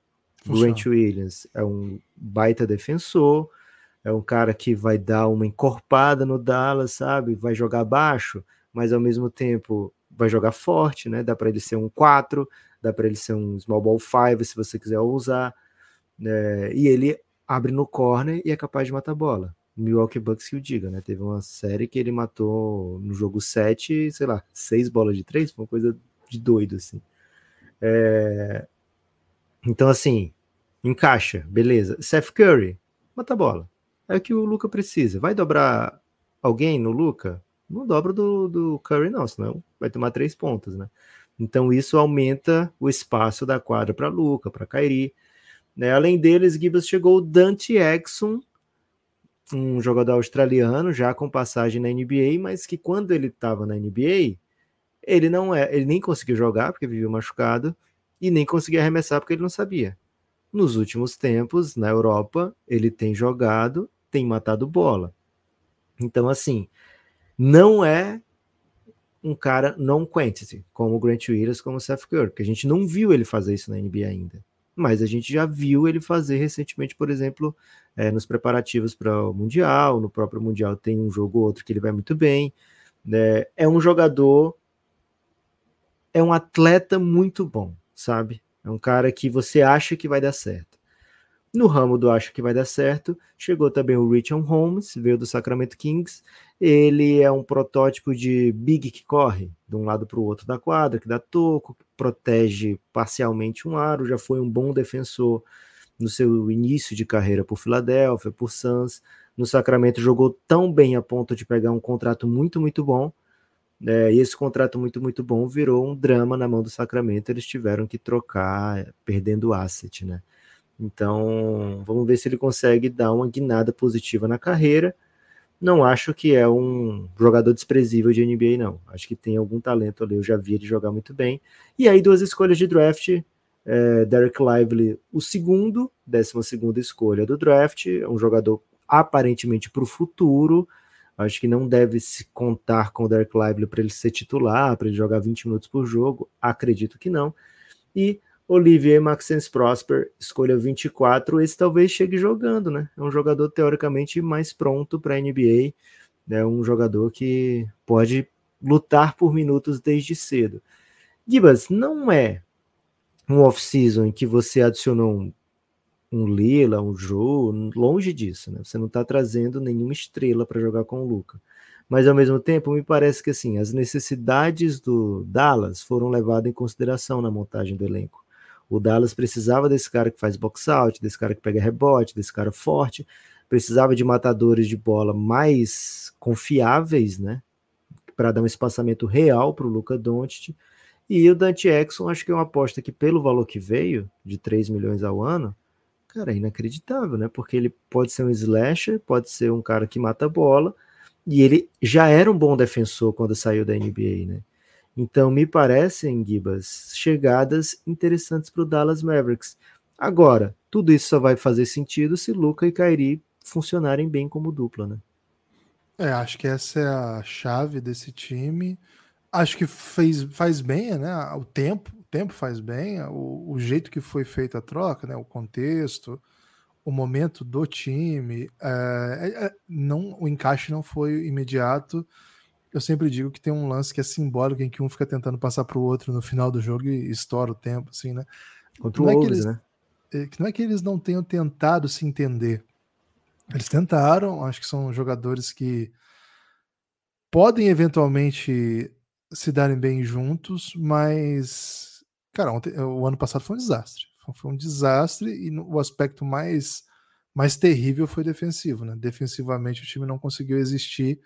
Funciona. 0.43 0.67
Grant 0.67 0.85
Williams 0.85 1.47
é 1.51 1.63
um 1.63 1.99
baita 2.15 2.67
defensor, 2.67 3.49
é 4.03 4.13
um 4.13 4.21
cara 4.21 4.53
que 4.53 4.75
vai 4.75 4.99
dar 4.99 5.27
uma 5.27 5.47
encorpada 5.47 6.27
no 6.27 6.37
Dallas, 6.37 6.91
sabe? 6.91 7.33
Vai 7.33 7.55
jogar 7.55 7.83
baixo, 7.83 8.43
mas 8.71 8.93
ao 8.93 8.99
mesmo 8.99 9.31
tempo 9.31 9.91
vai 10.11 10.29
jogar 10.29 10.51
forte, 10.51 11.09
né? 11.09 11.23
Dá 11.23 11.35
para 11.35 11.49
ele 11.49 11.59
ser 11.59 11.75
um 11.75 11.89
4, 11.89 12.47
dá 12.79 12.93
para 12.93 13.07
ele 13.07 13.15
ser 13.15 13.33
um 13.33 13.59
small 13.59 13.81
ball 13.81 13.99
5 13.99 14.45
se 14.45 14.55
você 14.55 14.77
quiser 14.77 14.99
usar. 14.99 15.55
É, 16.23 16.71
e 16.75 16.87
ele 16.87 17.19
abre 17.51 17.71
no 17.71 17.85
corner 17.85 18.41
e 18.45 18.51
é 18.51 18.55
capaz 18.55 18.87
de 18.87 18.93
matar 18.93 19.11
a 19.11 19.15
bola. 19.15 19.53
Milwaukee 19.75 20.19
Bucks 20.19 20.47
que 20.47 20.55
o 20.55 20.61
diga, 20.61 20.89
né? 20.89 21.01
Teve 21.01 21.21
uma 21.21 21.41
série 21.41 21.85
que 21.85 21.99
ele 21.99 22.11
matou 22.11 22.99
no 23.01 23.13
jogo 23.13 23.41
7, 23.41 24.09
sei 24.11 24.27
lá, 24.27 24.41
seis 24.53 24.87
bolas 24.87 25.17
de 25.17 25.23
três, 25.23 25.53
uma 25.57 25.67
coisa 25.67 25.97
de 26.29 26.39
doido, 26.39 26.77
assim. 26.77 27.01
É... 27.81 28.67
Então, 29.67 29.89
assim, 29.89 30.33
encaixa, 30.81 31.45
beleza. 31.49 31.97
Seth 32.01 32.31
Curry, 32.31 32.79
mata 33.13 33.33
a 33.33 33.37
bola. 33.37 33.69
É 34.07 34.15
o 34.15 34.21
que 34.21 34.33
o 34.33 34.45
Luca 34.45 34.69
precisa. 34.69 35.19
Vai 35.19 35.35
dobrar 35.35 36.01
alguém 36.41 36.79
no 36.79 36.91
Luca? 36.91 37.43
Não 37.69 37.85
dobra 37.85 38.13
do, 38.13 38.47
do 38.47 38.79
Curry, 38.79 39.09
não, 39.09 39.27
senão 39.27 39.61
vai 39.79 39.89
tomar 39.89 40.11
três 40.11 40.33
pontos, 40.35 40.75
né? 40.75 40.89
Então, 41.37 41.73
isso 41.73 41.97
aumenta 41.97 42.73
o 42.79 42.87
espaço 42.87 43.45
da 43.45 43.59
quadra 43.59 43.93
para 43.93 44.07
Luca, 44.07 44.49
para 44.49 44.65
Kairi. 44.65 45.13
Né? 45.75 45.91
Além 45.91 46.17
deles, 46.17 46.53
Gibbs 46.53 46.87
chegou 46.87 47.17
o 47.17 47.21
Dante 47.21 47.77
Exum, 47.77 48.41
um 49.53 49.81
jogador 49.81 50.13
australiano 50.13 50.93
já 50.93 51.13
com 51.13 51.29
passagem 51.29 51.81
na 51.81 51.89
NBA, 51.89 52.39
mas 52.39 52.65
que 52.65 52.77
quando 52.77 53.11
ele 53.11 53.27
estava 53.27 53.65
na 53.65 53.75
NBA, 53.75 54.37
ele 55.03 55.29
não 55.29 55.53
é, 55.53 55.73
ele 55.75 55.85
nem 55.85 55.99
conseguiu 55.99 56.35
jogar 56.35 56.71
porque 56.71 56.87
viveu 56.87 57.09
machucado 57.09 57.75
e 58.19 58.31
nem 58.31 58.45
conseguia 58.45 58.81
arremessar 58.81 59.19
porque 59.19 59.33
ele 59.33 59.41
não 59.41 59.49
sabia. 59.49 59.97
Nos 60.53 60.75
últimos 60.75 61.17
tempos, 61.17 61.75
na 61.75 61.89
Europa, 61.89 62.55
ele 62.67 62.91
tem 62.91 63.15
jogado, 63.15 63.89
tem 64.09 64.25
matado 64.25 64.67
bola. 64.67 65.13
Então, 65.99 66.29
assim, 66.29 66.67
não 67.37 67.83
é 67.83 68.21
um 69.23 69.35
cara 69.35 69.75
não 69.77 70.05
quantity, 70.05 70.65
como 70.73 70.95
o 70.95 70.99
Grant 70.99 71.29
Williams, 71.29 71.61
como 71.61 71.77
o 71.77 71.79
Seth 71.79 72.05
Curry, 72.05 72.31
que 72.31 72.41
a 72.41 72.45
gente 72.45 72.67
não 72.67 72.87
viu 72.87 73.13
ele 73.13 73.23
fazer 73.23 73.53
isso 73.53 73.71
na 73.71 73.77
NBA 73.77 74.07
ainda 74.07 74.43
mas 74.75 75.01
a 75.01 75.05
gente 75.05 75.31
já 75.31 75.45
viu 75.45 75.87
ele 75.87 75.99
fazer 75.99 76.37
recentemente, 76.37 76.95
por 76.95 77.09
exemplo, 77.09 77.55
é, 77.95 78.11
nos 78.11 78.25
preparativos 78.25 78.95
para 78.95 79.29
o 79.29 79.33
Mundial, 79.33 79.99
no 79.99 80.09
próprio 80.09 80.41
Mundial 80.41 80.75
tem 80.75 80.99
um 80.99 81.11
jogo 81.11 81.39
ou 81.39 81.45
outro 81.45 81.65
que 81.65 81.73
ele 81.73 81.79
vai 81.79 81.91
muito 81.91 82.15
bem. 82.15 82.53
Né? 83.03 83.45
É 83.55 83.67
um 83.67 83.81
jogador, 83.81 84.55
é 86.13 86.21
um 86.21 86.31
atleta 86.31 86.97
muito 86.99 87.45
bom, 87.45 87.75
sabe? 87.93 88.41
É 88.63 88.69
um 88.69 88.77
cara 88.77 89.11
que 89.11 89.29
você 89.29 89.61
acha 89.61 89.95
que 89.95 90.07
vai 90.07 90.21
dar 90.21 90.31
certo. 90.31 90.70
No 91.53 91.67
ramo 91.67 91.97
do 91.97 92.09
acho 92.09 92.31
que 92.31 92.41
vai 92.41 92.53
dar 92.53 92.63
certo, 92.63 93.17
chegou 93.37 93.69
também 93.69 93.97
o 93.97 94.09
Richard 94.09 94.45
Holmes, 94.47 94.93
veio 94.95 95.17
do 95.17 95.25
Sacramento 95.25 95.77
Kings. 95.77 96.23
Ele 96.59 97.21
é 97.21 97.29
um 97.29 97.43
protótipo 97.43 98.15
de 98.15 98.53
big 98.53 98.89
que 98.89 99.03
corre 99.03 99.51
de 99.67 99.75
um 99.75 99.83
lado 99.83 100.07
para 100.07 100.17
o 100.17 100.23
outro 100.23 100.47
da 100.47 100.57
quadra, 100.57 100.99
que 100.99 101.09
dá 101.09 101.19
toco, 101.19 101.73
que 101.73 101.83
protege 101.97 102.79
parcialmente 102.93 103.67
um 103.67 103.77
aro, 103.77 104.05
já 104.05 104.17
foi 104.17 104.39
um 104.39 104.49
bom 104.49 104.73
defensor 104.73 105.43
no 105.99 106.07
seu 106.07 106.49
início 106.49 106.95
de 106.95 107.05
carreira 107.05 107.43
por 107.43 107.57
Filadélfia, 107.57 108.31
por 108.31 108.49
Suns. 108.49 109.01
No 109.35 109.45
Sacramento 109.45 109.99
jogou 109.99 110.37
tão 110.47 110.71
bem 110.71 110.95
a 110.95 111.01
ponto 111.01 111.35
de 111.35 111.45
pegar 111.45 111.71
um 111.71 111.79
contrato 111.81 112.27
muito, 112.27 112.61
muito 112.61 112.83
bom. 112.83 113.11
É, 113.85 114.13
e 114.13 114.19
esse 114.19 114.37
contrato 114.37 114.79
muito, 114.79 115.01
muito 115.01 115.23
bom 115.23 115.47
virou 115.47 115.85
um 115.87 115.95
drama 115.95 116.37
na 116.37 116.47
mão 116.47 116.61
do 116.63 116.69
Sacramento. 116.69 117.29
Eles 117.29 117.45
tiveram 117.45 117.87
que 117.87 117.97
trocar, 117.97 118.93
perdendo 119.03 119.53
asset, 119.53 120.05
né? 120.05 120.21
Então, 120.81 121.83
vamos 121.85 122.07
ver 122.07 122.17
se 122.17 122.27
ele 122.27 122.37
consegue 122.37 122.89
dar 122.89 123.13
uma 123.13 123.27
guinada 123.27 123.71
positiva 123.71 124.27
na 124.27 124.39
carreira. 124.39 124.95
Não 125.59 125.83
acho 125.83 126.11
que 126.11 126.35
é 126.35 126.47
um 126.47 127.07
jogador 127.19 127.53
desprezível 127.53 128.11
de 128.11 128.25
NBA, 128.25 128.57
não. 128.57 128.81
Acho 128.87 129.07
que 129.07 129.15
tem 129.15 129.37
algum 129.37 129.61
talento 129.61 130.03
ali. 130.03 130.15
Eu 130.15 130.23
já 130.23 130.35
vi 130.35 130.55
ele 130.55 130.65
jogar 130.65 130.91
muito 130.91 131.13
bem. 131.13 131.39
E 131.77 131.87
aí, 131.87 132.01
duas 132.01 132.21
escolhas 132.21 132.57
de 132.57 132.65
draft. 132.65 133.09
É, 133.63 134.05
Derek 134.05 134.37
Lively, 134.41 134.99
o 135.13 135.21
segundo, 135.21 135.91
décima 136.05 136.41
segunda 136.41 136.79
escolha 136.79 137.27
do 137.27 137.37
draft. 137.37 137.85
É 137.85 138.07
um 138.09 138.17
jogador 138.17 138.59
aparentemente 138.87 139.69
para 139.69 139.83
o 139.83 139.85
futuro. 139.85 140.67
Acho 141.15 141.39
que 141.39 141.47
não 141.47 141.67
deve 141.67 141.99
se 141.99 142.25
contar 142.33 142.91
com 142.91 143.03
o 143.03 143.07
Derek 143.07 143.31
Lively 143.37 143.67
para 143.67 143.81
ele 143.81 143.91
ser 143.91 144.09
titular, 144.09 144.75
para 144.75 144.87
ele 144.87 144.97
jogar 144.97 145.19
20 145.19 145.47
minutos 145.47 145.67
por 145.67 145.85
jogo. 145.85 146.27
Acredito 146.41 146.97
que 146.97 147.09
não. 147.11 147.35
E 147.95 148.19
Olivier 148.53 148.99
Maxence 148.99 149.49
Prosper, 149.49 150.11
escolha 150.19 150.57
24, 150.57 151.39
esse 151.39 151.55
talvez 151.55 151.89
chegue 151.89 152.17
jogando, 152.17 152.69
né? 152.69 152.89
É 152.97 153.01
um 153.01 153.09
jogador 153.09 153.49
teoricamente 153.49 154.21
mais 154.21 154.51
pronto 154.51 154.99
para 154.99 155.15
a 155.15 155.21
NBA, 155.21 155.73
é 156.29 156.45
um 156.45 156.61
jogador 156.61 157.09
que 157.11 157.65
pode 157.85 158.27
lutar 158.61 159.15
por 159.15 159.33
minutos 159.33 159.79
desde 159.79 160.13
cedo. 160.17 160.61
Gibas, 161.25 161.69
não 161.69 162.11
é 162.11 162.43
um 163.29 163.39
off-season 163.39 164.07
em 164.07 164.11
que 164.11 164.25
você 164.25 164.61
adicionou 164.61 165.13
um, 165.13 165.33
um 166.11 166.27
Lila, 166.27 166.81
um 166.81 166.93
Joe, 166.93 167.71
longe 167.73 168.11
disso, 168.11 168.51
né? 168.51 168.59
Você 168.65 168.77
não 168.77 168.87
está 168.87 169.05
trazendo 169.05 169.61
nenhuma 169.61 169.93
estrela 169.93 170.45
para 170.45 170.59
jogar 170.59 170.83
com 170.83 171.01
o 171.01 171.07
Luca. 171.07 171.41
Mas 171.87 172.05
ao 172.05 172.13
mesmo 172.13 172.37
tempo, 172.37 172.73
me 172.73 172.83
parece 172.83 173.23
que 173.23 173.29
assim, 173.29 173.59
as 173.59 173.71
necessidades 173.71 174.81
do 174.81 175.23
Dallas 175.23 175.81
foram 175.81 176.09
levadas 176.09 176.49
em 176.49 176.53
consideração 176.53 177.21
na 177.21 177.31
montagem 177.31 177.77
do 177.77 177.85
elenco. 177.85 178.20
O 178.71 178.79
Dallas 178.79 179.13
precisava 179.13 179.67
desse 179.67 179.91
cara 179.91 180.09
que 180.09 180.17
faz 180.17 180.37
box 180.37 180.69
out, 180.69 181.01
desse 181.01 181.19
cara 181.19 181.35
que 181.35 181.41
pega 181.41 181.59
rebote, 181.59 182.15
desse 182.15 182.31
cara 182.31 182.53
forte, 182.53 183.05
precisava 183.49 183.93
de 183.93 184.01
matadores 184.01 184.65
de 184.65 184.77
bola 184.77 185.13
mais 185.13 186.13
confiáveis, 186.17 187.19
né? 187.19 187.43
Para 188.15 188.31
dar 188.31 188.41
um 188.41 188.45
espaçamento 188.45 189.05
real 189.05 189.53
para 189.53 189.67
o 189.67 189.69
Luca 189.69 189.97
Doncic. 189.97 190.55
E 191.09 191.29
o 191.29 191.35
Dante 191.35 191.67
Exxon, 191.67 192.07
acho 192.07 192.23
que 192.23 192.31
é 192.31 192.33
uma 192.33 192.43
aposta 192.43 192.81
que, 192.81 192.93
pelo 192.93 193.21
valor 193.21 193.45
que 193.45 193.59
veio, 193.59 194.09
de 194.23 194.37
3 194.37 194.69
milhões 194.69 195.03
ao 195.03 195.21
ano, 195.21 195.53
cara, 196.07 196.31
é 196.31 196.37
inacreditável, 196.37 197.17
né? 197.17 197.27
Porque 197.27 197.57
ele 197.57 197.75
pode 197.89 198.13
ser 198.13 198.23
um 198.23 198.29
slasher, 198.29 199.01
pode 199.01 199.29
ser 199.29 199.51
um 199.51 199.61
cara 199.61 199.85
que 199.85 199.99
mata 199.99 200.29
bola, 200.29 200.73
e 201.27 201.41
ele 201.41 201.69
já 201.81 202.07
era 202.07 202.31
um 202.31 202.37
bom 202.37 202.55
defensor 202.55 203.11
quando 203.11 203.35
saiu 203.35 203.65
da 203.65 203.73
NBA, 203.73 204.27
né? 204.27 204.41
Então, 204.95 205.31
me 205.31 205.45
parecem, 205.45 206.25
Gibas, 206.25 206.91
chegadas 206.93 207.81
interessantes 207.87 208.49
para 208.49 208.63
o 208.63 208.65
Dallas 208.65 209.01
Mavericks. 209.01 209.57
Agora, 209.97 210.55
tudo 210.69 210.91
isso 210.91 211.09
só 211.09 211.19
vai 211.19 211.35
fazer 211.35 211.65
sentido 211.65 212.17
se 212.17 212.31
Luca 212.31 212.67
e 212.67 212.71
Kairi 212.71 213.23
funcionarem 213.43 214.09
bem 214.09 214.27
como 214.27 214.51
dupla, 214.51 214.87
né? 214.87 214.97
É, 215.97 216.11
acho 216.11 216.37
que 216.37 216.47
essa 216.47 216.79
é 216.79 216.87
a 216.87 217.23
chave 217.23 217.79
desse 217.79 218.11
time. 218.11 218.77
Acho 219.31 219.57
que 219.57 219.67
fez, 219.67 220.23
faz 220.23 220.59
bem, 220.59 220.97
né? 220.97 221.15
O 221.35 221.45
tempo, 221.45 221.91
o 221.97 222.03
tempo 222.09 222.33
faz 222.33 222.59
bem, 222.59 223.01
o, 223.03 223.51
o 223.51 223.59
jeito 223.59 223.91
que 223.91 224.01
foi 224.01 224.25
feita 224.25 224.57
a 224.57 224.61
troca, 224.61 225.07
né? 225.07 225.15
O 225.15 225.23
contexto, 225.23 226.21
o 226.83 226.91
momento 226.91 227.45
do 227.45 227.65
time, 227.65 228.49
é, 228.59 229.19
é, 229.21 229.45
é 229.45 229.51
não, 229.69 230.17
o 230.19 230.27
encaixe 230.27 230.71
não 230.71 230.81
foi 230.81 231.27
imediato 231.27 232.05
eu 232.73 232.79
sempre 232.79 233.09
digo 233.09 233.29
que 233.29 233.41
tem 233.41 233.51
um 233.51 233.67
lance 233.67 233.93
que 233.93 233.99
é 233.99 234.03
simbólico 234.03 234.61
em 234.61 234.69
que 234.69 234.81
um 234.81 234.89
fica 234.89 235.05
tentando 235.05 235.37
passar 235.37 235.65
para 235.65 235.77
o 235.77 235.83
outro 235.83 236.13
no 236.13 236.21
final 236.21 236.49
do 236.49 236.61
jogo 236.61 236.85
e 236.85 237.11
estoura 237.11 237.51
o 237.51 237.55
tempo, 237.55 237.89
assim, 237.89 238.13
né? 238.13 238.25
Contra 238.79 239.03
o 239.03 239.09
é 239.09 239.13
Wolves, 239.13 239.45
né? 239.45 239.59
É, 240.13 240.25
que 240.27 240.39
não 240.39 240.47
é 240.47 240.51
que 240.51 240.61
eles 240.61 240.81
não 240.81 240.97
tenham 240.97 241.23
tentado 241.23 241.89
se 241.89 242.05
entender. 242.05 242.63
Eles 243.53 243.67
tentaram, 243.67 244.45
acho 244.45 244.61
que 244.61 244.67
são 244.67 244.93
jogadores 244.93 245.51
que 245.51 245.91
podem 247.29 247.67
eventualmente 247.67 248.91
se 249.33 249.51
darem 249.51 249.77
bem 249.77 250.03
juntos, 250.03 250.73
mas, 250.75 252.03
cara, 252.33 252.51
ontem, 252.51 252.77
o 252.79 253.05
ano 253.05 253.17
passado 253.17 253.41
foi 253.41 253.55
um 253.55 253.59
desastre. 253.59 254.05
Foi 254.35 254.51
um 254.51 254.55
desastre 254.55 255.29
e 255.29 255.59
o 255.59 255.77
aspecto 255.79 256.23
mais, 256.23 256.83
mais 257.33 257.57
terrível 257.57 258.07
foi 258.07 258.23
defensivo, 258.23 258.85
né? 258.85 258.95
Defensivamente 258.95 259.81
o 259.81 259.85
time 259.85 260.05
não 260.05 260.17
conseguiu 260.17 260.57
existir 260.57 261.19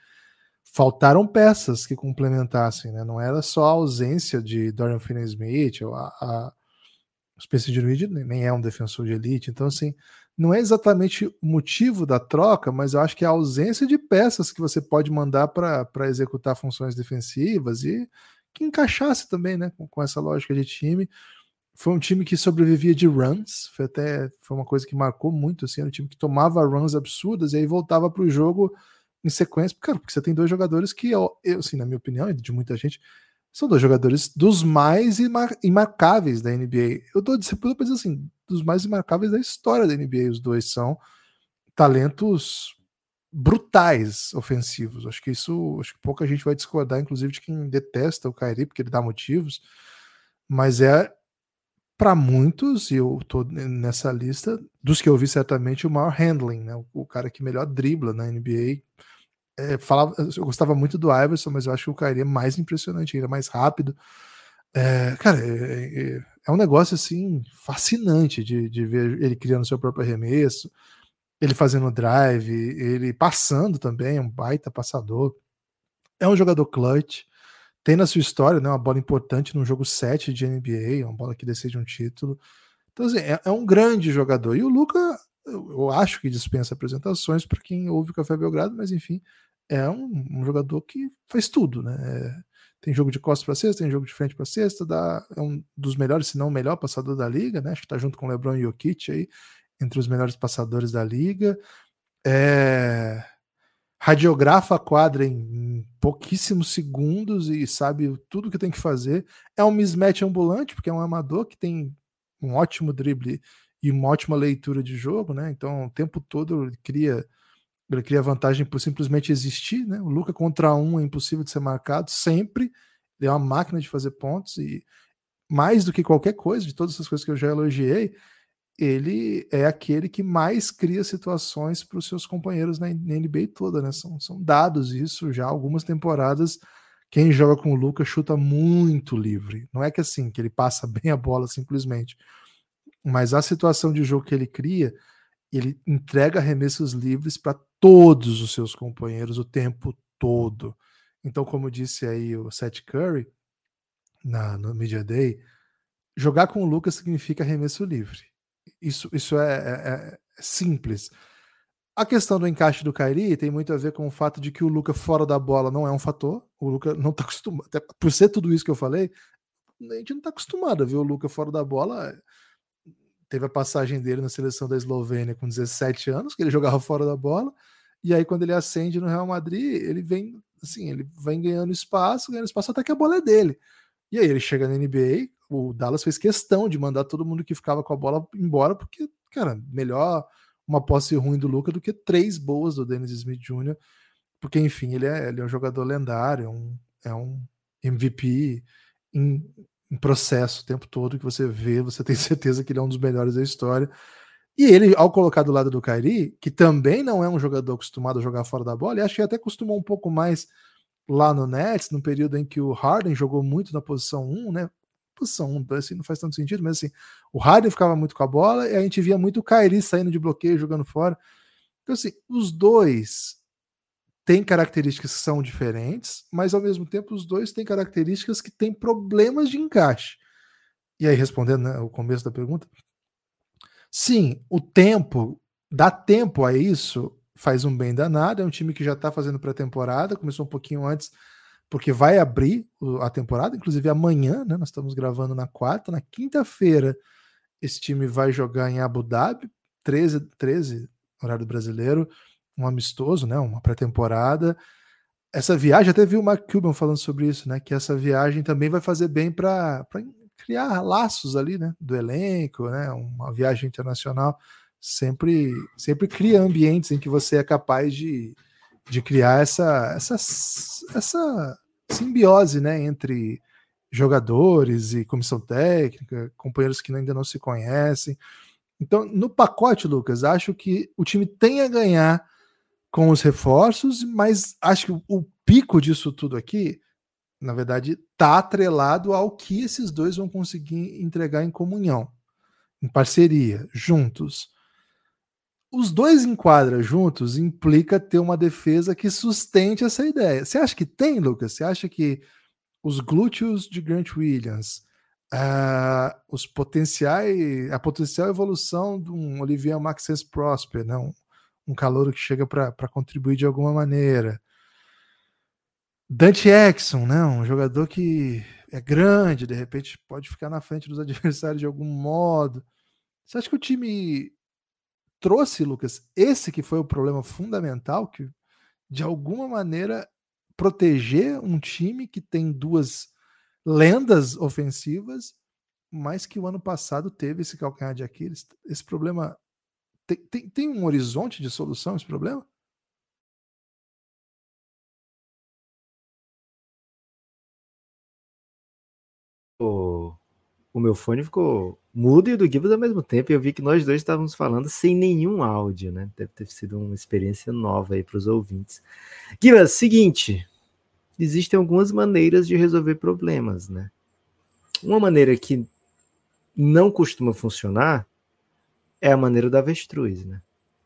faltaram 0.74 1.26
peças 1.26 1.86
que 1.86 1.96
complementassem, 1.96 2.92
né? 2.92 3.04
Não 3.04 3.20
era 3.22 3.42
só 3.42 3.64
a 3.66 3.70
ausência 3.70 4.42
de 4.42 4.72
Dorian 4.72 5.00
Finney-Smith, 5.00 5.82
ou 5.84 5.96
a, 5.96 6.08
a 6.08 6.54
Spencer 7.40 7.74
Dinwiddie 7.74 8.08
nem 8.08 8.46
é 8.46 8.52
um 8.52 8.62
defensor 8.62 9.06
de 9.06 9.14
elite, 9.14 9.50
então 9.50 9.68
assim, 9.68 9.94
não 10.38 10.54
é 10.54 10.60
exatamente 10.60 11.26
o 11.26 11.34
motivo 11.42 12.06
da 12.06 12.20
troca, 12.20 12.72
mas 12.72 12.94
eu 12.94 13.00
acho 13.00 13.16
que 13.16 13.24
é 13.24 13.28
a 13.28 13.32
ausência 13.32 13.88
de 13.88 13.98
peças 13.98 14.52
que 14.52 14.60
você 14.60 14.82
pode 14.82 15.10
mandar 15.10 15.48
para 15.50 16.08
executar 16.08 16.58
funções 16.58 16.94
defensivas 16.94 17.84
e 17.84 18.08
que 18.54 18.64
encaixasse 18.64 19.30
também, 19.30 19.58
né, 19.58 19.72
com, 19.78 19.88
com, 19.88 20.02
essa 20.02 20.20
lógica 20.20 20.54
de 20.54 20.64
time. 20.66 21.10
Foi 21.74 21.94
um 21.94 22.00
time 22.00 22.24
que 22.24 22.38
sobrevivia 22.38 22.96
de 22.96 23.06
runs, 23.06 23.70
foi 23.76 23.86
até 23.86 24.30
foi 24.42 24.56
uma 24.58 24.66
coisa 24.66 24.86
que 24.86 24.96
marcou 24.96 25.32
muito, 25.32 25.66
assim, 25.66 25.82
era 25.82 25.88
um 25.88 25.92
time 25.92 26.08
que 26.08 26.18
tomava 26.18 26.66
runs 26.66 26.96
absurdas 26.96 27.54
e 27.54 27.58
aí 27.58 27.66
voltava 27.66 28.10
para 28.10 28.24
o 28.24 28.30
jogo 28.30 28.74
em 29.26 29.30
sequência, 29.30 29.76
cara, 29.82 29.98
porque 29.98 30.14
você 30.14 30.22
tem 30.22 30.34
dois 30.34 30.50
jogadores 30.50 30.94
que, 30.94 31.10
eu, 31.10 31.36
assim, 31.58 31.76
na 31.76 31.86
minha 31.86 31.98
opinião, 31.98 32.30
e 32.30 32.34
de 32.34 32.52
muita 32.52 32.78
gente, 32.78 33.02
são 33.52 33.68
dois 33.68 33.82
jogadores 33.82 34.30
dos 34.36 34.62
mais 34.62 35.18
imarcáveis 35.64 36.42
da 36.42 36.52
NBA. 36.52 37.02
Eu 37.14 37.22
dou 37.22 37.40
para 37.60 37.86
dizer 37.86 37.94
assim, 37.94 38.30
dos 38.48 38.62
mais 38.62 38.86
imarcáveis 38.86 39.32
da 39.32 39.40
história 39.40 39.88
da 39.88 39.96
NBA. 39.96 40.30
Os 40.30 40.40
dois 40.40 40.72
são 40.72 40.98
talentos 41.74 42.76
brutais 43.32 44.34
ofensivos. 44.34 45.08
Acho 45.08 45.22
que 45.22 45.32
isso, 45.32 45.78
acho 45.80 45.94
que 45.94 46.00
pouca 46.02 46.28
gente 46.28 46.46
vai 46.46 46.54
discordar, 46.54 47.00
inclusive 47.00 47.34
de 47.34 47.42
quem 47.42 47.68
detesta 47.68 48.30
o 48.30 48.34
Kyrie, 48.34 48.66
porque 48.66 48.82
ele 48.82 48.90
dá 48.90 49.02
motivos. 49.02 49.62
Mas 50.48 50.82
é 50.82 51.12
para 51.98 52.14
muitos, 52.14 52.92
e 52.92 52.96
eu 52.96 53.20
tô 53.28 53.44
nessa 53.46 54.12
lista, 54.12 54.62
dos 54.84 55.02
que 55.02 55.08
eu 55.08 55.16
vi 55.18 55.28
certamente, 55.28 55.88
o 55.88 55.90
maior 55.90 56.12
handling, 56.12 56.60
né? 56.60 56.74
O 56.94 57.06
cara 57.06 57.30
que 57.30 57.42
melhor 57.42 57.66
dribla 57.66 58.14
na 58.14 58.30
NBA, 58.30 58.82
é, 59.58 59.78
falava, 59.78 60.14
eu 60.18 60.46
gostava 60.46 60.76
muito 60.76 60.98
do 60.98 61.10
Iverson, 61.12 61.50
mas 61.50 61.66
eu 61.66 61.74
acho 61.74 61.86
que 61.86 61.90
o 61.90 61.96
Kyrie 61.96 62.22
é 62.22 62.26
mais 62.26 62.58
impressionante, 62.58 63.16
ainda 63.16 63.28
mais 63.28 63.48
rápido. 63.48 63.96
É, 64.74 65.16
cara, 65.18 65.40
é, 65.40 66.18
é, 66.18 66.26
é, 66.48 66.52
um 66.52 66.58
negócio 66.58 66.96
assim 66.96 67.42
fascinante 67.64 68.44
de, 68.44 68.70
de 68.70 68.86
ver 68.86 69.22
ele 69.22 69.36
criando 69.36 69.66
seu 69.66 69.80
próprio 69.80 70.04
arremesso, 70.04 70.70
ele 71.40 71.54
fazendo 71.54 71.92
drive, 71.92 72.52
ele 72.52 73.14
passando 73.14 73.80
também, 73.80 74.20
um 74.20 74.30
baita 74.30 74.70
passador. 74.72 75.36
É 76.20 76.28
um 76.28 76.36
jogador 76.36 76.66
clutch, 76.66 77.24
tem 77.84 77.96
na 77.96 78.08
sua 78.08 78.20
história 78.20 78.60
né, 78.60 78.68
uma 78.68 78.78
bola 78.78 79.00
importante 79.00 79.56
no 79.56 79.64
jogo 79.64 79.86
7 79.86 80.34
de 80.34 80.48
NBA, 80.48 81.06
uma 81.06 81.14
bola 81.14 81.36
que 81.36 81.46
decide 81.46 81.78
um 81.78 81.84
título. 81.86 82.40
Então, 82.92 83.06
assim, 83.06 83.20
é, 83.20 83.40
é 83.46 83.52
um 83.52 83.66
grande 83.66 84.12
jogador. 84.12 84.56
E 84.56 84.64
o 84.64 84.70
Luca, 84.70 85.00
eu, 85.46 85.70
eu 85.72 85.92
acho 85.92 86.20
que 86.20 86.30
dispensa 86.30 86.74
apresentações 86.74 87.46
para 87.46 87.62
quem 87.62 87.90
ouve 87.90 88.12
o 88.12 88.14
Café 88.14 88.36
Belgrado, 88.36 88.76
mas 88.76 88.92
enfim, 88.92 89.22
é 89.70 89.90
um, 89.90 90.26
um, 90.32 90.46
jogador 90.46 90.82
que 90.82 91.10
faz 91.28 91.48
tudo, 91.50 91.82
né? 91.82 91.96
É, 92.02 92.36
tem 92.82 92.94
jogo 92.94 93.12
de 93.12 93.20
costas 93.20 93.46
para 93.46 93.56
cesta, 93.56 93.84
tem 93.84 93.92
jogo 93.92 94.06
de 94.06 94.14
frente 94.14 94.36
para 94.36 94.46
cesta, 94.46 94.86
dá, 94.86 95.26
é 95.36 95.42
um 95.42 95.64
dos 95.76 95.96
melhores, 95.96 96.28
se 96.28 96.38
não 96.38 96.50
o 96.50 96.52
melhor 96.52 96.76
passador 96.76 97.16
da 97.16 97.28
liga, 97.28 97.62
né? 97.62 97.72
Acho 97.72 97.82
que 97.82 97.88
tá 97.88 97.98
junto 97.98 98.18
com 98.18 98.28
o 98.28 98.30
LeBron 98.30 98.56
e 98.56 98.62
Jokic 98.62 99.12
aí, 99.12 99.28
entre 99.82 100.00
os 100.00 100.08
melhores 100.08 100.36
passadores 100.36 100.92
da 100.92 101.04
liga. 101.04 101.58
É, 102.26 103.24
radiografa 104.00 104.76
a 104.76 104.80
quadra 104.80 105.26
em 105.26 105.84
pouquíssimos 106.00 106.74
segundos 106.74 107.50
e 107.50 107.66
sabe 107.66 108.16
tudo 108.30 108.52
que 108.52 108.58
tem 108.58 108.70
que 108.70 108.80
fazer. 108.80 109.26
É 109.58 109.64
um 109.64 109.72
mismatch 109.72 110.22
ambulante, 110.22 110.76
porque 110.76 110.90
é 110.90 110.94
um 110.94 111.02
amador 111.02 111.46
que 111.46 111.58
tem 111.58 111.96
um 112.42 112.54
ótimo 112.54 112.94
drible 112.94 113.42
e 113.82 113.92
uma 113.92 114.10
ótima 114.10 114.36
leitura 114.36 114.84
de 114.84 114.96
jogo, 114.96 115.34
né? 115.34 115.50
Então, 115.50 115.86
o 115.86 115.90
tempo 115.90 116.20
todo 116.22 116.66
ele 116.66 116.78
cria 116.84 117.26
ele 117.90 118.04
cria 118.04 118.22
vantagem 118.22 118.66
por 118.66 118.80
simplesmente 118.80 119.32
existir, 119.32 119.86
né? 119.86 120.02
O 120.02 120.10
Luca 120.10 120.34
contra 120.34 120.74
um 120.74 121.00
é 121.00 121.04
impossível 121.04 121.44
de 121.44 121.52
ser 121.52 121.60
marcado 121.60 122.10
sempre. 122.10 122.72
Ele 123.20 123.28
é 123.28 123.32
uma 123.32 123.40
máquina 123.40 123.80
de 123.80 123.88
fazer 123.88 124.12
pontos 124.12 124.58
e 124.58 124.84
mais 125.50 125.86
do 125.86 125.94
que 125.94 126.04
qualquer 126.04 126.34
coisa, 126.34 126.66
de 126.66 126.74
todas 126.74 126.96
essas 126.96 127.08
coisas 127.08 127.24
que 127.24 127.32
eu 127.32 127.36
já 127.36 127.48
elogiei, 127.48 128.16
ele 128.78 129.48
é 129.52 129.66
aquele 129.66 130.10
que 130.10 130.22
mais 130.22 130.70
cria 130.70 131.04
situações 131.04 131.84
para 131.84 131.98
os 131.98 132.08
seus 132.08 132.26
companheiros 132.26 132.78
na, 132.78 132.90
NBA 132.90 133.48
toda, 133.56 133.82
né? 133.82 133.92
São, 133.92 134.20
são 134.20 134.42
dados 134.42 134.94
isso 134.94 135.32
já 135.32 135.46
algumas 135.46 135.84
temporadas. 135.84 136.60
Quem 137.10 137.32
joga 137.32 137.62
com 137.62 137.72
o 137.72 137.76
Luca 137.76 138.04
chuta 138.04 138.36
muito 138.36 139.16
livre. 139.16 139.70
Não 139.74 139.84
é 139.84 139.90
que 139.90 140.02
assim, 140.02 140.30
que 140.30 140.42
ele 140.42 140.50
passa 140.50 140.86
bem 140.88 141.12
a 141.12 141.18
bola 141.18 141.48
simplesmente. 141.48 142.18
Mas 143.04 143.34
a 143.34 143.42
situação 143.42 143.94
de 143.94 144.04
jogo 144.04 144.26
que 144.26 144.36
ele 144.36 144.48
cria, 144.48 144.94
ele 145.54 145.80
entrega 145.88 146.40
arremessos 146.40 146.92
livres 146.92 147.38
para 147.38 147.58
todos 147.86 148.42
os 148.42 148.52
seus 148.52 148.74
companheiros 148.74 149.38
o 149.38 149.46
tempo 149.46 149.96
todo. 150.18 150.76
Então, 151.24 151.46
como 151.46 151.70
disse 151.70 152.08
aí 152.08 152.36
o 152.36 152.50
Seth 152.50 152.84
Curry 152.84 153.32
na, 154.24 154.58
no 154.58 154.74
Media 154.74 155.04
Day, 155.04 155.40
jogar 156.18 156.48
com 156.48 156.64
o 156.64 156.66
Lucas 156.66 156.96
significa 156.96 157.44
arremesso 157.44 157.86
livre. 157.86 158.24
Isso, 158.82 159.08
isso 159.14 159.38
é, 159.38 159.54
é, 159.54 160.18
é 160.40 160.42
simples. 160.42 161.12
A 161.96 162.08
questão 162.08 162.40
do 162.40 162.48
encaixe 162.48 162.84
do 162.84 162.92
Kairi 162.92 163.38
tem 163.38 163.52
muito 163.52 163.72
a 163.72 163.78
ver 163.78 163.92
com 163.92 164.08
o 164.08 164.12
fato 164.12 164.42
de 164.42 164.52
que 164.52 164.64
o 164.64 164.68
Luca 164.68 164.92
fora 164.92 165.24
da 165.24 165.38
bola 165.38 165.70
não 165.70 165.86
é 165.86 165.92
um 165.92 166.00
fator. 166.00 166.44
O 166.60 166.70
Luca 166.70 166.96
não 166.96 167.12
está 167.12 167.24
acostumado. 167.24 167.68
Até 167.68 167.80
por 168.00 168.12
ser 168.12 168.30
tudo 168.30 168.52
isso 168.52 168.66
que 168.66 168.72
eu 168.72 168.76
falei, 168.76 169.12
a 169.80 169.94
gente 169.94 170.10
não 170.10 170.18
está 170.18 170.32
acostumado 170.32 170.82
a 170.82 170.88
ver 170.88 170.96
o 170.96 171.04
Luca 171.04 171.30
fora 171.30 171.52
da 171.52 171.64
bola. 171.64 172.20
Teve 173.30 173.46
a 173.46 173.50
passagem 173.50 174.02
dele 174.02 174.24
na 174.24 174.30
seleção 174.30 174.68
da 174.68 174.76
Eslovênia 174.76 175.36
com 175.36 175.48
17 175.48 176.10
anos, 176.10 176.34
que 176.34 176.42
ele 176.42 176.50
jogava 176.50 176.80
fora 176.80 177.06
da 177.06 177.16
bola. 177.16 177.54
E 178.06 178.14
aí, 178.14 178.24
quando 178.24 178.44
ele 178.44 178.54
acende 178.54 179.02
no 179.02 179.08
Real 179.08 179.26
Madrid, 179.26 179.82
ele 179.82 180.04
vem 180.04 180.40
assim, 180.62 180.92
ele 180.92 181.10
vem 181.24 181.42
ganhando 181.42 181.72
espaço, 181.72 182.32
ganhando 182.32 182.46
espaço 182.46 182.70
até 182.70 182.84
que 182.84 182.92
a 182.92 182.96
bola 182.96 183.18
é 183.18 183.22
dele. 183.22 183.58
E 184.12 184.20
aí 184.20 184.28
ele 184.28 184.40
chega 184.40 184.68
na 184.68 184.78
NBA, 184.78 185.28
o 185.50 185.74
Dallas 185.74 186.04
fez 186.04 186.16
questão 186.16 186.70
de 186.70 186.78
mandar 186.78 187.06
todo 187.06 187.26
mundo 187.26 187.44
que 187.44 187.56
ficava 187.56 187.84
com 187.84 187.94
a 187.94 187.98
bola 187.98 188.28
embora, 188.36 188.76
porque, 188.76 189.10
cara, 189.32 189.60
melhor 189.72 190.24
uma 190.68 190.86
posse 190.86 191.16
ruim 191.16 191.40
do 191.40 191.48
Luca 191.48 191.72
do 191.72 191.82
que 191.82 191.92
três 191.92 192.38
boas 192.38 192.76
do 192.76 192.86
Dennis 192.86 193.10
Smith 193.10 193.40
Jr., 193.40 193.76
porque, 194.40 194.60
enfim, 194.60 194.94
ele 194.94 195.08
é, 195.08 195.30
ele 195.30 195.42
é 195.42 195.44
um 195.44 195.50
jogador 195.50 195.84
lendário, 195.84 196.46
é 196.46 196.50
um, 196.50 196.78
é 197.06 197.16
um 197.16 197.42
MVP 197.84 198.64
em, 199.12 199.44
em, 199.90 199.98
processo 199.98 200.62
o 200.62 200.66
tempo 200.68 200.88
todo 200.88 201.18
que 201.18 201.26
você 201.26 201.48
vê, 201.48 201.82
você 201.82 202.04
tem 202.06 202.16
certeza 202.16 202.64
que 202.64 202.72
ele 202.72 202.78
é 202.78 202.84
um 202.84 202.88
dos 202.88 203.00
melhores 203.00 203.34
da 203.34 203.42
história. 203.42 203.90
E 204.58 204.64
ele, 204.64 204.94
ao 204.96 205.12
colocar 205.12 205.44
do 205.44 205.52
lado 205.52 205.70
do 205.70 205.82
Kairi, 205.82 206.38
que 206.40 206.50
também 206.50 207.04
não 207.04 207.24
é 207.24 207.28
um 207.30 207.38
jogador 207.40 207.74
acostumado 207.74 208.20
a 208.20 208.22
jogar 208.22 208.46
fora 208.46 208.64
da 208.64 208.76
bola, 208.76 209.00
e 209.00 209.02
acho 209.02 209.16
que 209.16 209.22
até 209.22 209.38
costumou 209.38 209.78
um 209.78 209.84
pouco 209.84 210.10
mais 210.10 210.48
lá 211.08 211.34
no 211.34 211.46
Nets, 211.46 211.92
no 211.92 212.02
período 212.02 212.38
em 212.38 212.46
que 212.46 212.62
o 212.62 212.72
Harden 212.72 213.14
jogou 213.14 213.44
muito 213.44 213.74
na 213.74 213.82
posição 213.82 214.28
1, 214.30 214.52
né? 214.52 214.70
Posição 215.14 215.52
1, 215.52 215.74
assim, 215.76 215.96
não 215.96 216.04
faz 216.04 216.20
tanto 216.20 216.36
sentido, 216.36 216.64
mas 216.64 216.78
assim, 216.78 216.92
o 217.32 217.40
Harden 217.40 217.70
ficava 217.70 217.96
muito 217.96 218.16
com 218.16 218.24
a 218.24 218.28
bola 218.28 218.68
e 218.68 218.76
a 218.76 218.82
gente 218.82 219.02
via 219.02 219.18
muito 219.18 219.40
o 219.40 219.44
Kairi 219.44 219.82
saindo 219.82 220.12
de 220.12 220.20
bloqueio, 220.20 220.58
jogando 220.58 220.86
fora. 220.86 221.18
Então, 221.84 221.94
assim, 221.94 222.12
os 222.28 222.52
dois 222.52 223.38
têm 224.26 224.44
características 224.44 225.14
que 225.14 225.20
são 225.20 225.42
diferentes, 225.42 226.26
mas 226.32 226.54
ao 226.54 226.62
mesmo 226.62 226.86
tempo 226.86 227.14
os 227.14 227.26
dois 227.26 227.52
têm 227.52 227.64
características 227.64 228.42
que 228.42 228.52
têm 228.52 228.74
problemas 228.74 229.50
de 229.50 229.58
encaixe. 229.58 230.18
E 231.00 231.08
aí, 231.08 231.16
respondendo 231.16 231.64
né, 231.64 231.80
o 231.80 231.90
começo 231.90 232.24
da 232.24 232.32
pergunta, 232.32 232.68
Sim, 233.98 234.42
o 234.50 234.60
tempo, 234.60 235.42
dá 235.72 235.90
tempo 235.90 236.44
a 236.44 236.52
isso, 236.52 237.18
faz 237.34 237.64
um 237.64 237.76
bem 237.76 237.96
danado. 237.96 238.42
É 238.42 238.46
um 238.46 238.50
time 238.50 238.74
que 238.74 238.84
já 238.84 238.92
está 238.92 239.10
fazendo 239.10 239.40
pré-temporada, 239.40 240.18
começou 240.18 240.46
um 240.46 240.50
pouquinho 240.50 240.86
antes, 240.86 241.12
porque 241.70 241.94
vai 241.94 242.18
abrir 242.20 242.68
a 243.00 243.10
temporada, 243.10 243.56
inclusive 243.56 243.88
amanhã, 243.88 244.44
né? 244.44 244.58
Nós 244.58 244.68
estamos 244.68 244.94
gravando 244.94 245.34
na 245.34 245.48
quarta, 245.48 245.94
na 245.94 246.02
quinta-feira, 246.02 246.94
esse 247.62 247.80
time 247.80 248.06
vai 248.06 248.34
jogar 248.34 248.70
em 248.70 248.82
Abu 248.82 249.02
Dhabi, 249.02 249.50
13, 249.82 250.20
13 250.38 250.90
horário 251.24 251.46
brasileiro, 251.46 252.06
um 252.58 252.68
amistoso, 252.68 253.26
né? 253.26 253.40
Uma 253.40 253.62
pré-temporada. 253.62 254.58
Essa 255.34 255.56
viagem, 255.56 255.92
até 255.92 256.06
vi 256.06 256.18
o 256.18 256.24
Mark 256.24 256.52
Cuban 256.52 256.74
falando 256.74 256.98
sobre 256.98 257.28
isso, 257.28 257.48
né? 257.48 257.62
Que 257.62 257.74
essa 257.74 257.96
viagem 257.96 258.44
também 258.44 258.70
vai 258.70 258.82
fazer 258.82 259.08
bem 259.08 259.32
para 259.32 259.88
criar 260.38 260.82
laços 260.82 261.36
ali, 261.36 261.58
né, 261.58 261.74
do 261.80 261.96
elenco, 261.96 262.70
né, 262.70 262.92
uma 262.92 263.34
viagem 263.34 263.68
internacional 263.68 264.40
sempre 264.80 265.52
sempre 265.78 266.08
cria 266.08 266.42
ambientes 266.42 266.92
em 266.92 267.00
que 267.00 267.10
você 267.10 267.38
é 267.38 267.44
capaz 267.44 267.94
de, 267.94 268.36
de 268.90 269.02
criar 269.02 269.42
essa, 269.42 269.94
essa 269.96 270.16
essa 270.96 271.60
simbiose, 271.90 272.62
né, 272.62 272.82
entre 272.84 273.42
jogadores 273.92 274.94
e 274.94 275.06
comissão 275.06 275.40
técnica, 275.40 276.32
companheiros 276.38 276.82
que 276.82 276.94
ainda 276.94 277.14
não 277.14 277.24
se 277.24 277.40
conhecem. 277.40 278.18
Então, 278.80 279.06
no 279.06 279.30
pacote, 279.30 279.88
Lucas, 279.88 280.24
acho 280.24 280.54
que 280.54 280.92
o 280.98 281.06
time 281.06 281.26
tem 281.26 281.62
a 281.62 281.68
ganhar 281.68 282.26
com 282.92 283.10
os 283.10 283.22
reforços, 283.22 284.04
mas 284.04 284.58
acho 284.62 284.86
que 284.86 285.04
o 285.08 285.26
pico 285.46 285.80
disso 285.80 286.12
tudo 286.12 286.36
aqui 286.36 286.80
na 287.40 287.54
verdade, 287.54 288.00
está 288.12 288.38
atrelado 288.40 289.14
ao 289.14 289.32
que 289.32 289.62
esses 289.62 289.92
dois 289.92 290.18
vão 290.18 290.30
conseguir 290.30 291.02
entregar 291.02 291.44
em 291.44 291.52
comunhão, 291.52 292.08
em 292.82 292.88
parceria, 292.88 293.68
juntos. 293.74 294.50
Os 295.72 295.92
dois 295.92 296.24
enquadra 296.24 296.82
juntos 296.82 297.38
implica 297.38 298.00
ter 298.00 298.20
uma 298.20 298.38
defesa 298.38 298.96
que 298.96 299.10
sustente 299.10 299.84
essa 299.84 300.08
ideia. 300.08 300.46
Você 300.46 300.58
acha 300.58 300.76
que 300.76 300.86
tem, 300.86 301.20
Lucas? 301.20 301.54
Você 301.54 301.64
acha 301.64 301.90
que 301.90 302.22
os 302.82 303.00
glúteos 303.00 303.68
de 303.68 303.82
Grant 303.82 304.16
Williams, 304.16 304.86
uh, 305.34 306.16
os 306.30 306.46
potenciais, 306.46 307.72
a 307.72 307.80
potencial 307.80 308.30
evolução 308.30 309.02
de 309.02 309.12
um 309.12 309.42
Olivier 309.42 309.80
Maxence 309.80 310.26
Prosper, 310.30 310.86
né? 310.86 310.96
um, 310.96 311.12
um 311.68 311.76
calor 311.76 312.12
que 312.14 312.20
chega 312.20 312.46
para 312.48 312.88
contribuir 312.88 313.36
de 313.36 313.46
alguma 313.46 313.74
maneira, 313.74 314.40
Dante 316.10 316.50
Exxon, 316.50 317.06
né? 317.08 317.24
Um 317.26 317.46
jogador 317.46 317.88
que 317.88 318.44
é 318.72 318.80
grande, 318.80 319.48
de 319.48 319.54
repente 319.54 319.98
pode 320.08 320.30
ficar 320.30 320.50
na 320.50 320.62
frente 320.62 320.88
dos 320.88 321.00
adversários 321.00 321.60
de 321.60 321.66
algum 321.66 321.86
modo. 321.86 322.64
Você 323.26 323.38
acha 323.38 323.50
que 323.50 323.56
o 323.56 323.60
time 323.60 324.32
trouxe, 325.20 325.64
Lucas, 325.64 326.08
esse 326.16 326.52
que 326.52 326.62
foi 326.62 326.80
o 326.80 326.86
problema 326.86 327.24
fundamental, 327.24 328.08
que 328.08 328.30
de 328.90 329.04
alguma 329.04 329.48
maneira 329.48 330.08
proteger 330.56 331.40
um 331.40 331.60
time 331.60 332.08
que 332.08 332.22
tem 332.22 332.52
duas 332.52 333.10
lendas 333.66 334.38
ofensivas, 334.38 335.36
mas 335.92 336.26
que 336.26 336.40
o 336.40 336.48
ano 336.48 336.60
passado 336.60 337.10
teve 337.12 337.42
esse 337.42 337.58
calcanhar 337.58 337.96
de 337.96 338.04
Aquiles. 338.04 338.48
Esse 338.66 338.84
problema 338.84 339.38
tem, 340.08 340.18
tem, 340.18 340.50
tem 340.50 340.70
um 340.70 340.86
horizonte 340.86 341.42
de 341.42 341.50
solução 341.50 341.96
esse 341.96 342.06
problema? 342.06 342.46
O 350.76 350.80
meu 350.82 350.94
fone 350.94 351.24
ficou 351.24 351.80
mudo 351.94 352.30
e 352.30 352.36
do 352.36 352.52
Gibbs 352.52 352.70
ao 352.70 352.78
mesmo 352.78 353.02
tempo. 353.02 353.32
E 353.32 353.36
eu 353.36 353.40
vi 353.40 353.54
que 353.54 353.62
nós 353.62 353.86
dois 353.86 354.02
estávamos 354.02 354.36
falando 354.36 354.68
sem 354.68 354.94
nenhum 354.94 355.42
áudio, 355.42 355.90
né? 355.90 356.10
Deve 356.18 356.32
ter 356.36 356.48
sido 356.48 356.78
uma 356.78 356.94
experiência 356.94 357.54
nova 357.54 357.96
aí 357.96 358.04
para 358.04 358.18
os 358.18 358.28
ouvintes. 358.28 358.84
Gibbs, 359.42 359.72
seguinte: 359.72 360.46
existem 361.18 361.58
algumas 361.58 361.94
maneiras 361.94 362.46
de 362.46 362.58
resolver 362.58 362.96
problemas, 362.96 363.70
né? 363.70 363.90
Uma 364.84 365.00
maneira 365.00 365.38
que 365.38 365.66
não 366.54 366.92
costuma 366.92 367.34
funcionar 367.34 368.06
é 369.00 369.14
a 369.14 369.18
maneira 369.18 369.50
da 369.50 369.60
avestruz, 369.60 370.26
né? 370.26 370.42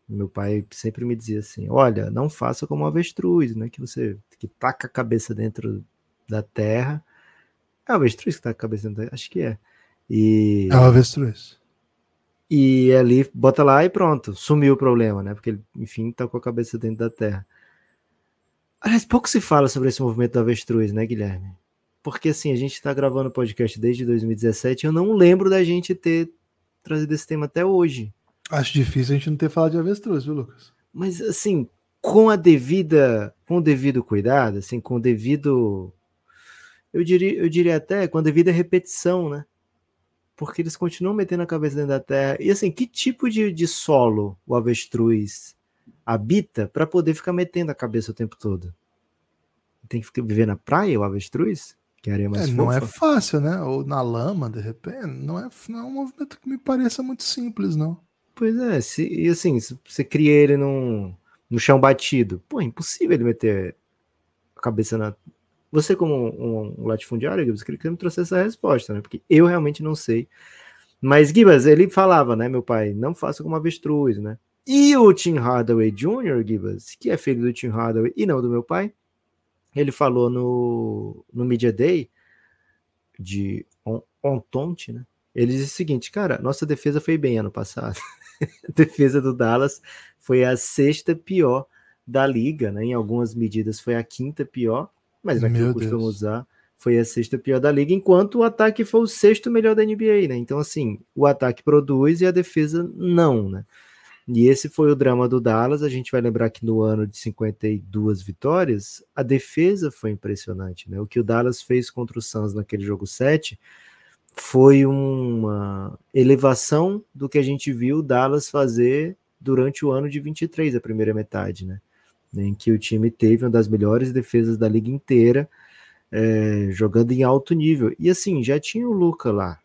Meu 0.08 0.30
pai 0.30 0.64
sempre 0.70 1.04
me 1.04 1.16
dizia 1.16 1.40
assim: 1.40 1.68
olha, 1.68 2.12
não 2.12 2.30
faça 2.30 2.68
como 2.68 2.86
avestruz, 2.86 3.56
né? 3.56 3.70
Que 3.72 3.82
você 3.82 4.16
que 4.38 4.48
taca 4.48 4.86
a 4.86 4.90
cabeça 4.90 5.34
dentro 5.34 5.84
da 6.30 6.44
terra 6.44 7.04
é 7.88 7.94
o 7.94 7.96
avestruz 7.96 8.36
que 8.36 8.44
com 8.44 8.50
a 8.50 8.54
cabeça 8.54 8.88
dentro 8.88 9.12
Acho 9.12 9.32
que 9.32 9.42
é. 9.42 9.58
E... 10.10 10.68
É 10.72 10.76
o 10.76 10.84
avestruz. 10.84 11.60
E 12.50 12.92
ali, 12.94 13.30
bota 13.34 13.64
lá 13.64 13.86
e 13.86 13.90
pronto. 13.90 14.34
Sumiu 14.34 14.74
o 14.74 14.78
problema, 14.78 15.22
né? 15.22 15.36
Porque 15.36 15.52
ele, 15.52 15.62
enfim, 15.76 16.12
tá 16.12 16.28
com 16.28 16.38
a 16.38 16.42
cabeça 16.42 16.80
dentro 16.80 16.98
da 16.98 17.10
terra. 17.10 17.46
Aliás, 18.82 19.06
pouco 19.06 19.30
se 19.30 19.40
fala 19.40 19.68
sobre 19.68 19.90
esse 19.90 20.02
movimento 20.02 20.34
do 20.34 20.40
avestruz, 20.40 20.92
né, 20.92 21.06
Guilherme? 21.06 21.52
Porque 22.02 22.30
assim, 22.30 22.52
a 22.52 22.56
gente 22.56 22.74
está 22.74 22.94
gravando 22.94 23.30
o 23.30 23.34
podcast 23.34 23.80
desde 23.80 24.06
2017 24.06 24.86
eu 24.86 24.92
não 24.92 25.14
lembro 25.14 25.50
da 25.50 25.64
gente 25.64 25.94
ter 25.94 26.32
trazido 26.82 27.14
esse 27.14 27.28
tema 27.28 27.46
até 27.46 27.64
hoje. 27.66 28.14
Acho 28.50 28.74
difícil 28.74 29.14
a 29.14 29.18
gente 29.18 29.30
não 29.30 29.38
ter 29.38 29.50
falado 29.50 29.74
de 29.74 29.78
avestruz, 29.78 30.24
viu, 30.24 30.34
Lucas? 30.34 30.72
Mas 30.94 31.22
assim, 31.22 31.68
com 32.02 32.30
a 32.30 32.38
devida, 32.38 33.36
com 33.46 33.58
o 33.58 33.62
devido 33.62 34.02
cuidado, 34.02 34.60
assim, 34.60 34.80
com 34.80 34.96
o 34.96 35.00
devido 35.00 35.94
eu 36.92 37.04
diria, 37.04 37.38
eu 37.38 37.50
diria 37.50 37.76
até 37.76 38.08
com 38.08 38.18
a 38.18 38.22
devida 38.22 38.52
repetição, 38.52 39.30
né? 39.30 39.46
Porque 40.40 40.62
eles 40.62 40.78
continuam 40.78 41.14
metendo 41.14 41.44
a 41.44 41.46
cabeça 41.46 41.76
dentro 41.76 41.90
da 41.90 42.00
terra. 42.00 42.38
E 42.40 42.50
assim, 42.50 42.72
que 42.72 42.88
tipo 42.88 43.30
de, 43.30 43.52
de 43.52 43.68
solo 43.68 44.38
o 44.48 44.56
avestruz 44.56 45.54
habita 46.06 46.66
para 46.72 46.88
poder 46.88 47.14
ficar 47.14 47.34
metendo 47.34 47.74
a 47.74 47.76
cabeça 47.76 48.12
o 48.12 48.14
tempo 48.14 48.38
todo? 48.40 48.74
Tem 49.90 50.00
que 50.00 50.06
ficar, 50.06 50.22
viver 50.22 50.48
na 50.48 50.56
praia 50.56 50.98
o 50.98 51.04
avestruz? 51.04 51.76
Que 52.02 52.10
areia 52.10 52.30
mais 52.30 52.48
é, 52.48 52.52
não 52.54 52.72
é 52.72 52.80
fácil, 52.80 53.42
né? 53.42 53.62
Ou 53.62 53.86
na 53.86 54.02
lama, 54.02 54.50
de 54.50 54.62
repente. 54.62 55.08
Não 55.08 55.38
é, 55.38 55.50
não 55.68 55.80
é 55.80 55.84
um 55.84 55.92
movimento 55.92 56.40
que 56.40 56.48
me 56.48 56.58
pareça 56.58 57.04
muito 57.04 57.24
simples, 57.24 57.76
não. 57.76 58.00
Pois 58.34 58.58
é, 58.58 58.80
se, 58.80 59.06
e 59.06 59.28
assim, 59.28 59.60
se 59.60 59.78
você 59.86 60.06
cria 60.06 60.32
ele 60.32 60.56
num, 60.56 61.14
no 61.50 61.60
chão 61.60 61.78
batido, 61.78 62.42
pô, 62.48 62.62
é 62.62 62.64
impossível 62.64 63.14
ele 63.14 63.26
meter 63.26 63.76
a 64.56 64.62
cabeça 64.62 64.98
na, 64.98 65.14
você, 65.72 65.96
como 65.96 66.14
um, 66.16 66.76
um 66.78 66.88
latifundiário, 66.88 67.46
Gibas, 67.46 67.64
queria 67.64 67.80
que 67.80 67.90
me 67.90 67.98
trouxesse 67.98 68.34
essa 68.34 68.44
resposta, 68.44 68.94
né? 68.94 69.02
Porque 69.02 69.22
eu 69.30 69.46
realmente 69.46 69.84
não 69.84 69.96
sei. 69.96 70.28
Mas 71.02 71.30
Gibas, 71.30 71.66
ele 71.66 71.90
falava, 71.90 72.36
né, 72.36 72.50
meu 72.50 72.62
pai, 72.64 72.94
não 72.94 73.14
faça 73.14 73.44
como 73.44 73.56
avestruz, 73.56 74.18
né? 74.18 74.38
E 74.68 74.96
o 74.98 75.14
Tim 75.14 75.36
Hardaway 75.36 75.92
Jr., 75.92 76.46
Gibas, 76.46 76.96
que 77.00 77.10
é 77.10 77.18
filho 77.18 77.42
do 77.42 77.54
Tim 77.54 77.70
Hardaway 77.70 78.14
e 78.16 78.26
não 78.26 78.42
do 78.42 78.50
meu 78.50 78.64
pai, 78.64 78.94
ele 79.76 79.92
falou 79.92 80.30
no, 80.30 81.26
no 81.32 81.46
Media 81.46 81.72
Day 81.72 82.10
de 83.18 83.66
Ontonte, 84.24 84.92
né? 84.92 85.06
Ele 85.34 85.54
disse 85.54 85.66
o 85.66 85.76
seguinte, 85.76 86.12
cara, 86.12 86.40
nossa 86.42 86.66
defesa 86.66 87.00
foi 87.00 87.18
bem 87.18 87.38
ano 87.38 87.52
passado. 87.52 87.98
a 88.42 88.72
defesa 88.74 89.22
do 89.22 89.34
Dallas 89.34 89.82
foi 90.20 90.44
a 90.44 90.58
sexta 90.58 91.16
pior 91.16 91.66
da 92.06 92.26
liga, 92.26 92.72
né? 92.72 92.86
Em 92.86 92.94
algumas 92.94 93.36
medidas 93.36 93.80
foi 93.80 93.96
a 93.96 94.04
quinta 94.04 94.46
pior, 94.46 94.90
mas 95.24 95.42
naquilo 95.42 95.74
que 95.74 95.82
costumamos 95.82 96.16
usar 96.16 96.48
foi 96.78 96.98
a 96.98 97.04
sexta 97.04 97.38
pior 97.38 97.60
da 97.60 97.72
liga, 97.72 97.94
enquanto 97.94 98.36
o 98.36 98.44
ataque 98.44 98.86
foi 98.86 99.02
o 99.02 99.08
sexto 99.08 99.52
melhor 99.52 99.76
da 99.76 99.84
NBA, 99.84 100.30
né? 100.30 100.38
Então, 100.38 100.58
assim, 100.58 101.00
o 101.14 101.26
ataque 101.26 101.62
produz 101.62 102.22
e 102.22 102.26
a 102.26 102.32
defesa 102.32 102.90
não, 102.96 103.50
né? 103.50 103.66
E 104.32 104.48
esse 104.48 104.70
foi 104.70 104.92
o 104.92 104.96
drama 104.96 105.28
do 105.28 105.42
Dallas. 105.42 105.82
A 105.82 105.90
gente 105.90 106.12
vai 106.12 106.22
lembrar 106.22 106.50
que 106.52 106.64
no 106.64 106.82
ano 106.82 107.06
de 107.08 107.18
52 107.18 108.22
vitórias, 108.22 109.04
a 109.16 109.24
defesa 109.24 109.92
foi 109.92 110.12
impressionante, 110.12 110.90
né? 110.90 111.02
O 111.02 111.08
que 111.08 111.20
o 111.20 111.24
Dallas 111.24 111.62
fez 111.62 111.90
contra 111.90 112.20
o 112.20 112.22
Suns 112.22 112.54
naquele 112.54 112.84
jogo 112.84 113.06
7 113.06 113.60
foi 114.36 114.86
uma 114.86 116.00
elevação 116.14 117.04
do 117.14 117.28
que 117.28 117.38
a 117.38 117.42
gente 117.42 117.74
viu 117.74 117.98
o 117.98 118.04
Dallas 118.04 118.50
fazer 118.50 119.18
durante 119.40 119.86
o 119.86 119.92
ano 119.92 120.10
de 120.10 120.20
23, 120.20 120.76
a 120.76 120.82
primeira 120.82 121.14
metade, 121.14 121.66
né? 121.66 121.82
Em 122.36 122.54
que 122.54 122.72
o 122.72 122.78
time 122.78 123.10
teve 123.10 123.46
uma 123.46 123.50
das 123.50 123.68
melhores 123.68 124.12
defesas 124.12 124.58
da 124.58 124.70
liga 124.70 124.90
inteira 124.90 125.50
é, 126.12 126.68
jogando 126.72 127.12
em 127.12 127.24
alto 127.24 127.54
nível. 127.54 127.96
E 128.00 128.10
assim, 128.10 128.44
já 128.44 128.60
tinha 128.60 128.88
o 128.88 128.94
Luca 128.94 129.32
lá, 129.32 129.60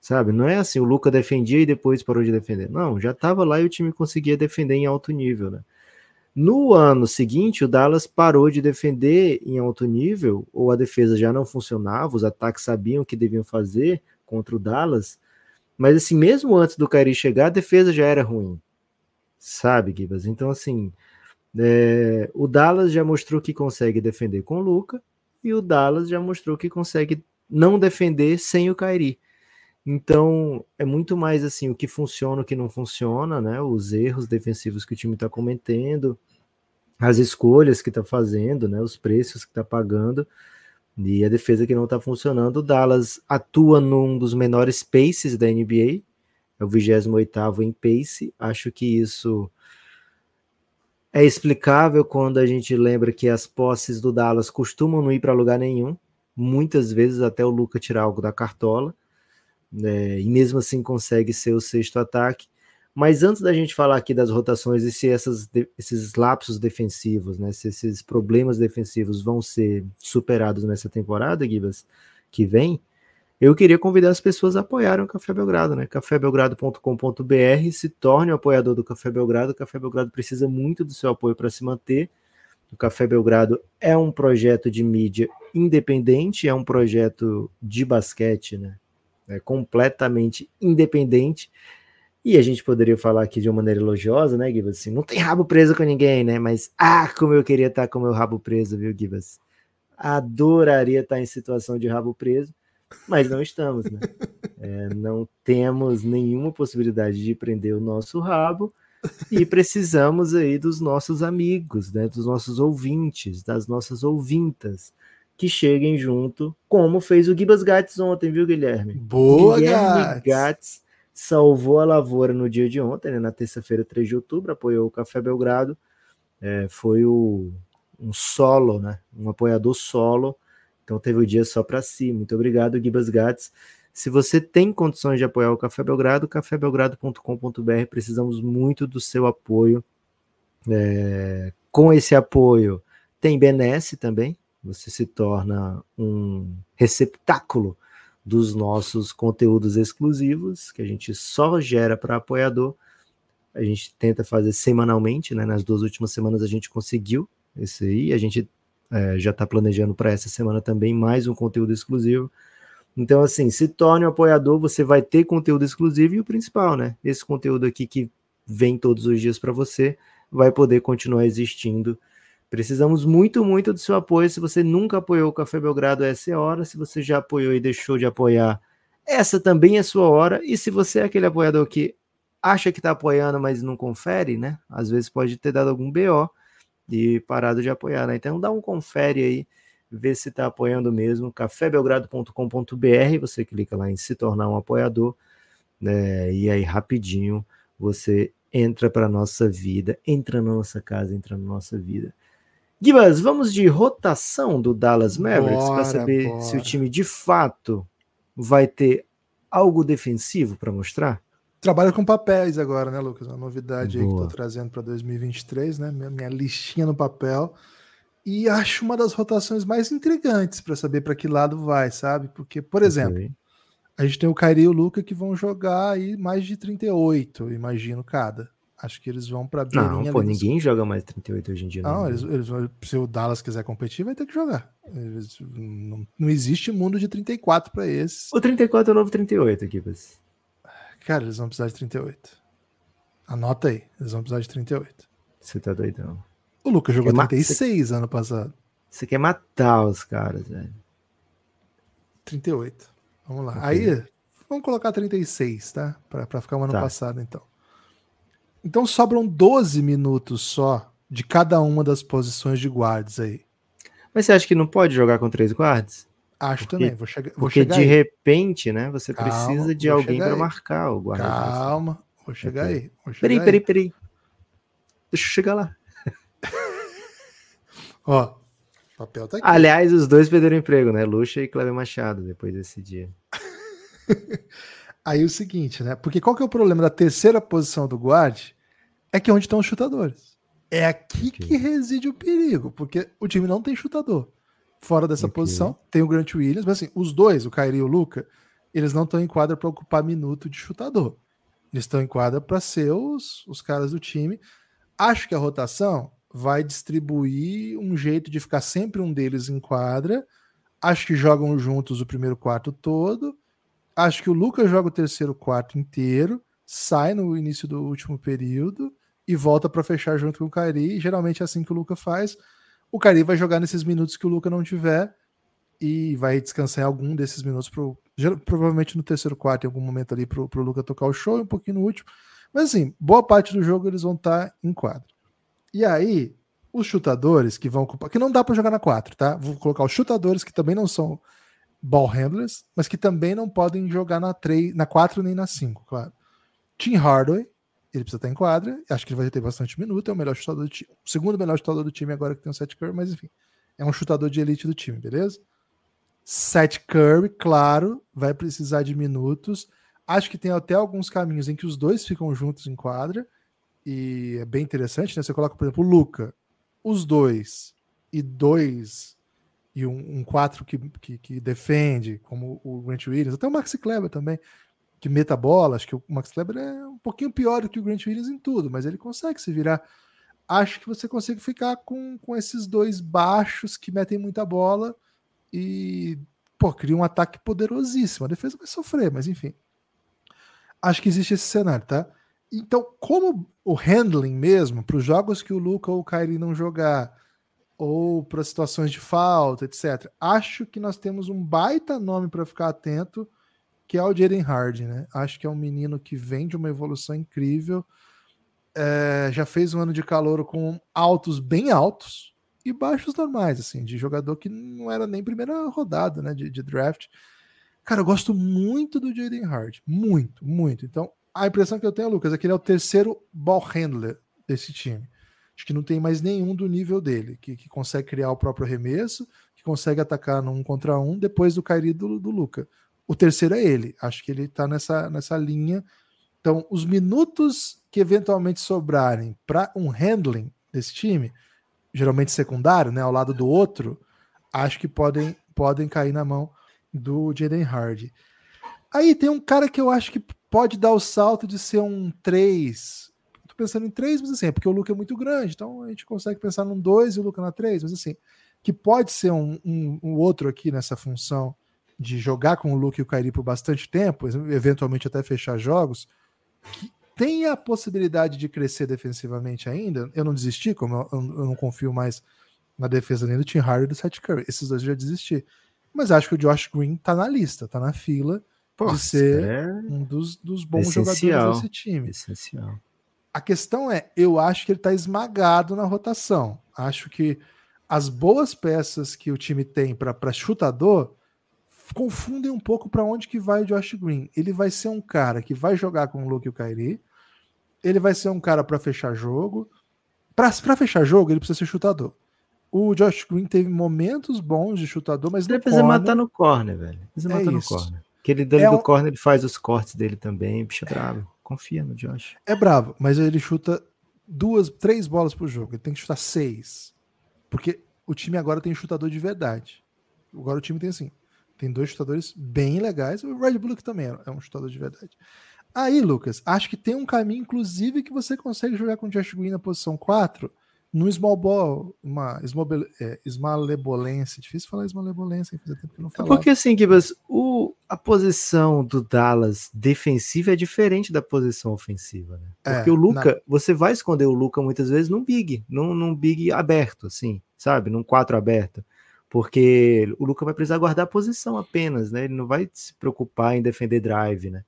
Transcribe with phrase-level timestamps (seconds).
[0.00, 0.32] sabe?
[0.32, 2.70] Não é assim, o Luca defendia e depois parou de defender.
[2.70, 5.60] Não, já estava lá e o time conseguia defender em alto nível, né?
[6.34, 11.32] No ano seguinte, o Dallas parou de defender em alto nível, ou a defesa já
[11.32, 15.16] não funcionava, os ataques sabiam o que deviam fazer contra o Dallas,
[15.78, 18.60] mas assim, mesmo antes do Kyrie chegar, a defesa já era ruim,
[19.38, 20.26] sabe, Gibas?
[20.26, 20.92] Então, assim,
[21.56, 25.02] é, o Dallas já mostrou que consegue defender com o Luca,
[25.42, 29.18] e o Dallas já mostrou que consegue não defender sem o Kairi.
[29.86, 33.60] Então, é muito mais assim o que funciona, o que não funciona, né?
[33.60, 36.18] Os erros defensivos que o time está cometendo,
[36.98, 38.80] as escolhas que está fazendo, né?
[38.80, 40.26] Os preços que está pagando
[40.96, 42.58] e a defesa que não está funcionando.
[42.58, 46.02] O Dallas atua num dos menores paces da NBA,
[46.58, 48.34] é o 28 em pace.
[48.38, 49.50] Acho que isso
[51.14, 55.32] é explicável quando a gente lembra que as posses do Dallas costumam não ir para
[55.32, 55.96] lugar nenhum,
[56.34, 58.92] muitas vezes até o Luca tirar algo da cartola,
[59.72, 62.48] né, e mesmo assim consegue ser o sexto ataque.
[62.92, 65.48] Mas antes da gente falar aqui das rotações e se essas,
[65.78, 71.86] esses lapsos defensivos, né, se esses problemas defensivos vão ser superados nessa temporada, Gibas,
[72.28, 72.80] que vem,
[73.40, 75.86] eu queria convidar as pessoas a apoiarem o Café Belgrado, né?
[75.86, 79.52] cafébelgrado.com.br, se torne um apoiador do Café Belgrado.
[79.52, 82.08] O Café Belgrado precisa muito do seu apoio para se manter.
[82.72, 88.76] O Café Belgrado é um projeto de mídia independente, é um projeto de basquete, né?
[89.28, 91.50] É completamente independente.
[92.24, 94.78] E a gente poderia falar aqui de uma maneira elogiosa, né, Gibas?
[94.78, 96.38] Assim, não tem rabo preso com ninguém, né?
[96.38, 99.38] Mas, ah, como eu queria estar com o meu rabo preso, viu, Gibas?
[99.96, 102.54] Adoraria estar em situação de rabo preso
[103.08, 104.00] mas não estamos, né?
[104.58, 108.72] É, não temos nenhuma possibilidade de prender o nosso rabo
[109.30, 114.92] e precisamos aí dos nossos amigos, né, dos nossos ouvintes, das nossas ouvintas,
[115.36, 118.94] que cheguem junto, como fez o Gibas Gats ontem, viu, Guilherme?
[118.94, 120.82] Boa, Guilherme Gats.
[121.12, 124.90] salvou a lavoura no dia de ontem, né, na terça-feira, 3 de outubro, apoiou o
[124.90, 125.76] Café Belgrado,
[126.40, 127.52] é, foi o,
[127.98, 130.36] um solo, né, um apoiador solo,
[130.84, 132.12] então teve o dia só para si.
[132.12, 133.50] Muito obrigado, Gibas Gats.
[133.92, 139.82] Se você tem condições de apoiar o Café Belgrado, cafébelgrado.com.br, precisamos muito do seu apoio.
[140.68, 142.82] É, com esse apoio,
[143.20, 144.36] tem Benesse também.
[144.62, 147.76] Você se torna um receptáculo
[148.24, 152.74] dos nossos conteúdos exclusivos, que a gente só gera para apoiador.
[153.54, 155.44] A gente tenta fazer semanalmente, né?
[155.44, 158.12] Nas duas últimas semanas a gente conseguiu isso aí.
[158.12, 158.48] A gente
[158.90, 162.30] é, já está planejando para essa semana também mais um conteúdo exclusivo.
[162.96, 166.96] Então, assim, se torne um apoiador, você vai ter conteúdo exclusivo e o principal, né?
[167.02, 168.10] Esse conteúdo aqui que
[168.46, 169.98] vem todos os dias para você
[170.30, 171.98] vai poder continuar existindo.
[172.48, 174.30] Precisamos muito, muito do seu apoio.
[174.30, 176.64] Se você nunca apoiou o Café Belgrado, essa é a hora.
[176.64, 178.60] Se você já apoiou e deixou de apoiar,
[179.06, 180.40] essa também é sua hora.
[180.44, 181.96] E se você é aquele apoiador que
[182.40, 184.58] acha que está apoiando, mas não confere, né?
[184.68, 186.30] Às vezes pode ter dado algum BO
[186.88, 188.16] e parado de apoiar, né?
[188.16, 189.46] Então dá um confere aí,
[189.90, 195.14] vê se está apoiando mesmo, cafébelgrado.com.br, você clica lá em se tornar um apoiador,
[195.80, 196.32] né?
[196.32, 197.44] E aí rapidinho
[197.78, 202.14] você entra para nossa vida, entra na nossa casa, entra na nossa vida.
[202.80, 206.40] Gibas, vamos de rotação do Dallas Mavericks para saber bora.
[206.42, 207.86] se o time de fato
[208.36, 209.06] vai ter
[209.50, 211.22] algo defensivo para mostrar?
[211.64, 213.26] Trabalha com papéis agora, né, Lucas?
[213.26, 214.04] Uma novidade Boa.
[214.04, 215.90] aí que estou trazendo para 2023, né?
[215.90, 217.54] Minha, minha, listinha no papel.
[218.24, 222.28] E acho uma das rotações mais intrigantes para saber para que lado vai, sabe?
[222.28, 223.30] Porque, por exemplo, okay.
[223.96, 227.50] a gente tem o Kairi e o Luca que vão jogar aí mais de 38,
[227.50, 228.50] imagino, cada.
[228.76, 231.82] Acho que eles vão para Não, pô, ninguém joga mais 38 hoje em dia.
[231.82, 232.48] Não, não eles, eles,
[232.82, 234.70] se o Dallas quiser competir, vai ter que jogar.
[234.86, 238.30] Eles, não, não existe mundo de 34 para esses.
[238.34, 240.22] O 34 é o novo 38 aqui, mas...
[241.06, 242.30] Cara, eles vão precisar de 38.
[243.26, 245.08] Anota aí, eles vão precisar de 38.
[245.40, 246.22] Você tá doidão.
[246.62, 248.52] O Lucas jogou 36 ano passado.
[248.90, 250.74] Você quer matar os caras, velho.
[252.24, 252.90] 38.
[253.26, 253.52] Vamos lá.
[253.58, 253.90] Okay.
[253.90, 254.04] Aí,
[254.48, 255.96] Vamos colocar 36, tá?
[256.08, 256.80] Para ficar um ano Tá.
[256.80, 257.42] passado, então.
[258.62, 263.44] Então sobram 12 minutos só de cada uma das posições de guards aí.
[264.14, 266.06] Mas você acha que não pode jogar com três guardas?
[266.50, 266.94] Acho Porque- também.
[266.96, 267.86] Vou, chega, vou Porque chegar de aí.
[267.86, 271.24] repente, né, você Calma, precisa de alguém para marcar o guarda.
[271.24, 272.74] Calma, vou chegar Ok.
[272.74, 272.90] aí.
[273.04, 273.44] Vou chegar Peraí, aí.
[273.44, 273.92] peraí, peraí.
[275.10, 275.74] Deixa eu chegar lá.
[278.06, 278.34] Ó,
[278.98, 279.46] papel tá aqui.
[279.46, 281.04] Aliás, os dois perderam emprego, né?
[281.04, 283.08] Lucha e Cleber Machado, depois desse dia.
[285.04, 285.94] Aí o seguinte, né?
[285.96, 288.40] Porque qual que é o problema da terceira posição do guard?
[289.12, 290.34] É que é onde estão os chutadores.
[290.70, 291.46] É aqui Ok.
[291.46, 294.28] que reside o perigo, porque o time não tem chutador.
[294.84, 295.34] Fora dessa Ok.
[295.34, 298.26] posição, tem o Grant Williams, mas assim, os dois, o Kyrie e o Luca,
[298.74, 301.16] eles não estão em quadra para ocupar minuto de chutador.
[301.72, 304.38] Eles estão em quadra para ser os, os caras do time.
[304.98, 310.26] Acho que a rotação vai distribuir um jeito de ficar sempre um deles em quadra.
[310.82, 313.34] Acho que jogam juntos o primeiro quarto todo.
[313.96, 318.92] Acho que o Lucas joga o terceiro quarto inteiro, sai no início do último período
[319.26, 321.00] e volta para fechar junto com o Kairi.
[321.00, 322.36] Geralmente é assim que o Lucas faz.
[322.94, 325.12] O Kairi vai jogar nesses minutos que o Lucas não tiver
[325.80, 327.98] e vai descansar em algum desses minutos, pro,
[328.44, 331.42] provavelmente no terceiro quarto, em algum momento ali, para o Lucas tocar o show e
[331.42, 332.08] um pouquinho no último.
[332.52, 335.02] Mas assim, boa parte do jogo eles vão estar em quadra.
[335.74, 336.36] E aí,
[336.72, 339.34] os chutadores que vão ocupar, que não dá para jogar na 4, tá?
[339.34, 341.18] Vou colocar os chutadores que também não são
[341.82, 345.84] ball handlers, mas que também não podem jogar na 3, na 4 nem na 5,
[345.84, 346.12] claro.
[346.78, 347.44] Tim Hardaway,
[347.96, 350.34] ele precisa estar em quadra, acho que ele vai ter bastante minuto, é o melhor
[350.34, 352.92] chutador do time, o segundo melhor chutador do time agora que tem o Seth Curry,
[352.92, 353.30] mas enfim,
[353.78, 355.40] é um chutador de elite do time, beleza?
[356.24, 359.68] Seth Curry, claro, vai precisar de minutos.
[360.06, 363.26] Acho que tem até alguns caminhos em que os dois ficam juntos em quadra,
[363.84, 365.22] e é bem interessante, né?
[365.22, 366.34] Você coloca, por exemplo, o Luca,
[366.82, 367.74] os dois
[368.12, 369.16] e dois
[369.74, 373.76] e um, um quatro que, que, que defende, como o Grant Williams, até o Maxi
[373.76, 374.38] Kleber também,
[375.04, 375.76] que meta bola.
[375.76, 378.38] Acho que o Max Kleber é um pouquinho pior do que o Grant Williams em
[378.38, 379.82] tudo, mas ele consegue se virar.
[380.48, 384.96] Acho que você consegue ficar com, com esses dois baixos que metem muita bola
[385.52, 386.18] e
[386.58, 388.24] pô, cria um ataque poderosíssimo.
[388.24, 389.52] A defesa vai sofrer, mas enfim.
[390.80, 392.08] Acho que existe esse cenário, tá?
[392.50, 396.54] Então, como o handling mesmo, para os jogos que o Luca ou o Kyrie não
[396.54, 397.14] jogar,
[397.76, 402.68] ou para situações de falta, etc., acho que nós temos um baita nome para ficar
[402.68, 403.28] atento,
[403.86, 405.06] que é o Jaden Harden, né?
[405.14, 407.84] Acho que é um menino que vem de uma evolução incrível.
[408.74, 413.84] É, já fez um ano de calor com altos bem altos e baixos normais, assim,
[413.84, 417.06] de jogador que não era nem primeira rodada, né, de, de draft.
[417.84, 420.86] Cara, eu gosto muito do Jaden Harden, muito, muito.
[420.86, 424.18] Então, a impressão que eu tenho, Lucas, é que ele é o terceiro ball handler
[424.48, 425.06] desse time.
[425.56, 428.66] Acho que não tem mais nenhum do nível dele, que, que consegue criar o próprio
[428.66, 432.66] arremesso, que consegue atacar no um contra um, depois do Kairi do, do Luca.
[433.06, 433.94] O terceiro é ele.
[434.00, 435.84] Acho que ele tá nessa, nessa linha.
[436.40, 441.32] Então, os minutos que eventualmente sobrarem para um handling desse time,
[441.92, 444.00] geralmente secundário, né, ao lado do outro,
[444.52, 446.50] acho que podem, podem cair na mão
[446.92, 448.12] do Jaden Hardy.
[448.92, 452.10] Aí tem um cara que eu acho que pode dar o salto de ser um
[452.22, 453.12] 3.
[453.48, 455.88] Tô pensando em 3, mas assim, é porque o Luca é muito grande, então a
[455.88, 458.16] gente consegue pensar num 2 e o Luca na 3, mas assim,
[458.62, 461.54] que pode ser um, um, um outro aqui nessa função
[462.04, 466.06] de jogar com o Luke e o Kairi por bastante tempo, eventualmente até fechar jogos,
[466.72, 470.10] que tem a possibilidade de crescer defensivamente ainda.
[470.14, 472.22] Eu não desisti, como eu, eu não confio mais
[472.78, 474.44] na defesa nem do Tim Hardy e do Seth Curry.
[474.48, 475.44] Esses dois eu já desisti.
[475.92, 478.42] Mas acho que o Josh Green tá na lista, tá na fila
[478.76, 481.14] Pô, de ser é um dos, dos bons Essencial.
[481.14, 482.10] jogadores desse time.
[482.10, 482.78] essencial.
[483.32, 486.58] A questão é, eu acho que ele tá esmagado na rotação.
[486.76, 487.38] Acho que
[487.88, 491.14] as boas peças que o time tem para chutador
[491.92, 494.30] confundem um pouco para onde que vai o Josh Green.
[494.36, 497.00] Ele vai ser um cara que vai jogar com o Luke e o Kyrie.
[497.82, 499.68] Ele vai ser um cara para fechar jogo.
[500.34, 502.12] Para fechar jogo, ele precisa ser chutador.
[502.72, 506.28] O Josh Green teve momentos bons de chutador, mas Ele no precisa corner, matar no
[506.28, 507.00] corner, velho.
[507.12, 507.68] Precisa É matar no isso.
[507.76, 508.02] corner.
[508.20, 510.64] Aquele dele É do um- corner, ele faz os cortes dele também.
[510.64, 511.30] Bicho é bravo.
[511.42, 512.36] Confia no Josh.
[512.46, 513.80] é bravo, mas ele chuta
[514.26, 515.72] duas, três bolas por jogo.
[515.72, 516.94] Ele tem que chutar seis.
[517.50, 519.84] Porque o time agora tem chutador de verdade.
[520.32, 521.12] Agora o time tem assim.
[521.56, 523.22] Tem dois chutadores bem legais.
[523.22, 525.10] O Red Bull que também é um chutador de verdade.
[525.74, 529.34] Aí, Lucas, acho que tem um caminho, inclusive, que você consegue jogar com o Josh
[529.34, 530.50] Green na posição 4
[530.92, 534.40] no small ball, uma esmobel- é, esmalebolência.
[534.40, 536.36] Difícil falar esmalebolência, fazia tempo que eu não É falava.
[536.36, 542.46] porque assim, Gibas, o, a posição do Dallas defensiva é diferente da posição ofensiva, né?
[542.64, 546.14] É, Porque o Luca, você vai esconder o Luca muitas vezes num big, num, num
[546.14, 547.90] big aberto, assim, sabe?
[547.90, 548.84] Num 4 aberto.
[549.34, 552.26] Porque o Luca vai precisar guardar a posição apenas, né?
[552.26, 554.64] Ele não vai se preocupar em defender drive, né?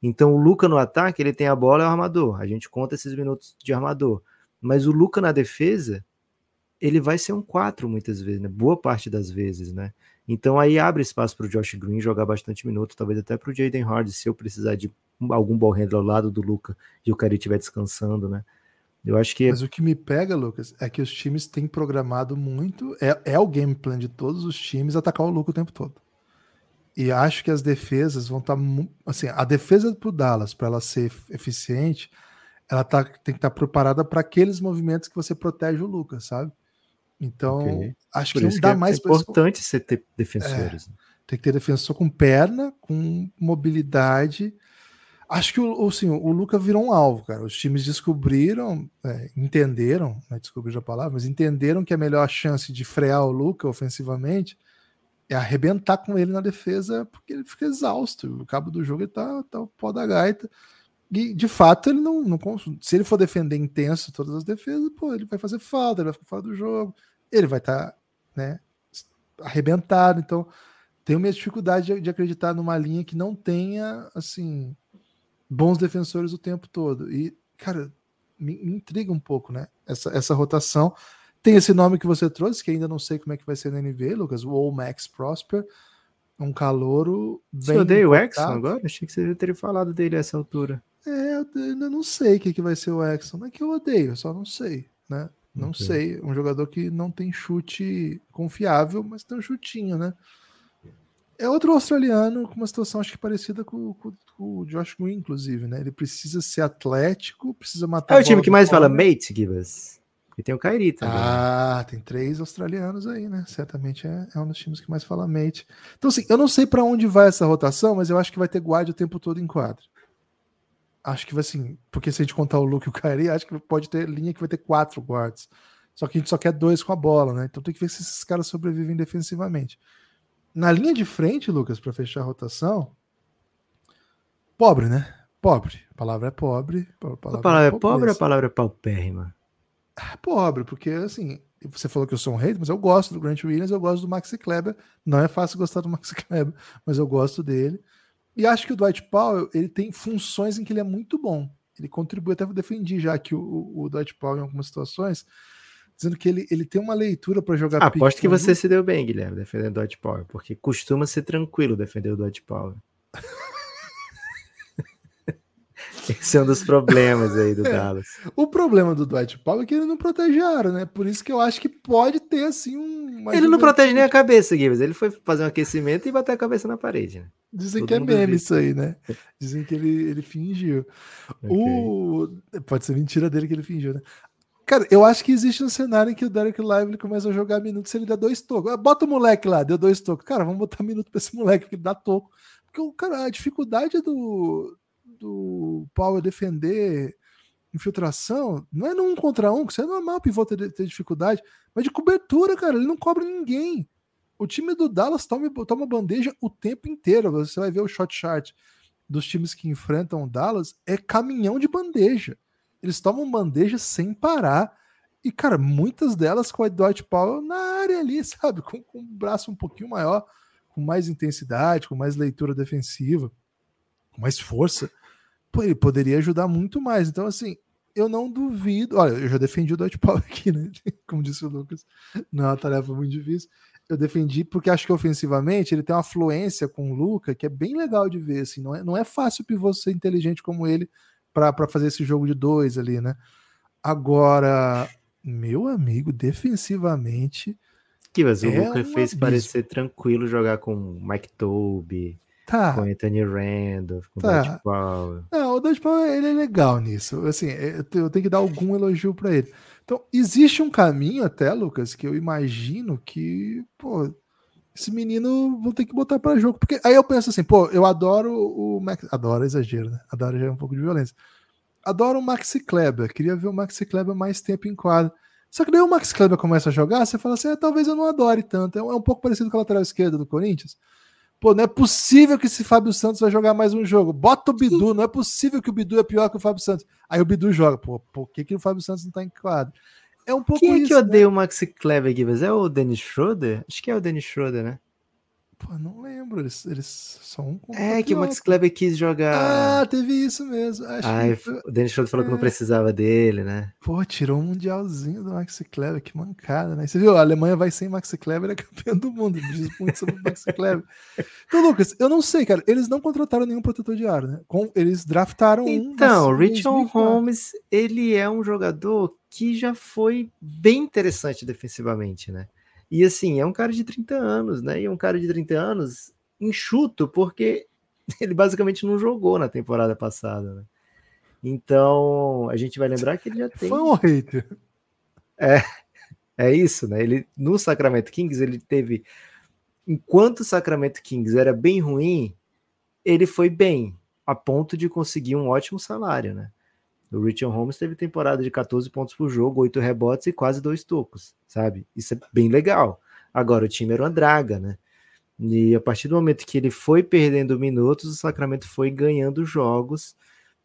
[0.00, 2.40] Então o Luca no ataque, ele tem a bola é o armador.
[2.40, 4.22] A gente conta esses minutos de armador.
[4.60, 6.04] Mas o Luca na defesa,
[6.80, 8.46] ele vai ser um 4 muitas vezes, né?
[8.46, 9.92] Boa parte das vezes, né?
[10.28, 13.52] Então aí abre espaço para o Josh Green jogar bastante minuto, talvez até para o
[13.52, 14.92] Jaden Hardy, se eu precisar de
[15.28, 18.44] algum ball handler ao lado do Luca e o cara estiver descansando, né?
[19.04, 19.50] Eu acho que.
[19.50, 22.96] Mas o que me pega, Lucas, é que os times têm programado muito.
[23.00, 25.94] É, é o game plan de todos os times atacar o Luca o tempo todo.
[26.96, 28.56] E acho que as defesas vão estar.
[28.56, 28.62] Tá,
[29.04, 32.10] assim, a defesa pro Dallas, para ela ser eficiente,
[32.70, 36.24] ela tá, tem que estar tá preparada para aqueles movimentos que você protege o Lucas,
[36.24, 36.50] sabe?
[37.20, 37.94] Então, okay.
[38.14, 38.96] acho Por que não dá é mais.
[38.96, 40.88] É importante você ter defensores.
[40.88, 40.92] É,
[41.26, 44.54] tem que ter defensor com perna, com mobilidade
[45.28, 47.42] Acho que o, assim, o Luca virou um alvo, cara.
[47.42, 52.72] Os times descobriram, é, entenderam, não é a palavra, mas entenderam que a melhor chance
[52.72, 54.58] de frear o Luca ofensivamente
[55.28, 58.42] é arrebentar com ele na defesa, porque ele fica exausto.
[58.42, 60.50] O cabo do jogo ele tá, tá o pó da gaita.
[61.10, 62.38] E de fato ele não, não.
[62.80, 66.12] Se ele for defender intenso todas as defesas, pô, ele vai fazer falta, ele vai
[66.12, 66.94] ficar fora do jogo,
[67.30, 67.98] ele vai estar tá,
[68.36, 68.60] né,
[69.40, 70.20] arrebentado.
[70.20, 70.46] Então,
[71.04, 74.76] tenho minha dificuldade de, de acreditar numa linha que não tenha assim
[75.54, 77.10] bons defensores o tempo todo.
[77.12, 77.92] E, cara,
[78.38, 79.68] me, me, intriga um pouco, né?
[79.86, 80.94] Essa, essa rotação.
[81.42, 83.70] Tem esse nome que você trouxe, que ainda não sei como é que vai ser
[83.70, 85.64] na NBA, Lucas, o Max Prosper,
[86.38, 87.62] um calouro bem.
[87.62, 88.80] Você odeia o Exxon agora?
[88.84, 90.82] Achei que você já teria falado dele a essa altura.
[91.06, 93.38] É, eu ainda não sei o que, que vai ser o Exxon.
[93.38, 95.28] Não é que eu odeio, eu só não sei, né?
[95.54, 95.86] Não okay.
[95.86, 96.20] sei.
[96.22, 100.14] Um jogador que não tem chute confiável, mas tem um chutinho, né?
[101.38, 105.16] É outro australiano com uma situação acho que parecida com, com, com, o Josh Green,
[105.16, 105.80] inclusive, né?
[105.80, 108.16] Ele precisa ser atlético, precisa matar.
[108.16, 110.00] É o time que mais fala mate, Givas.
[110.36, 111.14] E tem o Kairi também.
[111.16, 113.44] Ah, tem três australianos aí, né?
[113.46, 115.66] Certamente é, é, um dos times que mais fala mate.
[115.96, 118.48] Então, assim, eu não sei para onde vai essa rotação, mas eu acho que vai
[118.48, 119.84] ter guarda o tempo todo em quadro.
[121.04, 123.46] Acho que vai assim, porque se a gente contar o Luke e o Kairi, acho
[123.46, 125.48] que pode ter linha que vai ter quatro guards.
[125.94, 127.46] Só que a gente só quer dois com a bola, né?
[127.48, 129.78] Então tem que ver se esses caras sobrevivem defensivamente.
[130.54, 132.94] Na linha de frente, Lucas, para fechar a rotação,
[134.56, 135.12] pobre, né?
[135.40, 135.80] Pobre.
[135.90, 136.88] A palavra é pobre.
[137.00, 139.34] A palavra, a palavra é, é pobre ou a palavra é paupérrima?
[139.96, 141.40] Ah, pobre, porque assim,
[141.70, 144.02] você falou que eu sou um hater, mas eu gosto do Grant Williams, eu gosto
[144.02, 144.76] do Maxi Kleber.
[145.04, 147.80] Não é fácil gostar do Maxi Kleber, mas eu gosto dele.
[148.36, 151.48] E acho que o Dwight Powell, ele tem funções em que ele é muito bom.
[151.78, 155.24] Ele contribui, até defendi já que o, o Dwight Powell em algumas situações,
[155.96, 158.82] dizendo que ele, ele tem uma leitura para jogar ah, Aposto que você se deu
[158.82, 162.74] bem, Guilherme, defendendo o Dwight Power, porque costuma ser tranquilo defender o Dwight Power.
[166.08, 167.70] Esse é um dos problemas aí do é.
[167.70, 168.06] Dallas.
[168.36, 170.84] O problema do Dwight Powell é que ele não protege a área, né?
[170.84, 173.32] Por isso que eu acho que pode ter, assim, um...
[173.32, 174.80] Ele não protege nem a cabeça, Gibbs.
[174.80, 177.26] Ele foi fazer um aquecimento e bater a cabeça na parede, né?
[177.50, 178.36] Dizem Todo que é meme viu.
[178.36, 178.96] isso aí, né?
[179.40, 180.86] Dizem que ele, ele fingiu.
[181.42, 181.56] Okay.
[181.56, 182.28] O...
[182.66, 184.02] Pode ser mentira dele que ele fingiu, né?
[184.66, 187.60] Cara, eu acho que existe um cenário em que o Derek Lively começa a jogar
[187.60, 188.72] minutos se ele der dois tocos.
[188.72, 190.24] Ah, bota o moleque lá, deu dois tocos.
[190.24, 192.30] Cara, vamos botar minuto pra esse moleque, porque ele dá toco.
[192.64, 197.14] Porque, cara, a dificuldade do, do Power defender
[197.74, 201.42] infiltração não é num contra um, que isso é normal o pivô ter, ter dificuldade,
[201.74, 203.86] mas de cobertura, cara, ele não cobra ninguém.
[204.38, 207.30] O time do Dallas toma, toma bandeja o tempo inteiro.
[207.32, 208.52] Você vai ver o shot chart
[209.08, 212.38] dos times que enfrentam o Dallas, é caminhão de bandeja
[212.84, 214.76] eles tomam bandeja sem parar.
[215.24, 218.60] E, cara, muitas delas com a Dwight Powell na área ali, sabe?
[218.60, 220.26] Com, com um braço um pouquinho maior,
[220.68, 223.32] com mais intensidade, com mais leitura defensiva,
[224.12, 224.90] com mais força.
[225.50, 227.08] Pô, ele poderia ajudar muito mais.
[227.08, 227.56] Então, assim,
[227.94, 228.98] eu não duvido.
[228.98, 230.70] Olha, eu já defendi o Dwight Powell aqui, né?
[231.06, 231.86] Como disse o Lucas,
[232.30, 233.48] não é uma tarefa muito difícil.
[233.88, 237.48] Eu defendi porque acho que ofensivamente ele tem uma fluência com o Luca que é
[237.48, 238.42] bem legal de ver.
[238.42, 240.88] Assim, não, é, não é fácil o pivô ser inteligente como ele
[241.34, 243.16] para fazer esse jogo de dois ali, né?
[243.82, 244.88] Agora,
[245.22, 247.58] meu amigo, defensivamente.
[248.12, 249.20] Que mas o é Luca fez abismo.
[249.20, 252.16] parecer tranquilo jogar com Mike Toby,
[252.46, 252.72] tá.
[252.72, 254.42] com Anthony Randolph, com tá.
[254.42, 255.24] Dutch Powell.
[255.32, 257.26] Não, o Dutch Powell ele é legal nisso.
[257.26, 259.52] Assim, é, eu tenho que dar algum elogio para ele.
[259.84, 264.14] Então, existe um caminho até, Lucas, que eu imagino que, pô,
[264.76, 266.58] esse menino vou ter que botar para jogo.
[266.58, 269.06] Porque aí eu penso assim, pô, eu adoro o Max.
[269.12, 270.00] Adoro exagero, né?
[270.10, 271.14] Adoro já é um pouco de violência.
[271.84, 273.12] Adoro o Maxi Kleber.
[273.12, 275.12] Queria ver o Maxi Kleber mais tempo em quadra.
[275.48, 277.94] Só que daí o Max Kleber começa a jogar, você fala assim, é, talvez eu
[277.94, 278.76] não adore tanto.
[278.76, 280.76] É um, é um pouco parecido com a lateral esquerda do Corinthians.
[281.38, 284.12] Pô, não é possível que esse Fábio Santos vai jogar mais um jogo.
[284.12, 286.84] Bota o Bidu, não é possível que o Bidu é pior que o Fábio Santos.
[287.08, 287.78] Aí o Bidu joga.
[287.78, 289.72] Pô, por que, que o Fábio Santos não tá em quadra?
[290.26, 291.00] É um pouco Quem é isso, que né?
[291.00, 292.42] odeia o Maxi Kleber, Gibas?
[292.42, 293.64] É o Dennis Schroeder?
[293.68, 294.80] Acho que é o Dennis Schroeder, né?
[295.58, 296.40] Pô, não lembro.
[296.40, 298.40] Eles, eles são um É que o Max.
[298.40, 299.82] Kleber quis jogar.
[299.82, 300.86] Ah, teve isso mesmo.
[300.86, 302.40] Acho Ai, que o Dennis Schroeder falou que não é.
[302.40, 303.72] precisava dele, né?
[303.80, 306.86] Pô, tirou um mundialzinho do Maxi Kleber, que mancada, né?
[306.86, 309.40] Você viu, a Alemanha vai sem Maxi Kleber, é campeão do mundo.
[309.40, 310.84] Diz muito sobre o Maxi Kleber.
[311.46, 312.62] Então, Lucas, eu não sei, cara.
[312.66, 314.40] Eles não contrataram nenhum protetor de aro, né?
[314.48, 315.68] Com, eles draftaram um.
[315.68, 317.00] Então, Richard 2004.
[317.00, 322.46] Holmes, ele é um jogador que já foi bem interessante defensivamente, né?
[322.90, 324.80] E assim, é um cara de 30 anos, né?
[324.80, 327.66] E é um cara de 30 anos enxuto, porque
[328.20, 330.64] ele basicamente não jogou na temporada passada, né?
[331.42, 333.68] Então, a gente vai lembrar que ele já tem.
[333.68, 334.46] Foi um hater.
[336.36, 337.02] É isso, né?
[337.02, 339.04] Ele no Sacramento Kings, ele teve
[339.86, 342.34] enquanto o Sacramento Kings era bem ruim,
[343.04, 346.50] ele foi bem, a ponto de conseguir um ótimo salário, né?
[347.16, 350.84] O Richard Holmes teve temporada de 14 pontos por jogo, 8 rebotes e quase dois
[350.84, 351.86] tocos, sabe?
[351.94, 353.00] Isso é bem legal.
[353.32, 354.78] Agora o time era uma draga, né?
[355.38, 360.14] E a partir do momento que ele foi perdendo minutos, o Sacramento foi ganhando jogos,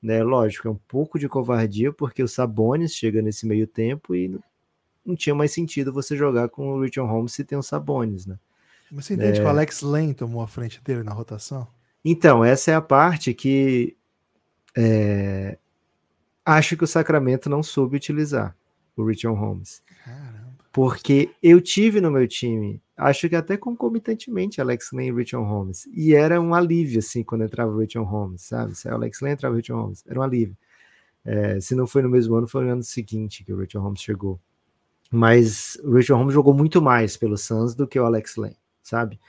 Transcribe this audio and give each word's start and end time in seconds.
né? 0.02 0.24
Lógico, 0.24 0.68
é 0.68 0.72
um 0.72 0.80
pouco 0.88 1.18
de 1.18 1.28
covardia, 1.28 1.92
porque 1.92 2.22
o 2.22 2.28
Sabonis 2.28 2.94
chega 2.94 3.22
nesse 3.22 3.48
meio 3.48 3.66
tempo 3.66 4.16
e 4.16 4.40
não 5.06 5.16
tinha 5.16 5.34
mais 5.34 5.52
sentido 5.52 5.92
você 5.92 6.16
jogar 6.16 6.50
com 6.50 6.70
o 6.70 6.82
Richard 6.82 7.12
Holmes 7.12 7.34
se 7.34 7.44
tem 7.44 7.58
o 7.58 7.64
Sabonis, 7.64 8.26
né? 8.26 8.38
Mas 8.92 9.06
você 9.06 9.14
entende 9.14 9.40
que 9.40 9.46
o 9.46 9.50
Alex 9.50 9.82
Lane 9.82 10.14
tomou 10.14 10.42
a 10.42 10.48
frente 10.48 10.82
dele 10.84 11.04
na 11.04 11.14
rotação? 11.14 11.68
Então, 12.04 12.44
essa 12.44 12.72
é 12.72 12.76
a 12.76 12.82
parte 12.82 13.34
que 13.34 13.96
é, 14.76 15.58
acho 16.50 16.76
que 16.76 16.84
o 16.84 16.88
Sacramento 16.88 17.50
não 17.50 17.62
soube 17.62 17.98
utilizar 17.98 18.56
o 18.96 19.06
Richard 19.06 19.40
Holmes. 19.40 19.84
Caramba. 20.04 20.50
Porque 20.72 21.32
eu 21.42 21.60
tive 21.62 22.00
no 22.00 22.12
meu 22.12 22.28
time, 22.28 22.82
acho 22.96 23.28
que 23.28 23.36
até 23.36 23.58
concomitantemente, 23.58 24.62
Alex 24.62 24.92
Lane 24.92 25.10
e 25.10 25.14
Richard 25.14 25.48
Holmes. 25.48 25.88
E 25.94 26.14
era 26.14 26.40
um 26.40 26.54
alívio, 26.54 27.00
assim, 27.00 27.24
quando 27.24 27.44
entrava 27.44 27.72
o 27.72 27.80
Richard 27.80 28.10
Holmes, 28.10 28.44
sabe? 28.44 28.76
Se 28.76 28.88
o 28.88 28.94
Alex 28.94 29.22
Lane 29.22 29.34
entrava 29.34 29.54
o 29.54 29.58
Richard 29.58 29.82
Holmes, 29.82 30.04
era 30.08 30.20
um 30.20 30.24
alívio. 30.24 30.56
É, 31.26 31.60
se 31.60 31.76
não 31.76 31.86
foi 31.86 32.02
no 32.02 32.10
mesmo 32.10 32.36
ano, 32.36 32.48
foi 32.48 32.64
no 32.64 32.72
ano 32.72 32.84
seguinte 32.84 33.44
que 33.44 33.52
o 33.52 33.58
Richard 33.58 33.84
Holmes 33.84 34.02
chegou. 34.02 34.40
Mas 35.12 35.76
o 35.84 35.94
Richard 35.94 36.20
Holmes 36.20 36.34
jogou 36.34 36.54
muito 36.54 36.82
mais 36.82 37.18
pelo 37.18 37.38
Suns 37.38 37.74
do 37.74 37.88
que 37.88 38.00
o 38.00 38.06
Alex 38.06 38.36
Lane, 38.36 38.58
sabe? 38.84 39.20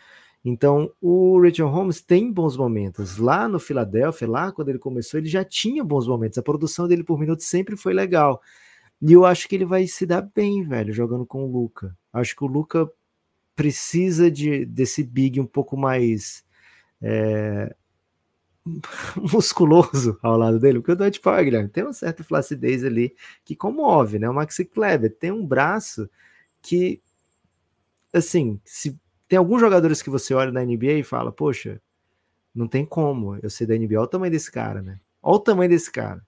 Então, 0.45 0.91
o 1.01 1.39
Richard 1.41 1.73
Holmes 1.73 2.01
tem 2.01 2.33
bons 2.33 2.57
momentos. 2.57 3.19
Lá 3.19 3.47
no 3.47 3.59
Philadelphia, 3.59 4.29
lá 4.29 4.51
quando 4.51 4.71
ele 4.71 4.79
começou, 4.79 5.21
ele 5.21 5.29
já 5.29 5.45
tinha 5.45 5.85
bons 5.85 6.07
momentos. 6.07 6.39
A 6.39 6.43
produção 6.43 6.89
dele 6.89 7.05
por 7.05 7.19
minuto 7.19 7.43
sempre 7.43 7.77
foi 7.77 7.93
legal. 7.93 8.41
E 9.03 9.13
eu 9.13 9.25
acho 9.25 9.49
que 9.49 9.55
ele 9.55 9.65
vai 9.67 9.87
se 9.87 10.07
dar 10.07 10.23
bem, 10.23 10.63
velho, 10.63 10.93
jogando 10.93 11.27
com 11.27 11.45
o 11.45 11.51
Luca. 11.51 11.97
Acho 12.13 12.35
que 12.35 12.45
o 12.45 12.47
Luca 12.47 12.91
precisa 13.55 14.31
de, 14.31 14.65
desse 14.65 15.03
big 15.03 15.41
um 15.41 15.47
pouco 15.47 15.77
mais 15.77 16.45
é, 17.03 17.75
musculoso 19.33 20.19
ao 20.23 20.37
lado 20.37 20.59
dele, 20.59 20.79
porque 20.79 20.93
o 20.93 20.97
Dutch 20.97 21.21
Power, 21.21 21.45
Guilherme, 21.45 21.69
tem 21.69 21.85
uma 21.85 21.93
certa 21.93 22.25
flacidez 22.25 22.85
ali 22.85 23.15
que 23.45 23.57
comove, 23.57 24.19
né? 24.19 24.29
O 24.29 24.35
Maxi 24.35 24.65
Kleber 24.65 25.15
tem 25.19 25.31
um 25.31 25.47
braço 25.47 26.09
que, 26.63 27.03
assim, 28.13 28.61
se 28.65 28.99
tem 29.31 29.39
alguns 29.39 29.61
jogadores 29.61 30.03
que 30.03 30.11
você 30.11 30.35
olha 30.35 30.51
na 30.51 30.65
NBA 30.65 30.95
e 30.95 31.03
fala, 31.05 31.31
poxa, 31.31 31.81
não 32.53 32.67
tem 32.67 32.85
como 32.85 33.39
eu 33.41 33.49
ser 33.49 33.65
da 33.65 33.77
NBA, 33.77 33.95
olha 33.95 34.03
o 34.03 34.07
tamanho 34.09 34.33
desse 34.33 34.51
cara, 34.51 34.83
né? 34.83 34.99
Olha 35.23 35.37
o 35.37 35.39
tamanho 35.39 35.71
desse 35.71 35.89
cara. 35.89 36.21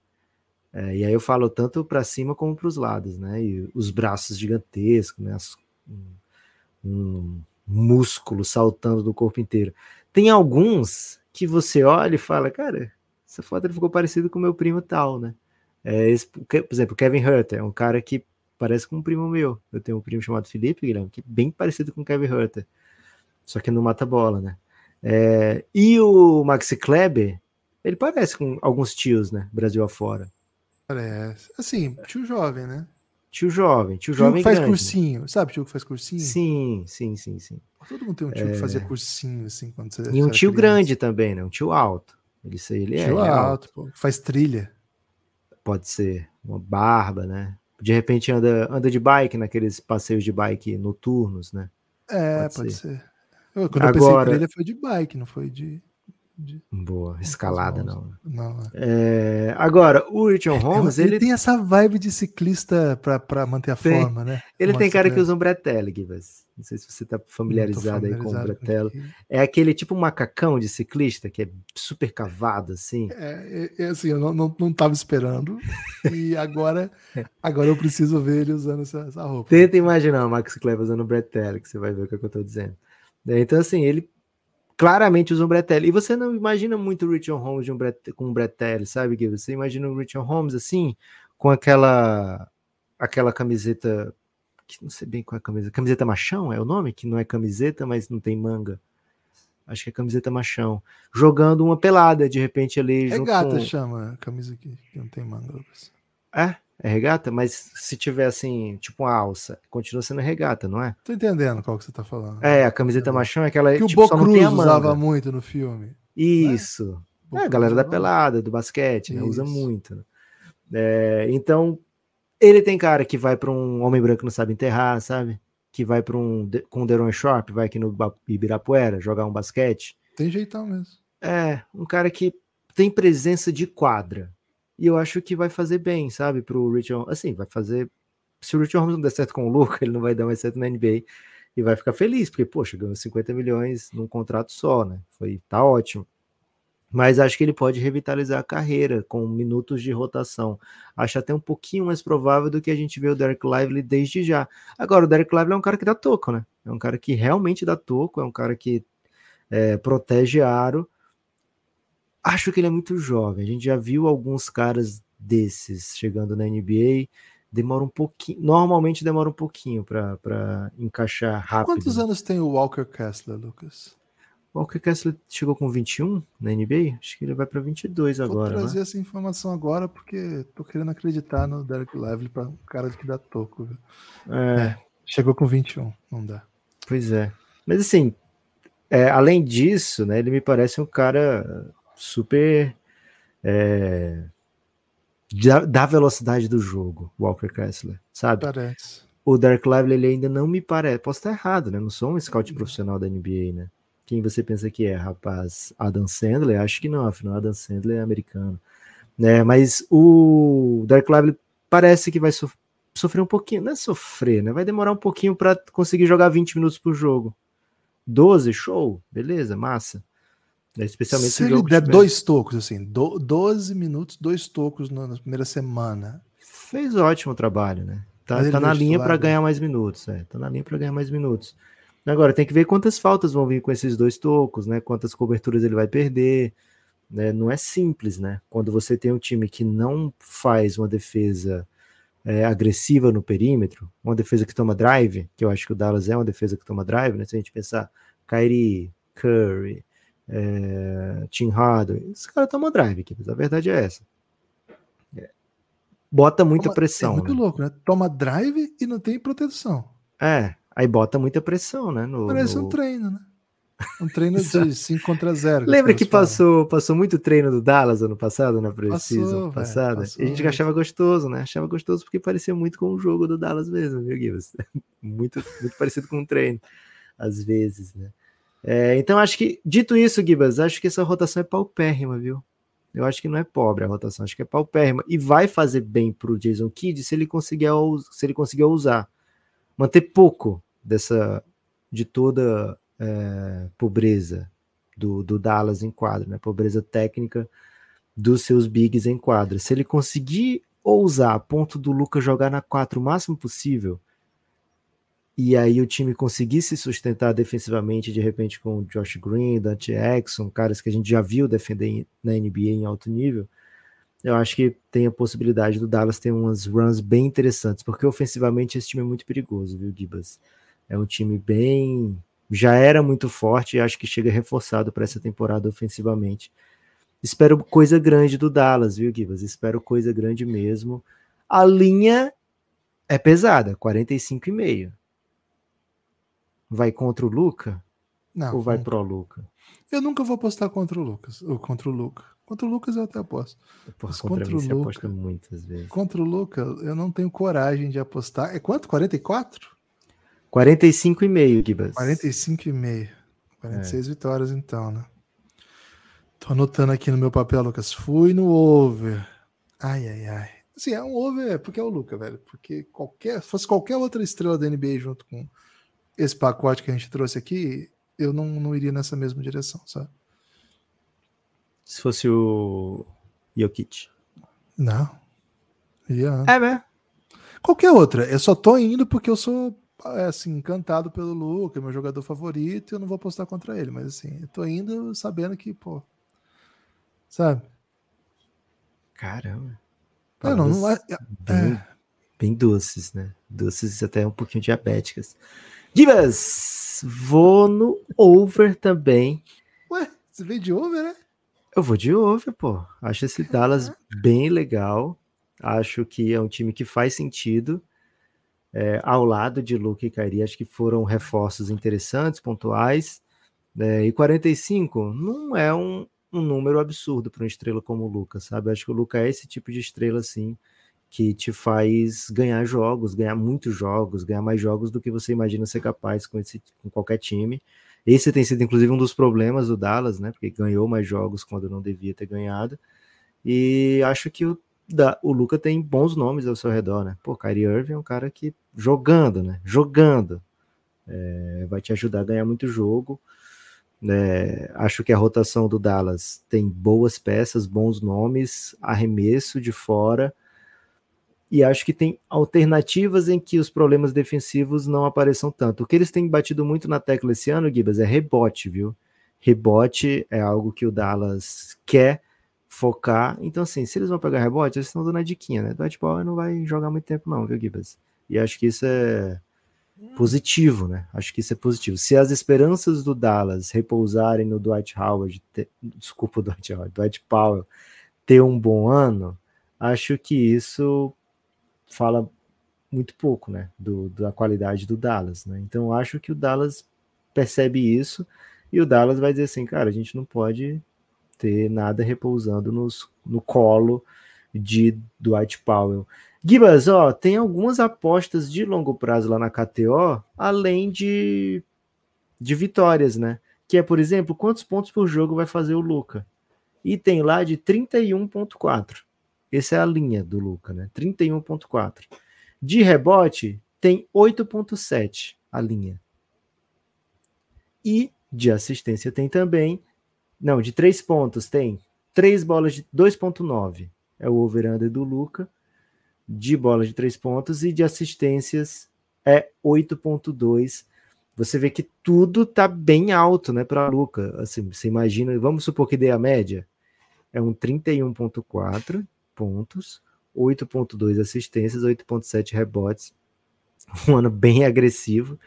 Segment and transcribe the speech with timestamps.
[0.71, 3.43] É, e aí eu falo tanto para cima como para os lados, né?
[3.43, 5.33] E os braços gigantescos, né?
[5.33, 5.53] As,
[5.85, 6.13] um,
[6.81, 9.73] um músculo saltando do corpo inteiro.
[10.13, 12.89] Tem alguns que você olha e fala, cara,
[13.27, 15.35] essa foto ele ficou parecido com meu primo tal, né?
[15.83, 18.25] É, esse, por exemplo, Kevin Herter é um cara que
[18.57, 19.61] parece com um primo meu.
[19.73, 22.65] Eu tenho um primo chamado Felipe, Guilherme, que é bem parecido com Kevin Herter,
[23.45, 24.57] só que não mata bola, né?
[25.01, 27.39] É, e o Maxi Kleber,
[27.83, 29.49] ele parece com alguns tios, né?
[29.51, 30.31] Brasil afora.
[30.87, 31.49] Parece.
[31.57, 32.87] Assim, tio jovem, né?
[33.31, 34.71] Tio jovem, tio, Tio jovem que faz grande.
[34.71, 35.27] cursinho.
[35.27, 36.21] Sabe tio que faz cursinho?
[36.21, 37.59] Sim, sim, sim, sim.
[37.89, 40.73] Todo mundo tem um tio que fazia cursinho, assim, quando você E um tio criança.
[40.75, 41.43] grande também, né?
[41.43, 42.17] Um tio alto.
[42.45, 44.71] Ele, ele é, Tio é alto, pô, que faz trilha.
[45.63, 46.29] Pode ser.
[46.43, 47.57] Uma barba, né?
[47.81, 51.69] De repente anda, anda de bike naqueles passeios de bike noturnos, né?
[52.09, 52.81] É, Pode pode, ser.
[52.97, 53.12] ser.
[53.55, 55.81] Eu, quando eu pensei Agora- em trilha foi de bike, não foi de.
[56.37, 58.11] de Boa, escalada não.
[58.23, 59.49] não, é.
[59.49, 63.75] É, agora, o Richard Holmes, ele, ele, tem essa vibe de ciclista pra manter a
[63.75, 64.01] Tem.
[64.01, 64.41] forma, né?
[64.59, 66.43] ele tem cara que usa um Bretelli, Gibas.
[66.55, 69.03] Não sei se você tá Não tô familiarizado aí com o familiarizado com aquilo.
[69.27, 73.09] É aquele tipo macacão de ciclista que é super cavado, assim.
[73.11, 75.57] É, é, é assim, eu não, não, não tava esperando.
[76.11, 76.91] e agora,
[77.41, 79.49] agora eu preciso ver ele usando essa, essa roupa.
[79.49, 82.17] Tenta imaginar o Max Kleber usando o Bretelli, que você vai ver o que, é
[82.19, 82.75] que eu tô dizendo.
[83.27, 84.09] É, Então, assim, ele
[84.77, 85.87] claramente usa um Bretelli.
[85.87, 89.29] E você não imagina muito o Richard Holmes um Bret, com um Bretelli, sabe, Gui?
[89.29, 90.95] Você imagina o Richard Holmes, assim,
[91.37, 92.49] com aquela
[92.99, 94.15] aquela camiseta,
[94.65, 96.93] que não sei bem qual é a camiseta, camiseta machão é o nome?
[96.93, 98.79] Que não é camiseta, mas não tem manga.
[99.65, 100.81] Acho que é camiseta machão.
[101.13, 103.59] Jogando uma pelada, de repente, ali Regata com...
[103.59, 105.53] chama a camisa aqui, que não tem manga.
[106.35, 106.55] É?
[106.81, 107.31] É regata?
[107.31, 110.95] Mas se tiver, assim, tipo uma alça, continua sendo regata, não é?
[111.03, 112.43] Tô entendendo qual que você tá falando.
[112.43, 114.51] É, a camiseta machão é aquela que o tipo, Bo só não Cruz tem a
[114.51, 114.61] manga.
[114.61, 115.95] usava muito no filme.
[116.15, 117.01] Isso.
[117.29, 119.21] Bo É, a galera da pelada, do basquete, né?
[119.21, 119.53] Usa Isso.
[119.53, 119.95] muito.
[119.95, 120.03] né?
[120.73, 121.79] É, então,
[122.39, 125.39] ele tem cara que vai para um homem branco que não sabe enterrar, sabe?
[125.71, 127.95] Que vai para um com o Deron Sharp, vai aqui no
[128.27, 129.95] Ibirapuera jogar um basquete.
[130.15, 130.95] Tem jeitão mesmo.
[131.21, 132.33] É, um cara que
[132.75, 134.31] tem presença de quadra.
[134.77, 137.09] E eu acho que vai fazer bem, sabe, pro Richard.
[137.11, 137.89] Assim, vai fazer.
[138.41, 140.39] Se o Richard Holmes não der certo com o Luca, ele não vai dar mais
[140.39, 141.03] certo na NBA.
[141.55, 144.99] E vai ficar feliz, porque, poxa, ganhou 50 milhões num contrato só, né?
[145.17, 146.07] Foi, tá ótimo.
[146.91, 150.59] mas acho que ele pode revitalizar a carreira com minutos de rotação.
[150.95, 154.23] Acho até um pouquinho mais provável do que a gente vê o Derek Lively desde
[154.23, 154.47] já.
[154.77, 156.45] Agora, o Derek Lively é um cara que dá toco, né?
[156.65, 158.85] É um cara que realmente dá toco, é um cara que
[159.49, 160.89] é, protege aro.
[162.23, 163.43] Acho que ele é muito jovem.
[163.43, 167.07] A gente já viu alguns caras desses chegando na NBA.
[167.51, 171.75] Demora um pouquinho, normalmente demora um pouquinho para encaixar rápido.
[171.75, 173.95] Quantos anos tem o Walker Kessler, Lucas?
[174.53, 176.97] O Walker Kessler chegou com 21 na NBA?
[176.99, 178.51] Acho que ele vai para 22 Vou agora.
[178.51, 178.81] Vou trazer né?
[178.81, 183.17] essa informação agora porque tô querendo acreditar no Derek Lively para um cara que dá
[183.17, 183.65] toco.
[183.65, 183.77] Viu?
[184.35, 184.61] É.
[184.61, 184.77] é.
[185.05, 186.43] Chegou com 21, não dá.
[186.87, 187.31] Pois é.
[187.65, 188.15] Mas assim,
[188.89, 192.75] é, além disso, né, ele me parece um cara super
[193.43, 194.23] é,
[195.31, 198.43] da, da, velocidade do jogo, Walker Kessler, sabe?
[198.45, 199.01] Parece.
[199.25, 200.99] O Dark Lively ele ainda não me parece.
[200.99, 201.79] Posso estar errado, né?
[201.79, 203.69] Não sou um scout profissional da NBA, né?
[204.05, 205.71] Quem você pensa que é, rapaz?
[205.79, 206.59] Adam Sandler?
[206.59, 208.59] Acho que não, afinal, Adam Sandler é americano.
[209.17, 209.43] Né?
[209.43, 211.37] Mas o Dark Lively
[211.69, 212.51] parece que vai so
[212.93, 214.51] sofrer um pouquinho, não é sofrer, né?
[214.51, 217.35] Vai demorar um pouquinho para conseguir jogar 20 minutos por jogo.
[218.05, 220.03] 12, show, beleza, massa.
[220.77, 225.17] É, especialmente se ele der dois tocos, assim, do, 12 minutos, dois tocos na, na
[225.17, 226.21] primeira semana.
[226.39, 228.03] Fez ótimo trabalho, né?
[228.25, 230.23] Tá, tá na linha para ganhar mais minutos, é.
[230.29, 231.55] Tá na linha para ganhar mais minutos.
[232.05, 234.81] Agora tem que ver quantas faltas vão vir com esses dois tocos, né?
[234.81, 236.53] Quantas coberturas ele vai perder.
[237.09, 237.31] Né?
[237.31, 238.41] Não é simples, né?
[238.49, 241.67] Quando você tem um time que não faz uma defesa
[242.25, 246.09] é, agressiva no perímetro, uma defesa que toma drive, que eu acho que o Dallas
[246.09, 247.25] é uma defesa que toma drive, né?
[247.25, 247.89] Se a gente pensar
[248.27, 249.85] Kyrie, Curry,
[250.27, 254.03] é, Tim Hardaway, esse cara toma drive, aqui, a verdade é essa.
[255.15, 255.29] É.
[256.11, 257.11] Bota muita toma, pressão.
[257.11, 257.39] É muito né?
[257.39, 257.71] louco, né?
[257.85, 259.89] Toma drive e não tem proteção.
[260.21, 262.05] É, aí bota muita pressão, né?
[262.05, 262.65] No, Parece no...
[262.65, 263.19] um treino, né?
[263.99, 265.65] Um treino de 5 contra 0.
[265.67, 270.01] Lembra que passou, passou muito treino do Dallas ano passado, na precisão passada?
[270.01, 271.41] passou, e a gente achava gostoso, né?
[271.41, 274.55] Achava gostoso porque parecia muito com o jogo do Dallas mesmo, viu, Gibbs?
[275.01, 276.61] muito, muito parecido com um treino,
[277.17, 278.09] às vezes, né?
[278.63, 282.43] É, então, acho que, dito isso, Gibas, acho que essa rotação é paupérrima, viu?
[282.93, 285.03] Eu acho que não é pobre a rotação, acho que é paupérrima.
[285.07, 287.67] E vai fazer bem pro Jason Kidd se ele conseguir,
[288.11, 289.09] se ele conseguir usar.
[289.75, 291.43] Manter pouco dessa,
[291.91, 294.49] de toda é, pobreza
[294.95, 296.37] do, do Dallas em quadro, né?
[296.37, 297.49] Pobreza técnica
[298.15, 299.57] dos seus bigs em quadra.
[299.57, 303.99] Se ele conseguir ousar a ponto do Lucas jogar na 4 o máximo possível,
[305.37, 309.91] e aí o time conseguir se sustentar defensivamente, de repente com o Josh Green, Dante
[309.91, 313.47] Exxon, caras que a gente já viu defender na NBA em alto nível,
[314.23, 318.77] eu acho que tem a possibilidade do Dallas ter umas runs bem interessantes, porque ofensivamente
[318.77, 320.39] esse time é muito perigoso, viu, Gibas?
[320.87, 322.17] É um time bem.
[322.49, 326.51] Já era muito forte e acho que chega reforçado para essa temporada ofensivamente.
[327.21, 329.41] Espero coisa grande do Dallas, viu, Gibas?
[329.41, 331.03] Espero coisa grande mesmo.
[331.49, 332.31] A linha
[333.09, 334.93] é pesada, 45,5
[336.73, 337.81] vai contra o Luca?
[338.33, 338.55] Não.
[338.55, 338.89] Ou vai nunca.
[338.89, 339.47] pro Luca?
[339.91, 341.41] Eu nunca vou apostar contra o Lucas.
[341.43, 342.23] Ou contra o Luca.
[342.45, 343.57] Contra o Lucas eu até aposto.
[343.97, 345.87] Porra, contra contra o Luca- aposta muitas vezes.
[345.87, 348.55] Contra o Luca, eu não tenho coragem de apostar.
[348.55, 348.87] É quanto?
[348.87, 349.69] 44?
[350.51, 351.93] 45,5, Gibas.
[351.95, 353.09] 45,5.
[353.61, 355.05] 46 vitórias, então, né?
[356.39, 357.93] Tô anotando aqui no meu papel, Lucas.
[357.93, 359.25] Fui no over.
[359.79, 360.49] Ai, ai, ai.
[360.75, 362.39] Assim, é um over porque é o Luca, velho.
[362.39, 365.47] Porque qualquer, se fosse qualquer outra estrela da NBA junto com
[366.17, 370.09] esse pacote que a gente trouxe aqui, eu não, não iria nessa mesma direção, sabe?
[371.83, 373.05] Se fosse o
[373.55, 374.09] Jokic.
[374.77, 375.09] Não.
[376.09, 376.83] Iria, É, né?
[377.61, 378.25] Qualquer outra.
[378.25, 382.91] Eu só tô indo porque eu sou é, assim, encantado pelo Luca, meu jogador favorito,
[382.91, 383.91] e eu não vou apostar contra ele.
[383.91, 386.01] Mas assim, eu tô indo sabendo que, pô.
[387.29, 387.61] Sabe?
[389.13, 389.79] Caramba.
[390.43, 390.99] É, não, não é,
[391.39, 391.81] Bem,
[392.37, 393.33] bem doces, né?
[393.49, 395.37] Doces até um pouquinho diabéticas.
[395.95, 399.43] Gibas, vou no over também.
[399.91, 401.15] Ué, você veio de over, né?
[401.75, 402.83] Eu vou de over, pô.
[402.99, 403.91] Acho esse Dallas
[404.21, 405.19] bem legal.
[405.61, 407.79] Acho que é um time que faz sentido.
[408.73, 413.21] É, ao lado de Luke e Kairi, acho que foram reforços interessantes, pontuais.
[413.75, 414.03] né?
[414.03, 418.71] e 45 não é um, um número absurdo para uma estrela como o Lucas, sabe?
[418.71, 420.57] Acho que o Lucas é esse tipo de estrela, assim,
[421.13, 425.63] que te faz ganhar jogos, ganhar muitos jogos, ganhar mais jogos do que você imagina
[425.67, 427.61] ser capaz com, esse, com qualquer time.
[428.03, 430.31] Esse tem sido, inclusive, um dos problemas do Dallas, né?
[430.31, 432.79] Porque ganhou mais jogos quando não devia ter ganhado.
[433.45, 434.57] E acho que o,
[434.89, 437.15] da, o Luca tem bons nomes ao seu redor, né?
[437.23, 439.61] Pô, Kyrie Irving é um cara que jogando, né?
[439.63, 440.41] Jogando.
[441.07, 443.21] É, vai te ajudar a ganhar muito jogo.
[444.09, 450.33] É, acho que a rotação do Dallas tem boas peças, bons nomes, arremesso de fora.
[451.53, 455.83] E acho que tem alternativas em que os problemas defensivos não apareçam tanto.
[455.83, 458.95] O que eles têm batido muito na tecla esse ano, Gibas, é rebote, viu?
[459.39, 462.23] Rebote é algo que o Dallas quer
[462.67, 463.37] focar.
[463.39, 465.75] Então, assim, se eles vão pegar rebote, eles estão dando a diquinha, né?
[465.75, 467.99] Dwight Powell não vai jogar muito tempo, não, viu, Gibas?
[468.27, 469.39] E acho que isso é
[470.17, 471.07] positivo, né?
[471.13, 471.99] Acho que isso é positivo.
[471.99, 475.39] Se as esperanças do Dallas repousarem no Dwight Howard,
[475.83, 477.67] desculpa o Dwight Howard, Dwight Powell
[478.25, 479.37] ter um bom ano,
[479.79, 481.15] acho que isso
[481.87, 482.29] fala
[482.91, 483.69] muito pouco, né?
[483.77, 485.59] Do, da qualidade do Dallas, né?
[485.59, 486.87] Então acho que o Dallas
[487.33, 488.25] percebe isso
[488.71, 490.81] e o Dallas vai dizer assim, cara, a gente não pode
[491.37, 494.03] ter nada repousando nos, no colo
[494.53, 496.07] de Dwight Powell.
[496.43, 501.63] Gibas, ó, tem algumas apostas de longo prazo lá na KTO, além de,
[502.39, 503.39] de vitórias, né?
[503.67, 506.25] Que é, por exemplo, quantos pontos por jogo vai fazer o Luca?
[506.83, 509.03] E tem lá de 31.4.
[509.57, 510.89] Essa é a linha do Luca, né?
[510.95, 512.05] 31.4.
[512.61, 515.99] De rebote, tem 8.7 a linha.
[517.83, 519.81] E de assistência tem também.
[520.39, 521.79] Não, de três pontos tem
[522.13, 523.89] três bolas de 2.9.
[524.19, 525.47] É o over-under do Luca
[526.27, 528.89] de bola de três pontos e de assistências
[529.25, 530.85] é 8.2.
[531.35, 534.41] Você vê que tudo tá bem alto, né, para Luca.
[534.41, 536.67] Assim, você imagina, vamos supor que dê a média,
[537.31, 539.05] é um 31.4
[539.35, 540.01] pontos,
[540.35, 543.13] 8.2 assistências, 8.7 rebotes.
[544.07, 545.37] Um ano bem agressivo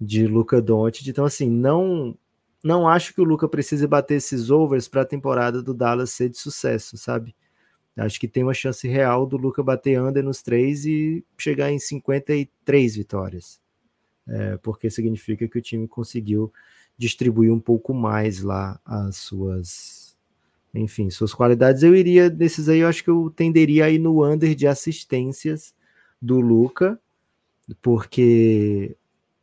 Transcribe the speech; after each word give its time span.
de 0.00 0.26
Luca 0.26 0.60
Doncic. 0.60 1.08
Então 1.08 1.24
assim, 1.24 1.48
não 1.48 2.18
não 2.64 2.88
acho 2.88 3.14
que 3.14 3.20
o 3.20 3.24
Luca 3.24 3.48
precise 3.48 3.86
bater 3.86 4.16
esses 4.16 4.50
overs 4.50 4.88
para 4.88 5.02
a 5.02 5.06
temporada 5.06 5.62
do 5.62 5.72
Dallas 5.72 6.10
ser 6.10 6.28
de 6.28 6.36
sucesso, 6.36 6.96
sabe? 6.96 7.34
Acho 7.96 8.20
que 8.20 8.28
tem 8.28 8.42
uma 8.42 8.52
chance 8.52 8.86
real 8.86 9.24
do 9.24 9.36
Luca 9.36 9.62
bater 9.62 10.00
under 10.00 10.22
nos 10.22 10.42
três 10.42 10.84
e 10.84 11.24
chegar 11.38 11.70
em 11.70 11.78
53 11.78 12.96
vitórias. 12.96 13.60
É, 14.28 14.56
porque 14.58 14.90
significa 14.90 15.46
que 15.48 15.58
o 15.58 15.62
time 15.62 15.86
conseguiu 15.86 16.52
distribuir 16.98 17.52
um 17.52 17.60
pouco 17.60 17.94
mais 17.94 18.42
lá 18.42 18.80
as 18.84 19.16
suas, 19.16 20.05
enfim, 20.74 21.10
suas 21.10 21.32
qualidades. 21.34 21.82
Eu 21.82 21.94
iria 21.94 22.28
desses 22.28 22.68
aí, 22.68 22.80
eu 22.80 22.88
acho 22.88 23.02
que 23.02 23.10
eu 23.10 23.32
tenderia 23.34 23.86
aí 23.86 23.98
no 23.98 24.24
under 24.24 24.54
de 24.54 24.66
assistências 24.66 25.74
do 26.20 26.40
Luca, 26.40 26.98
porque 27.82 28.96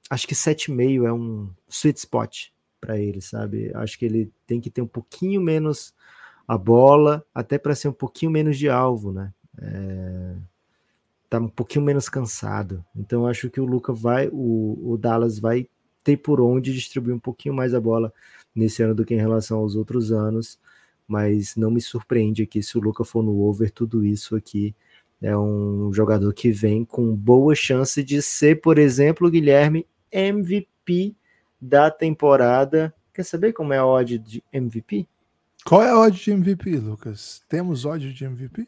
acho 0.09 0.27
que 0.27 0.35
7,5 0.35 1.05
é 1.05 1.13
um 1.13 1.49
sweet 1.69 1.99
spot 1.99 2.47
para 2.79 2.99
ele, 2.99 3.21
sabe? 3.21 3.71
Acho 3.75 3.97
que 3.97 4.05
ele 4.05 4.31
tem 4.45 4.59
que 4.59 4.69
ter 4.69 4.81
um 4.81 4.87
pouquinho 4.87 5.41
menos 5.41 5.93
a 6.47 6.57
bola, 6.57 7.25
até 7.33 7.57
para 7.57 7.75
ser 7.75 7.87
um 7.87 7.93
pouquinho 7.93 8.31
menos 8.31 8.57
de 8.57 8.69
alvo, 8.69 9.11
né? 9.11 9.33
É, 9.61 10.35
tá 11.29 11.39
um 11.39 11.47
pouquinho 11.47 11.85
menos 11.85 12.09
cansado. 12.09 12.83
Então 12.95 13.25
acho 13.25 13.49
que 13.49 13.61
o 13.61 13.65
Luca 13.65 13.93
vai, 13.93 14.29
o, 14.31 14.93
o 14.93 14.97
Dallas 14.97 15.39
vai 15.39 15.67
ter 16.03 16.17
por 16.17 16.41
onde 16.41 16.73
distribuir 16.73 17.15
um 17.15 17.19
pouquinho 17.19 17.55
mais 17.55 17.73
a 17.73 17.79
bola 17.79 18.13
nesse 18.53 18.83
ano 18.83 18.93
do 18.93 19.05
que 19.05 19.13
em 19.13 19.19
relação 19.19 19.59
aos 19.59 19.75
outros 19.75 20.11
anos, 20.11 20.59
mas 21.07 21.55
não 21.55 21.71
me 21.71 21.81
surpreende 21.81 22.43
aqui 22.43 22.61
se 22.61 22.77
o 22.77 22.81
Luca 22.81 23.03
for 23.03 23.23
no 23.23 23.41
over 23.41 23.71
tudo 23.71 24.05
isso 24.05 24.35
aqui. 24.35 24.75
É 25.21 25.37
um 25.37 25.91
jogador 25.93 26.33
que 26.33 26.51
vem 26.51 26.83
com 26.83 27.15
boa 27.15 27.55
chance 27.55 28.03
de 28.03 28.21
ser, 28.21 28.61
por 28.61 28.77
exemplo, 28.77 29.29
Guilherme, 29.29 29.87
MVP 30.11 31.15
da 31.59 31.89
temporada. 31.89 32.93
Quer 33.13 33.23
saber 33.23 33.53
como 33.53 33.73
é 33.73 33.77
a 33.77 33.85
odd 33.85 34.17
de 34.17 34.43
MVP? 34.51 35.07
Qual 35.63 35.81
é 35.81 35.89
a 35.89 35.97
odd 35.97 36.21
de 36.21 36.31
MVP, 36.31 36.77
Lucas? 36.77 37.41
Temos 37.47 37.85
odd 37.85 38.13
de 38.13 38.25
MVP? 38.25 38.67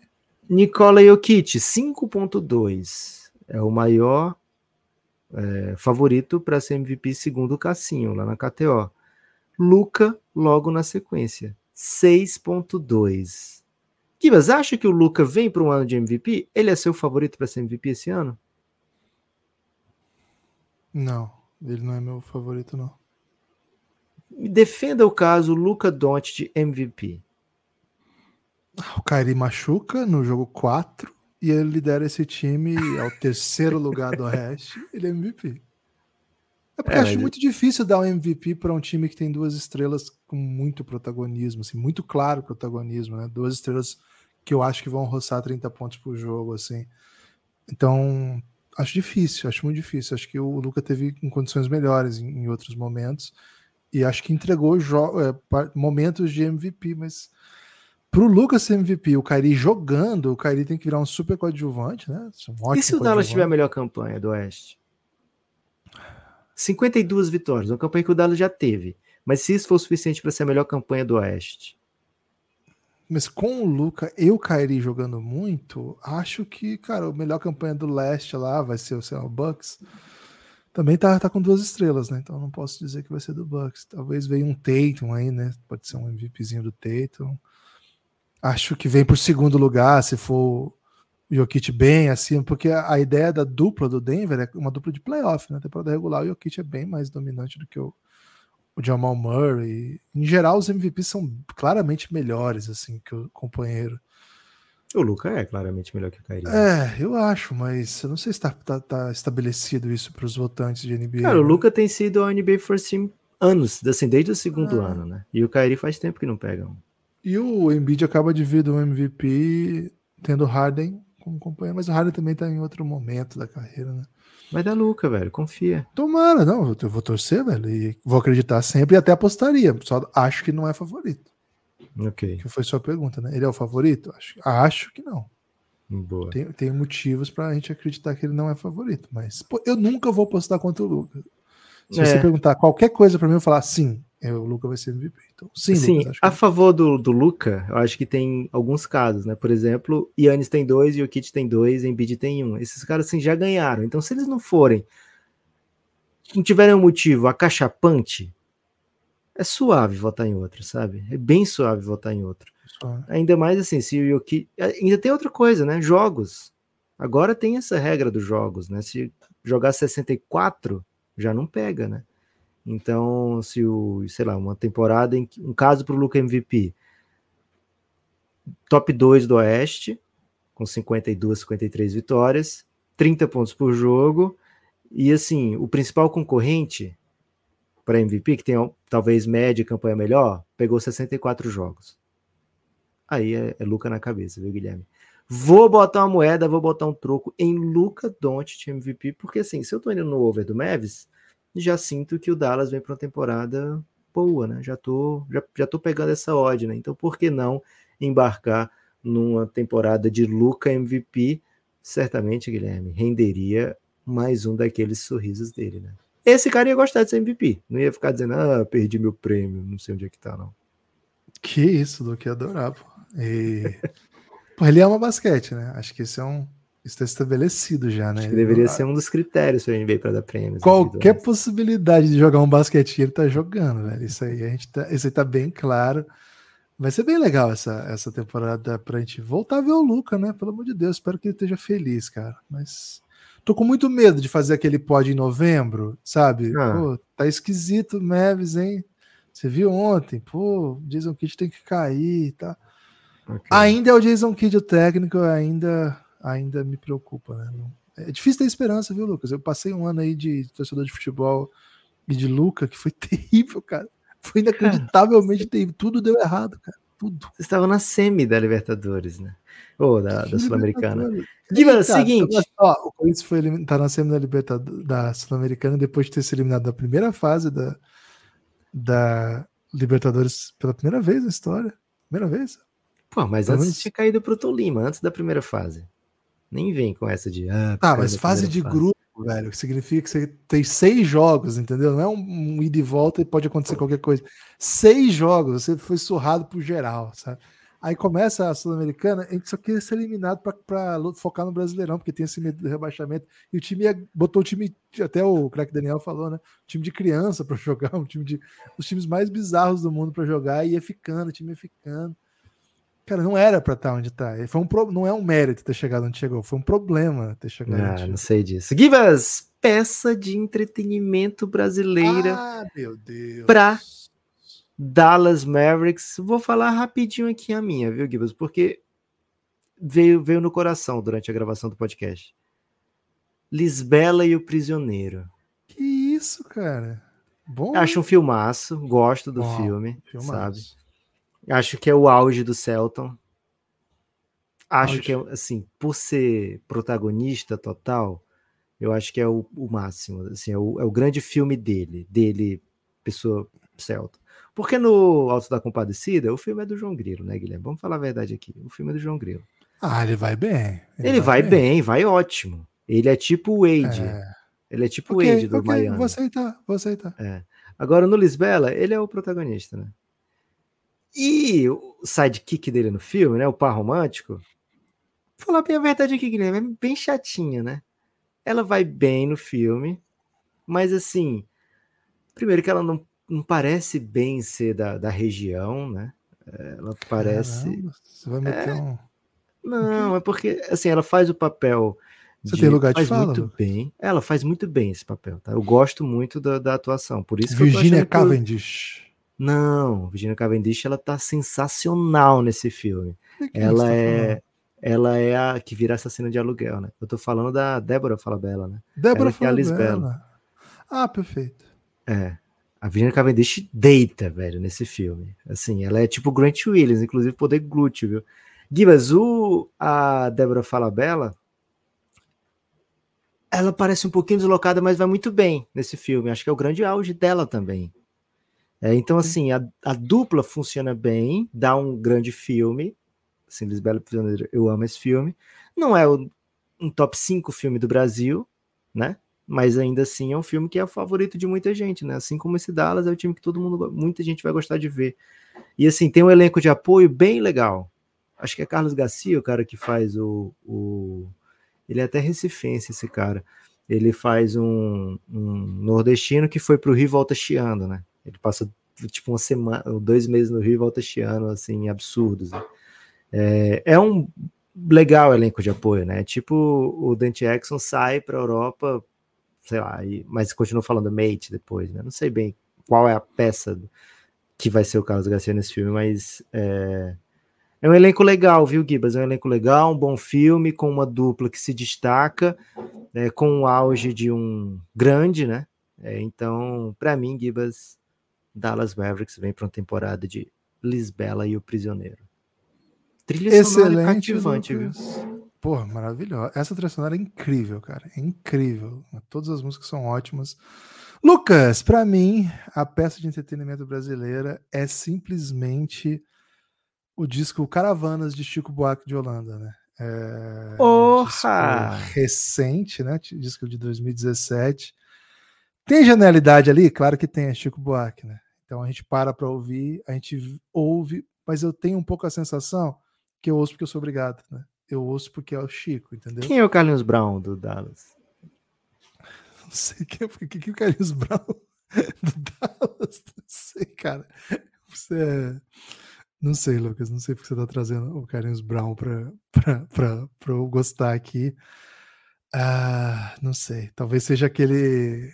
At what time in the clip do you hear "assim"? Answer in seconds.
41.61-41.77, 46.53-46.85, 102.69-103.01, 113.85-114.07, 153.07-153.19, 163.59-163.79, 185.11-185.55, 199.39-199.63, 345.31-345.67, 350.27-350.51, 380.93-381.45, 390.69-390.89, 415.49-415.83, 429.17-429.51, 433.47-433.65, 440.01-440.33, 442.15-442.37, 445.87-446.09, 461.47-461.89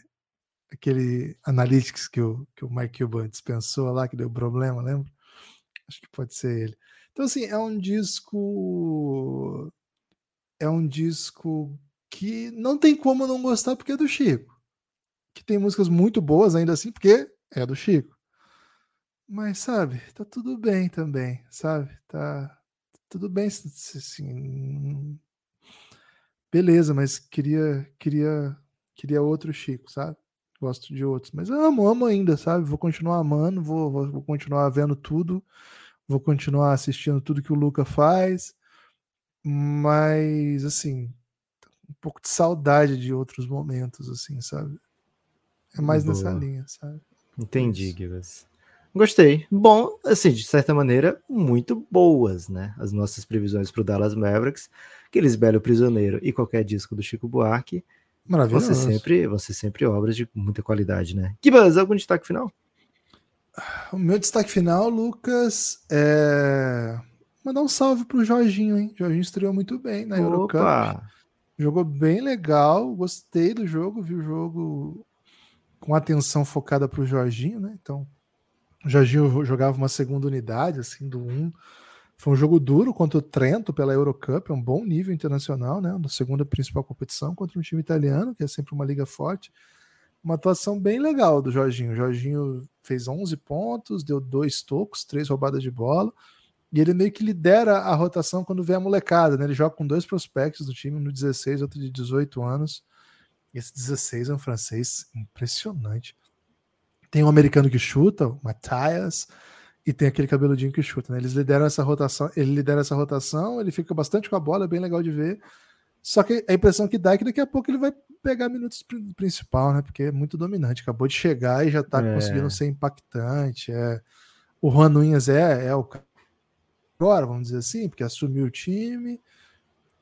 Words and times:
aquele 0.72 1.38
analytics 1.44 2.08
que 2.08 2.22
o, 2.22 2.48
que 2.56 2.66
o 2.66 2.70
Mike 2.70 3.00
Cuban 3.00 3.28
dispensou 3.28 3.92
lá, 3.92 4.08
que 4.08 4.16
deu 4.16 4.30
problema, 4.30 4.82
lembra? 4.82 5.12
Acho 5.88 6.02
que 6.02 6.10
pode 6.10 6.34
ser 6.34 6.64
ele. 6.64 6.78
Então, 7.12 7.26
assim, 7.26 7.46
é 7.46 7.58
um 7.58 7.78
disco. 7.78 9.72
É 10.60 10.70
um 10.70 10.88
disco 10.88 11.78
que 12.10 12.52
não 12.52 12.78
tem 12.78 12.96
como 12.96 13.28
não 13.28 13.42
gostar 13.42 13.76
porque 13.76 13.92
é 13.94 13.98
do 13.98 14.08
Chico. 14.08 14.56
Que 15.34 15.44
tem 15.44 15.58
músicas 15.58 15.90
muito 15.90 16.22
boas 16.22 16.56
ainda 16.56 16.74
assim, 16.74 16.92
porque 16.92 17.30
é 17.52 17.66
do 17.66 17.76
Chico. 17.76 18.18
Mas, 19.28 19.60
sabe, 19.60 20.00
tá 20.14 20.26
tudo 20.26 20.58
bem 20.58 20.90
também, 20.90 21.44
sabe? 21.50 21.98
Tá 22.08 22.58
tudo 23.10 23.30
bem, 23.30 23.48
assim. 23.48 25.20
Beleza, 26.52 26.94
mas 26.94 27.18
queria, 27.18 27.90
queria, 27.98 28.58
queria 28.94 29.22
outro 29.22 29.54
Chico, 29.54 29.90
sabe? 29.90 30.18
Gosto 30.62 30.94
de 30.94 31.04
outros, 31.04 31.32
mas 31.32 31.50
amo, 31.50 31.88
amo 31.88 32.06
ainda, 32.06 32.38
sabe? 32.38 32.64
Vou 32.64 32.78
continuar 32.78 33.18
amando, 33.18 33.64
vou, 33.64 33.90
vou, 33.90 34.12
vou 34.12 34.22
continuar 34.22 34.70
vendo 34.70 34.96
tudo, 34.96 35.44
vou 36.08 36.20
continuar 36.20 36.72
assistindo 36.72 37.20
tudo 37.20 37.42
que 37.42 37.52
o 37.52 37.56
Luca 37.56 37.84
faz, 37.84 38.54
mas 39.44 40.64
assim, 40.64 41.12
um 41.90 41.94
pouco 42.00 42.22
de 42.22 42.30
saudade 42.30 42.96
de 42.96 43.12
outros 43.12 43.48
momentos, 43.48 44.08
assim, 44.08 44.40
sabe? 44.40 44.80
É 45.76 45.82
mais 45.82 46.04
Boa. 46.04 46.16
nessa 46.16 46.32
linha, 46.32 46.64
sabe? 46.68 47.02
Entendi, 47.40 47.92
Givas. 47.98 48.46
Gostei. 48.94 49.48
Bom, 49.50 49.98
assim, 50.06 50.32
de 50.32 50.44
certa 50.44 50.76
maneira, 50.76 51.20
muito 51.28 51.88
boas, 51.90 52.50
né? 52.50 52.76
As 52.78 52.92
nossas 52.92 53.26
previsões 53.26 53.72
para 53.72 53.82
o 53.82 53.84
Dallas 53.84 54.14
Mavericks, 54.14 54.70
aqueles 55.08 55.36
Belo 55.36 55.60
Prisioneiro 55.60 56.20
e 56.22 56.32
qualquer 56.32 56.64
disco 56.64 56.96
do 56.96 57.02
Chico 57.02 57.28
Buarque. 57.28 57.84
Maravilhoso. 58.32 58.74
Você 58.74 58.94
sempre, 58.94 59.28
você 59.28 59.54
sempre 59.54 59.86
obras 59.86 60.16
de 60.16 60.28
muita 60.34 60.64
qualidade, 60.64 61.14
né? 61.14 61.36
Gibas, 61.44 61.76
algum 61.76 61.96
destaque 61.96 62.26
final? 62.26 62.50
O 63.92 63.98
meu 63.98 64.18
destaque 64.18 64.50
final, 64.50 64.90
Lucas, 64.90 65.84
é 65.92 66.98
mandar 67.44 67.62
um 67.62 67.68
salve 67.68 68.06
pro 68.06 68.24
Jorginho, 68.24 68.78
hein? 68.78 68.96
Jorginho 68.98 69.22
estreou 69.22 69.54
muito 69.54 69.78
bem 69.78 70.06
na 70.06 70.16
Opa. 70.16 70.24
Eurocup. 70.24 71.04
Jogou 71.60 71.84
bem 71.84 72.22
legal, 72.22 72.96
gostei 72.96 73.54
do 73.54 73.68
jogo, 73.68 74.02
vi 74.02 74.16
o 74.16 74.24
jogo 74.24 75.06
com 75.82 75.94
atenção 75.94 76.46
focada 76.46 76.88
pro 76.88 77.06
Jorginho, 77.06 77.60
né? 77.60 77.78
Então, 77.82 78.08
o 78.86 78.90
Jorginho 78.90 79.44
jogava 79.44 79.76
uma 79.76 79.90
segunda 79.90 80.28
unidade, 80.28 80.80
assim, 80.80 81.10
do 81.10 81.20
1. 81.20 81.52
Foi 82.22 82.34
um 82.34 82.36
jogo 82.36 82.60
duro 82.60 82.94
contra 82.94 83.18
o 83.18 83.22
Trento 83.22 83.74
pela 83.74 83.94
Eurocup, 83.94 84.52
é 84.52 84.54
um 84.54 84.62
bom 84.62 84.86
nível 84.86 85.14
internacional, 85.14 85.82
né? 85.82 85.98
Na 85.98 86.08
segunda 86.08 86.46
principal 86.46 86.84
competição 86.84 87.34
contra 87.34 87.58
um 87.58 87.62
time 87.62 87.82
italiano, 87.82 88.36
que 88.36 88.44
é 88.44 88.48
sempre 88.48 88.74
uma 88.74 88.86
liga 88.86 89.06
forte 89.06 89.52
uma 90.24 90.36
atuação 90.36 90.80
bem 90.80 91.00
legal 91.00 91.42
do 91.42 91.52
Jorginho. 91.52 91.94
O 91.94 91.96
Jorginho 91.96 92.62
fez 92.84 93.08
11 93.08 93.36
pontos, 93.38 94.04
deu 94.04 94.20
dois 94.20 94.62
tocos, 94.62 95.04
três 95.04 95.30
roubadas 95.30 95.64
de 95.64 95.72
bola, 95.72 96.14
e 96.72 96.80
ele 96.80 96.94
meio 96.94 97.12
que 97.12 97.24
lidera 97.24 97.80
a 97.80 97.96
rotação 97.96 98.44
quando 98.44 98.64
vem 98.64 98.76
a 98.76 98.80
molecada, 98.80 99.36
né? 99.36 99.46
Ele 99.46 99.54
joga 99.54 99.76
com 99.76 99.86
dois 99.86 100.06
prospectos 100.06 100.66
do 100.66 100.74
time, 100.74 101.00
no 101.00 101.12
16, 101.12 101.62
outro 101.62 101.80
de 101.80 101.90
18 101.90 102.42
anos. 102.44 102.84
Esse 103.54 103.74
16 103.74 104.30
é 104.30 104.34
um 104.34 104.40
francês 104.40 105.08
impressionante. 105.16 106.16
Tem 107.10 107.24
um 107.24 107.28
americano 107.28 107.70
que 107.70 107.80
chuta, 107.80 108.28
o 108.28 108.40
Matthias, 108.42 109.28
e 109.86 109.92
tem 109.92 110.08
aquele 110.08 110.28
cabeludinho 110.28 110.72
que 110.72 110.82
chuta, 110.84 111.12
né? 111.12 111.20
Eles 111.20 111.34
lideram 111.34 111.66
essa 111.66 111.84
rotação, 111.84 112.30
ele 112.36 112.54
lidera 112.54 112.82
essa 112.82 112.96
rotação, 112.96 113.60
ele 113.60 113.72
fica 113.72 113.94
bastante 113.94 114.30
com 114.30 114.36
a 114.36 114.40
bola, 114.40 114.66
é 114.66 114.68
bem 114.68 114.80
legal 114.80 115.02
de 115.02 115.12
ver. 115.12 115.40
Só 116.02 116.24
que 116.24 116.44
a 116.48 116.54
impressão 116.54 116.88
que 116.88 116.98
dá 116.98 117.14
é 117.14 117.18
que 117.18 117.24
daqui 117.24 117.40
a 117.40 117.48
pouco 117.48 117.70
ele 117.70 117.78
vai 117.78 117.94
pegar 118.24 118.50
minutos 118.50 118.84
principal, 119.16 119.74
né? 119.74 119.82
Porque 119.82 120.04
é 120.04 120.12
muito 120.12 120.38
dominante. 120.38 120.82
Acabou 120.82 121.08
de 121.08 121.14
chegar 121.14 121.66
e 121.66 121.72
já 121.72 121.84
tá 121.84 122.04
é. 122.04 122.14
conseguindo 122.14 122.50
ser 122.50 122.68
impactante. 122.68 123.72
É... 123.72 124.02
O 124.60 124.72
Juan 124.72 124.90
Nunes 124.90 125.30
é, 125.30 125.68
é 125.68 125.76
o 125.76 125.88
agora, 127.00 127.26
vamos 127.26 127.48
dizer 127.48 127.58
assim, 127.58 127.90
porque 127.90 128.04
assumiu 128.04 128.46
o 128.46 128.52
time. 128.52 129.20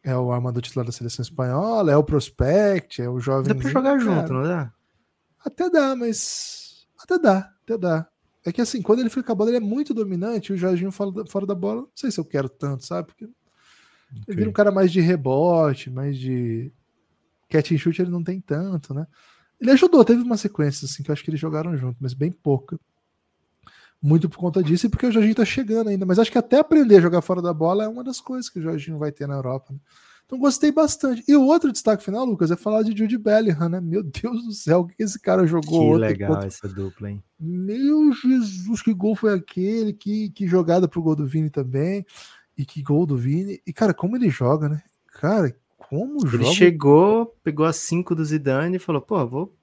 É 0.04 0.16
o 0.16 0.32
armador 0.32 0.62
titular 0.62 0.86
da 0.86 0.92
seleção 0.92 1.24
espanhola, 1.24 1.92
é 1.92 1.98
o 1.98 2.04
prospect, 2.04 3.02
é 3.02 3.10
o 3.10 3.20
jovem. 3.20 3.54
Dá 3.54 3.56
pra 3.56 3.70
jogar 3.70 3.98
cara. 3.98 4.00
junto, 4.00 4.34
não 4.34 4.44
dá? 4.44 4.74
Até 5.46 5.70
dá, 5.70 5.96
mas. 5.96 6.88
Até 7.02 7.18
dá, 7.20 7.54
até 7.64 7.78
dá. 7.78 8.08
É 8.46 8.52
que 8.52 8.62
assim, 8.62 8.82
quando 8.82 9.00
ele 9.00 9.10
fica 9.10 9.24
com 9.24 9.32
a 9.32 9.36
bola, 9.36 9.50
ele 9.50 9.58
é 9.58 9.60
muito 9.60 9.94
dominante. 9.94 10.54
O 10.54 10.58
Jorginho 10.58 10.92
fora 10.92 11.12
da, 11.12 11.26
fora 11.26 11.46
da 11.46 11.56
bola, 11.56 11.82
não 11.82 11.90
sei 11.94 12.10
se 12.10 12.20
eu 12.20 12.26
quero 12.26 12.48
tanto, 12.48 12.86
sabe? 12.86 13.08
Porque 13.08 13.28
Okay. 14.10 14.24
Ele 14.28 14.38
vira 14.38 14.50
um 14.50 14.54
cara 14.54 14.72
mais 14.72 14.92
de 14.92 15.00
rebote, 15.00 15.90
mais 15.90 16.18
de 16.18 16.72
catch 17.50 17.72
and 17.72 17.78
shoot, 17.78 18.02
ele 18.02 18.12
não 18.12 18.24
tem 18.24 18.42
tanto, 18.42 18.94
né? 18.94 19.06
Ele 19.62 19.72
ajudou, 19.72 20.04
teve 20.06 20.22
uma 20.22 20.38
sequência 20.38 20.86
assim 20.86 21.04
que 21.04 21.12
eu 21.12 21.14
acho 21.14 21.24
que 21.24 21.30
eles 21.30 21.40
jogaram 21.40 21.78
junto, 21.78 21.98
mas 22.00 22.14
bem 22.14 22.32
pouca. 22.32 22.80
Muito 24.02 24.30
por 24.30 24.38
conta 24.38 24.64
disso 24.64 24.86
e 24.86 24.90
porque 24.90 25.06
o 25.06 25.12
Jorginho 25.12 25.36
tá 25.36 25.44
chegando 25.44 25.90
ainda. 25.90 26.06
Mas 26.06 26.18
acho 26.18 26.32
que 26.32 26.38
até 26.38 26.60
aprender 26.60 26.96
a 26.96 27.02
jogar 27.02 27.22
fora 27.22 27.42
da 27.42 27.54
bola 27.54 27.84
é 27.84 27.88
uma 27.88 28.04
das 28.04 28.22
coisas 28.22 28.50
que 28.50 28.58
o 28.58 28.62
Jorginho 28.62 28.98
vai 28.98 29.12
ter 29.12 29.28
na 29.28 29.36
Europa. 29.36 29.74
Né? 29.74 29.80
Então 30.30 30.38
gostei 30.38 30.72
bastante. 30.72 31.24
E 31.28 31.36
o 31.36 31.44
outro 31.44 31.72
destaque 31.72 32.04
final, 32.04 32.24
Lucas, 32.24 32.52
é 32.52 32.56
falar 32.56 32.84
de 32.84 32.96
Jude 32.96 33.18
Bellingham, 33.18 33.68
né? 33.68 33.82
Meu 33.82 34.04
Deus 34.04 34.44
do 34.44 34.52
céu, 34.52 34.82
o 34.82 34.88
que 34.88 35.02
esse 35.02 35.20
cara 35.20 35.48
jogou? 35.48 35.94
Que 35.96 36.02
legal 36.02 36.44
essa 36.44 36.68
dupla, 36.68 37.10
hein? 37.10 37.24
Meu 37.40 38.14
Jesus, 38.14 38.84
que 38.84 38.94
gol 38.94 39.16
foi 39.16 39.34
aquele? 39.34 39.92
Que, 39.92 40.30
que 40.30 40.46
jogada 40.46 40.88
pro 40.88 41.02
gol 41.02 41.16
do 41.16 41.26
Vini 41.26 41.50
também. 41.50 42.06
E 42.56 42.64
que 42.64 42.84
gol 42.84 43.08
do 43.08 43.18
Vini. 43.18 43.60
E, 43.66 43.74
cara, 43.74 43.92
como 43.92 44.16
ele 44.16 44.30
joga, 44.30 44.70
né? 44.70 44.84
Cara, 45.14 45.52
como 45.80 46.20
Ele 46.20 46.44
joga. 46.44 46.54
chegou, 46.54 47.36
pegou 47.44 47.66
a 47.66 47.74
5 47.74 48.14
do 48.14 48.24
Zidane 48.24 48.76
e 48.76 48.80
falou: 48.80 49.02
pô, 49.02 49.26
vou 49.26 49.58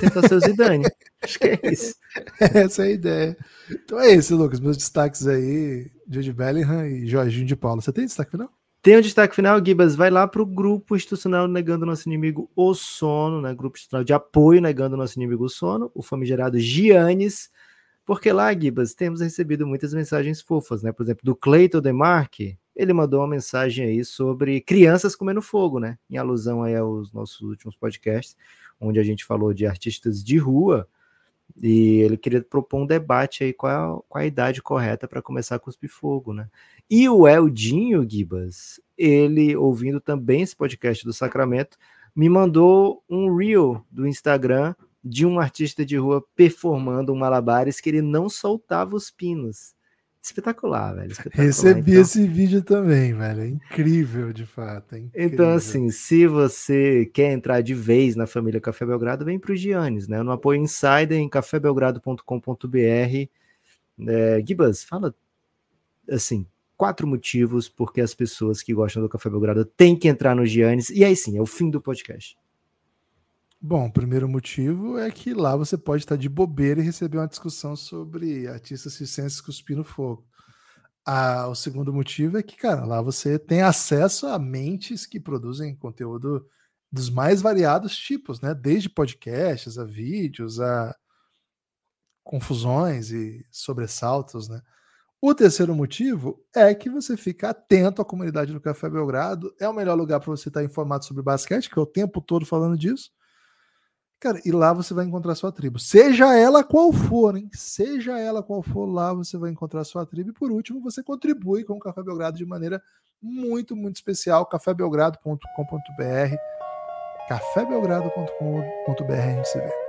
tentar 0.00 0.26
ser 0.26 0.34
o 0.34 0.40
Zidane. 0.40 0.86
Acho 1.22 1.38
que 1.38 1.46
é 1.46 1.60
isso. 1.70 1.94
Essa 2.40 2.82
é 2.82 2.86
a 2.88 2.90
ideia. 2.90 3.38
Então 3.70 4.00
é 4.00 4.10
esse, 4.12 4.34
Lucas. 4.34 4.58
Meus 4.58 4.76
destaques 4.76 5.28
aí: 5.28 5.88
Jude 6.08 6.32
Bellingham 6.32 6.84
e 6.84 7.06
Jorginho 7.06 7.46
de 7.46 7.54
Paula. 7.54 7.80
Você 7.80 7.92
tem 7.92 8.06
destaque 8.06 8.32
final? 8.32 8.50
Tem 8.82 8.96
um 8.96 9.02
destaque 9.02 9.34
final, 9.34 9.62
Gibas. 9.62 9.94
Vai 9.94 10.08
lá 10.10 10.26
para 10.26 10.40
o 10.40 10.46
grupo 10.46 10.96
institucional 10.96 11.46
Negando 11.46 11.84
Nosso 11.84 12.08
Inimigo 12.08 12.50
o 12.56 12.72
Sono, 12.74 13.42
né? 13.42 13.54
Grupo 13.54 13.76
institucional 13.76 14.02
de 14.02 14.14
apoio 14.14 14.62
Negando 14.62 14.96
Nosso 14.96 15.18
Inimigo 15.18 15.44
o 15.44 15.48
Sono, 15.50 15.90
o 15.94 16.02
famigerado 16.02 16.58
Giannis. 16.58 17.50
Porque 18.06 18.32
lá, 18.32 18.58
Gibas, 18.58 18.94
temos 18.94 19.20
recebido 19.20 19.66
muitas 19.66 19.92
mensagens 19.92 20.40
fofas, 20.40 20.82
né? 20.82 20.92
Por 20.92 21.02
exemplo, 21.02 21.24
do 21.24 21.36
Cleiton 21.36 21.82
Demarque, 21.82 22.58
ele 22.74 22.94
mandou 22.94 23.20
uma 23.20 23.28
mensagem 23.28 23.84
aí 23.84 24.02
sobre 24.02 24.62
crianças 24.62 25.14
comendo 25.14 25.42
fogo, 25.42 25.78
né? 25.78 25.98
Em 26.08 26.16
alusão 26.16 26.62
aí 26.62 26.74
aos 26.74 27.12
nossos 27.12 27.42
últimos 27.42 27.76
podcasts, 27.76 28.34
onde 28.80 28.98
a 28.98 29.02
gente 29.02 29.26
falou 29.26 29.52
de 29.52 29.66
artistas 29.66 30.24
de 30.24 30.38
rua. 30.38 30.88
E 31.60 32.00
ele 32.00 32.16
queria 32.16 32.42
propor 32.42 32.80
um 32.80 32.86
debate 32.86 33.44
aí 33.44 33.52
qual 33.52 34.04
qual 34.08 34.22
a 34.22 34.26
idade 34.26 34.62
correta 34.62 35.06
para 35.06 35.20
começar 35.20 35.56
a 35.56 35.58
cuspir 35.58 35.90
fogo, 35.90 36.32
né? 36.32 36.48
E 36.88 37.08
o 37.08 37.28
Eldinho 37.28 38.08
Gibas, 38.08 38.80
ele 38.96 39.54
ouvindo 39.54 40.00
também 40.00 40.42
esse 40.42 40.56
podcast 40.56 41.04
do 41.04 41.12
Sacramento, 41.12 41.76
me 42.16 42.28
mandou 42.28 43.04
um 43.08 43.36
reel 43.36 43.84
do 43.90 44.06
Instagram 44.06 44.74
de 45.04 45.26
um 45.26 45.38
artista 45.38 45.84
de 45.84 45.96
rua 45.96 46.24
performando 46.34 47.12
um 47.12 47.16
malabares 47.16 47.80
que 47.80 47.88
ele 47.90 48.02
não 48.02 48.28
soltava 48.28 48.96
os 48.96 49.10
pinos. 49.10 49.74
Espetacular, 50.22 50.94
velho. 50.94 51.12
Espetacular. 51.12 51.46
Recebi 51.46 51.90
então... 51.92 52.02
esse 52.02 52.26
vídeo 52.26 52.62
também, 52.62 53.14
velho. 53.14 53.40
É 53.40 53.48
incrível, 53.48 54.32
de 54.32 54.44
fato. 54.44 54.94
É 54.94 55.02
então, 55.14 55.50
assim, 55.50 55.90
se 55.90 56.26
você 56.26 57.06
quer 57.06 57.32
entrar 57.32 57.62
de 57.62 57.74
vez 57.74 58.16
na 58.16 58.26
família 58.26 58.60
Café 58.60 58.84
Belgrado, 58.84 59.24
vem 59.24 59.38
para 59.38 59.52
o 59.52 59.56
Giannis, 59.56 60.06
né? 60.06 60.22
No 60.22 60.32
apoio 60.32 60.60
Insider 60.60 61.18
em 61.18 61.28
cafébelgrado.com.br. 61.28 63.28
É, 64.06 64.42
Gibas, 64.46 64.84
fala 64.84 65.14
assim, 66.10 66.46
quatro 66.76 67.06
motivos 67.06 67.68
porque 67.68 68.00
as 68.00 68.14
pessoas 68.14 68.62
que 68.62 68.74
gostam 68.74 69.02
do 69.02 69.08
Café 69.08 69.30
Belgrado 69.30 69.64
têm 69.64 69.96
que 69.96 70.08
entrar 70.08 70.34
no 70.34 70.44
Giannis. 70.44 70.90
E 70.90 71.04
aí 71.04 71.16
sim, 71.16 71.38
é 71.38 71.40
o 71.40 71.46
fim 71.46 71.70
do 71.70 71.80
podcast. 71.80 72.36
Bom, 73.62 73.86
o 73.88 73.92
primeiro 73.92 74.26
motivo 74.28 74.98
é 74.98 75.10
que 75.10 75.34
lá 75.34 75.54
você 75.54 75.76
pode 75.76 76.02
estar 76.02 76.16
de 76.16 76.28
bobeira 76.28 76.80
e 76.80 76.84
receber 76.84 77.18
uma 77.18 77.28
discussão 77.28 77.76
sobre 77.76 78.48
artistas 78.48 78.94
circenses 78.94 79.40
cuspindo 79.40 79.84
fogo. 79.84 80.26
Ah, 81.06 81.48
o 81.48 81.54
segundo 81.54 81.92
motivo 81.92 82.38
é 82.38 82.42
que, 82.42 82.56
cara, 82.56 82.84
lá 82.86 83.02
você 83.02 83.38
tem 83.38 83.62
acesso 83.62 84.26
a 84.28 84.38
mentes 84.38 85.06
que 85.06 85.20
produzem 85.20 85.76
conteúdo 85.76 86.46
dos 86.92 87.10
mais 87.10 87.42
variados 87.42 87.96
tipos, 87.96 88.40
né? 88.40 88.54
Desde 88.54 88.88
podcasts, 88.90 89.78
a 89.78 89.84
vídeos, 89.84 90.60
a 90.60 90.94
confusões 92.22 93.10
e 93.10 93.44
sobressaltos, 93.50 94.48
né? 94.48 94.60
O 95.20 95.34
terceiro 95.34 95.74
motivo 95.74 96.44
é 96.54 96.74
que 96.74 96.90
você 96.90 97.16
fica 97.16 97.50
atento 97.50 98.02
à 98.02 98.04
comunidade 98.06 98.52
do 98.52 98.60
Café 98.60 98.90
Belgrado. 98.90 99.54
É 99.60 99.68
o 99.68 99.74
melhor 99.74 99.96
lugar 99.96 100.20
para 100.20 100.30
você 100.30 100.48
estar 100.48 100.64
informado 100.64 101.04
sobre 101.06 101.22
basquete, 101.22 101.70
que 101.70 101.78
é 101.78 101.82
o 101.82 101.86
tempo 101.86 102.20
todo 102.20 102.46
falando 102.46 102.78
disso. 102.78 103.10
Cara, 104.20 104.38
e 104.44 104.52
lá 104.52 104.74
você 104.74 104.92
vai 104.92 105.06
encontrar 105.06 105.34
sua 105.34 105.50
tribo. 105.50 105.78
Seja 105.78 106.36
ela 106.36 106.62
qual 106.62 106.92
for, 106.92 107.38
hein? 107.38 107.48
Seja 107.54 108.18
ela 108.18 108.42
qual 108.42 108.62
for, 108.62 108.84
lá 108.84 109.14
você 109.14 109.38
vai 109.38 109.50
encontrar 109.50 109.82
sua 109.84 110.04
tribo. 110.04 110.28
E 110.28 110.34
por 110.34 110.52
último, 110.52 110.78
você 110.82 111.02
contribui 111.02 111.64
com 111.64 111.72
o 111.72 111.80
Café 111.80 112.02
Belgrado 112.02 112.36
de 112.36 112.44
maneira 112.44 112.82
muito, 113.22 113.74
muito 113.74 113.96
especial. 113.96 114.44
cafébelgrado.com.br 114.44 116.36
cafébelgrado.com.br 117.28 119.12
a 119.12 119.34
gente 119.36 119.48
se 119.48 119.58
vê. 119.58 119.79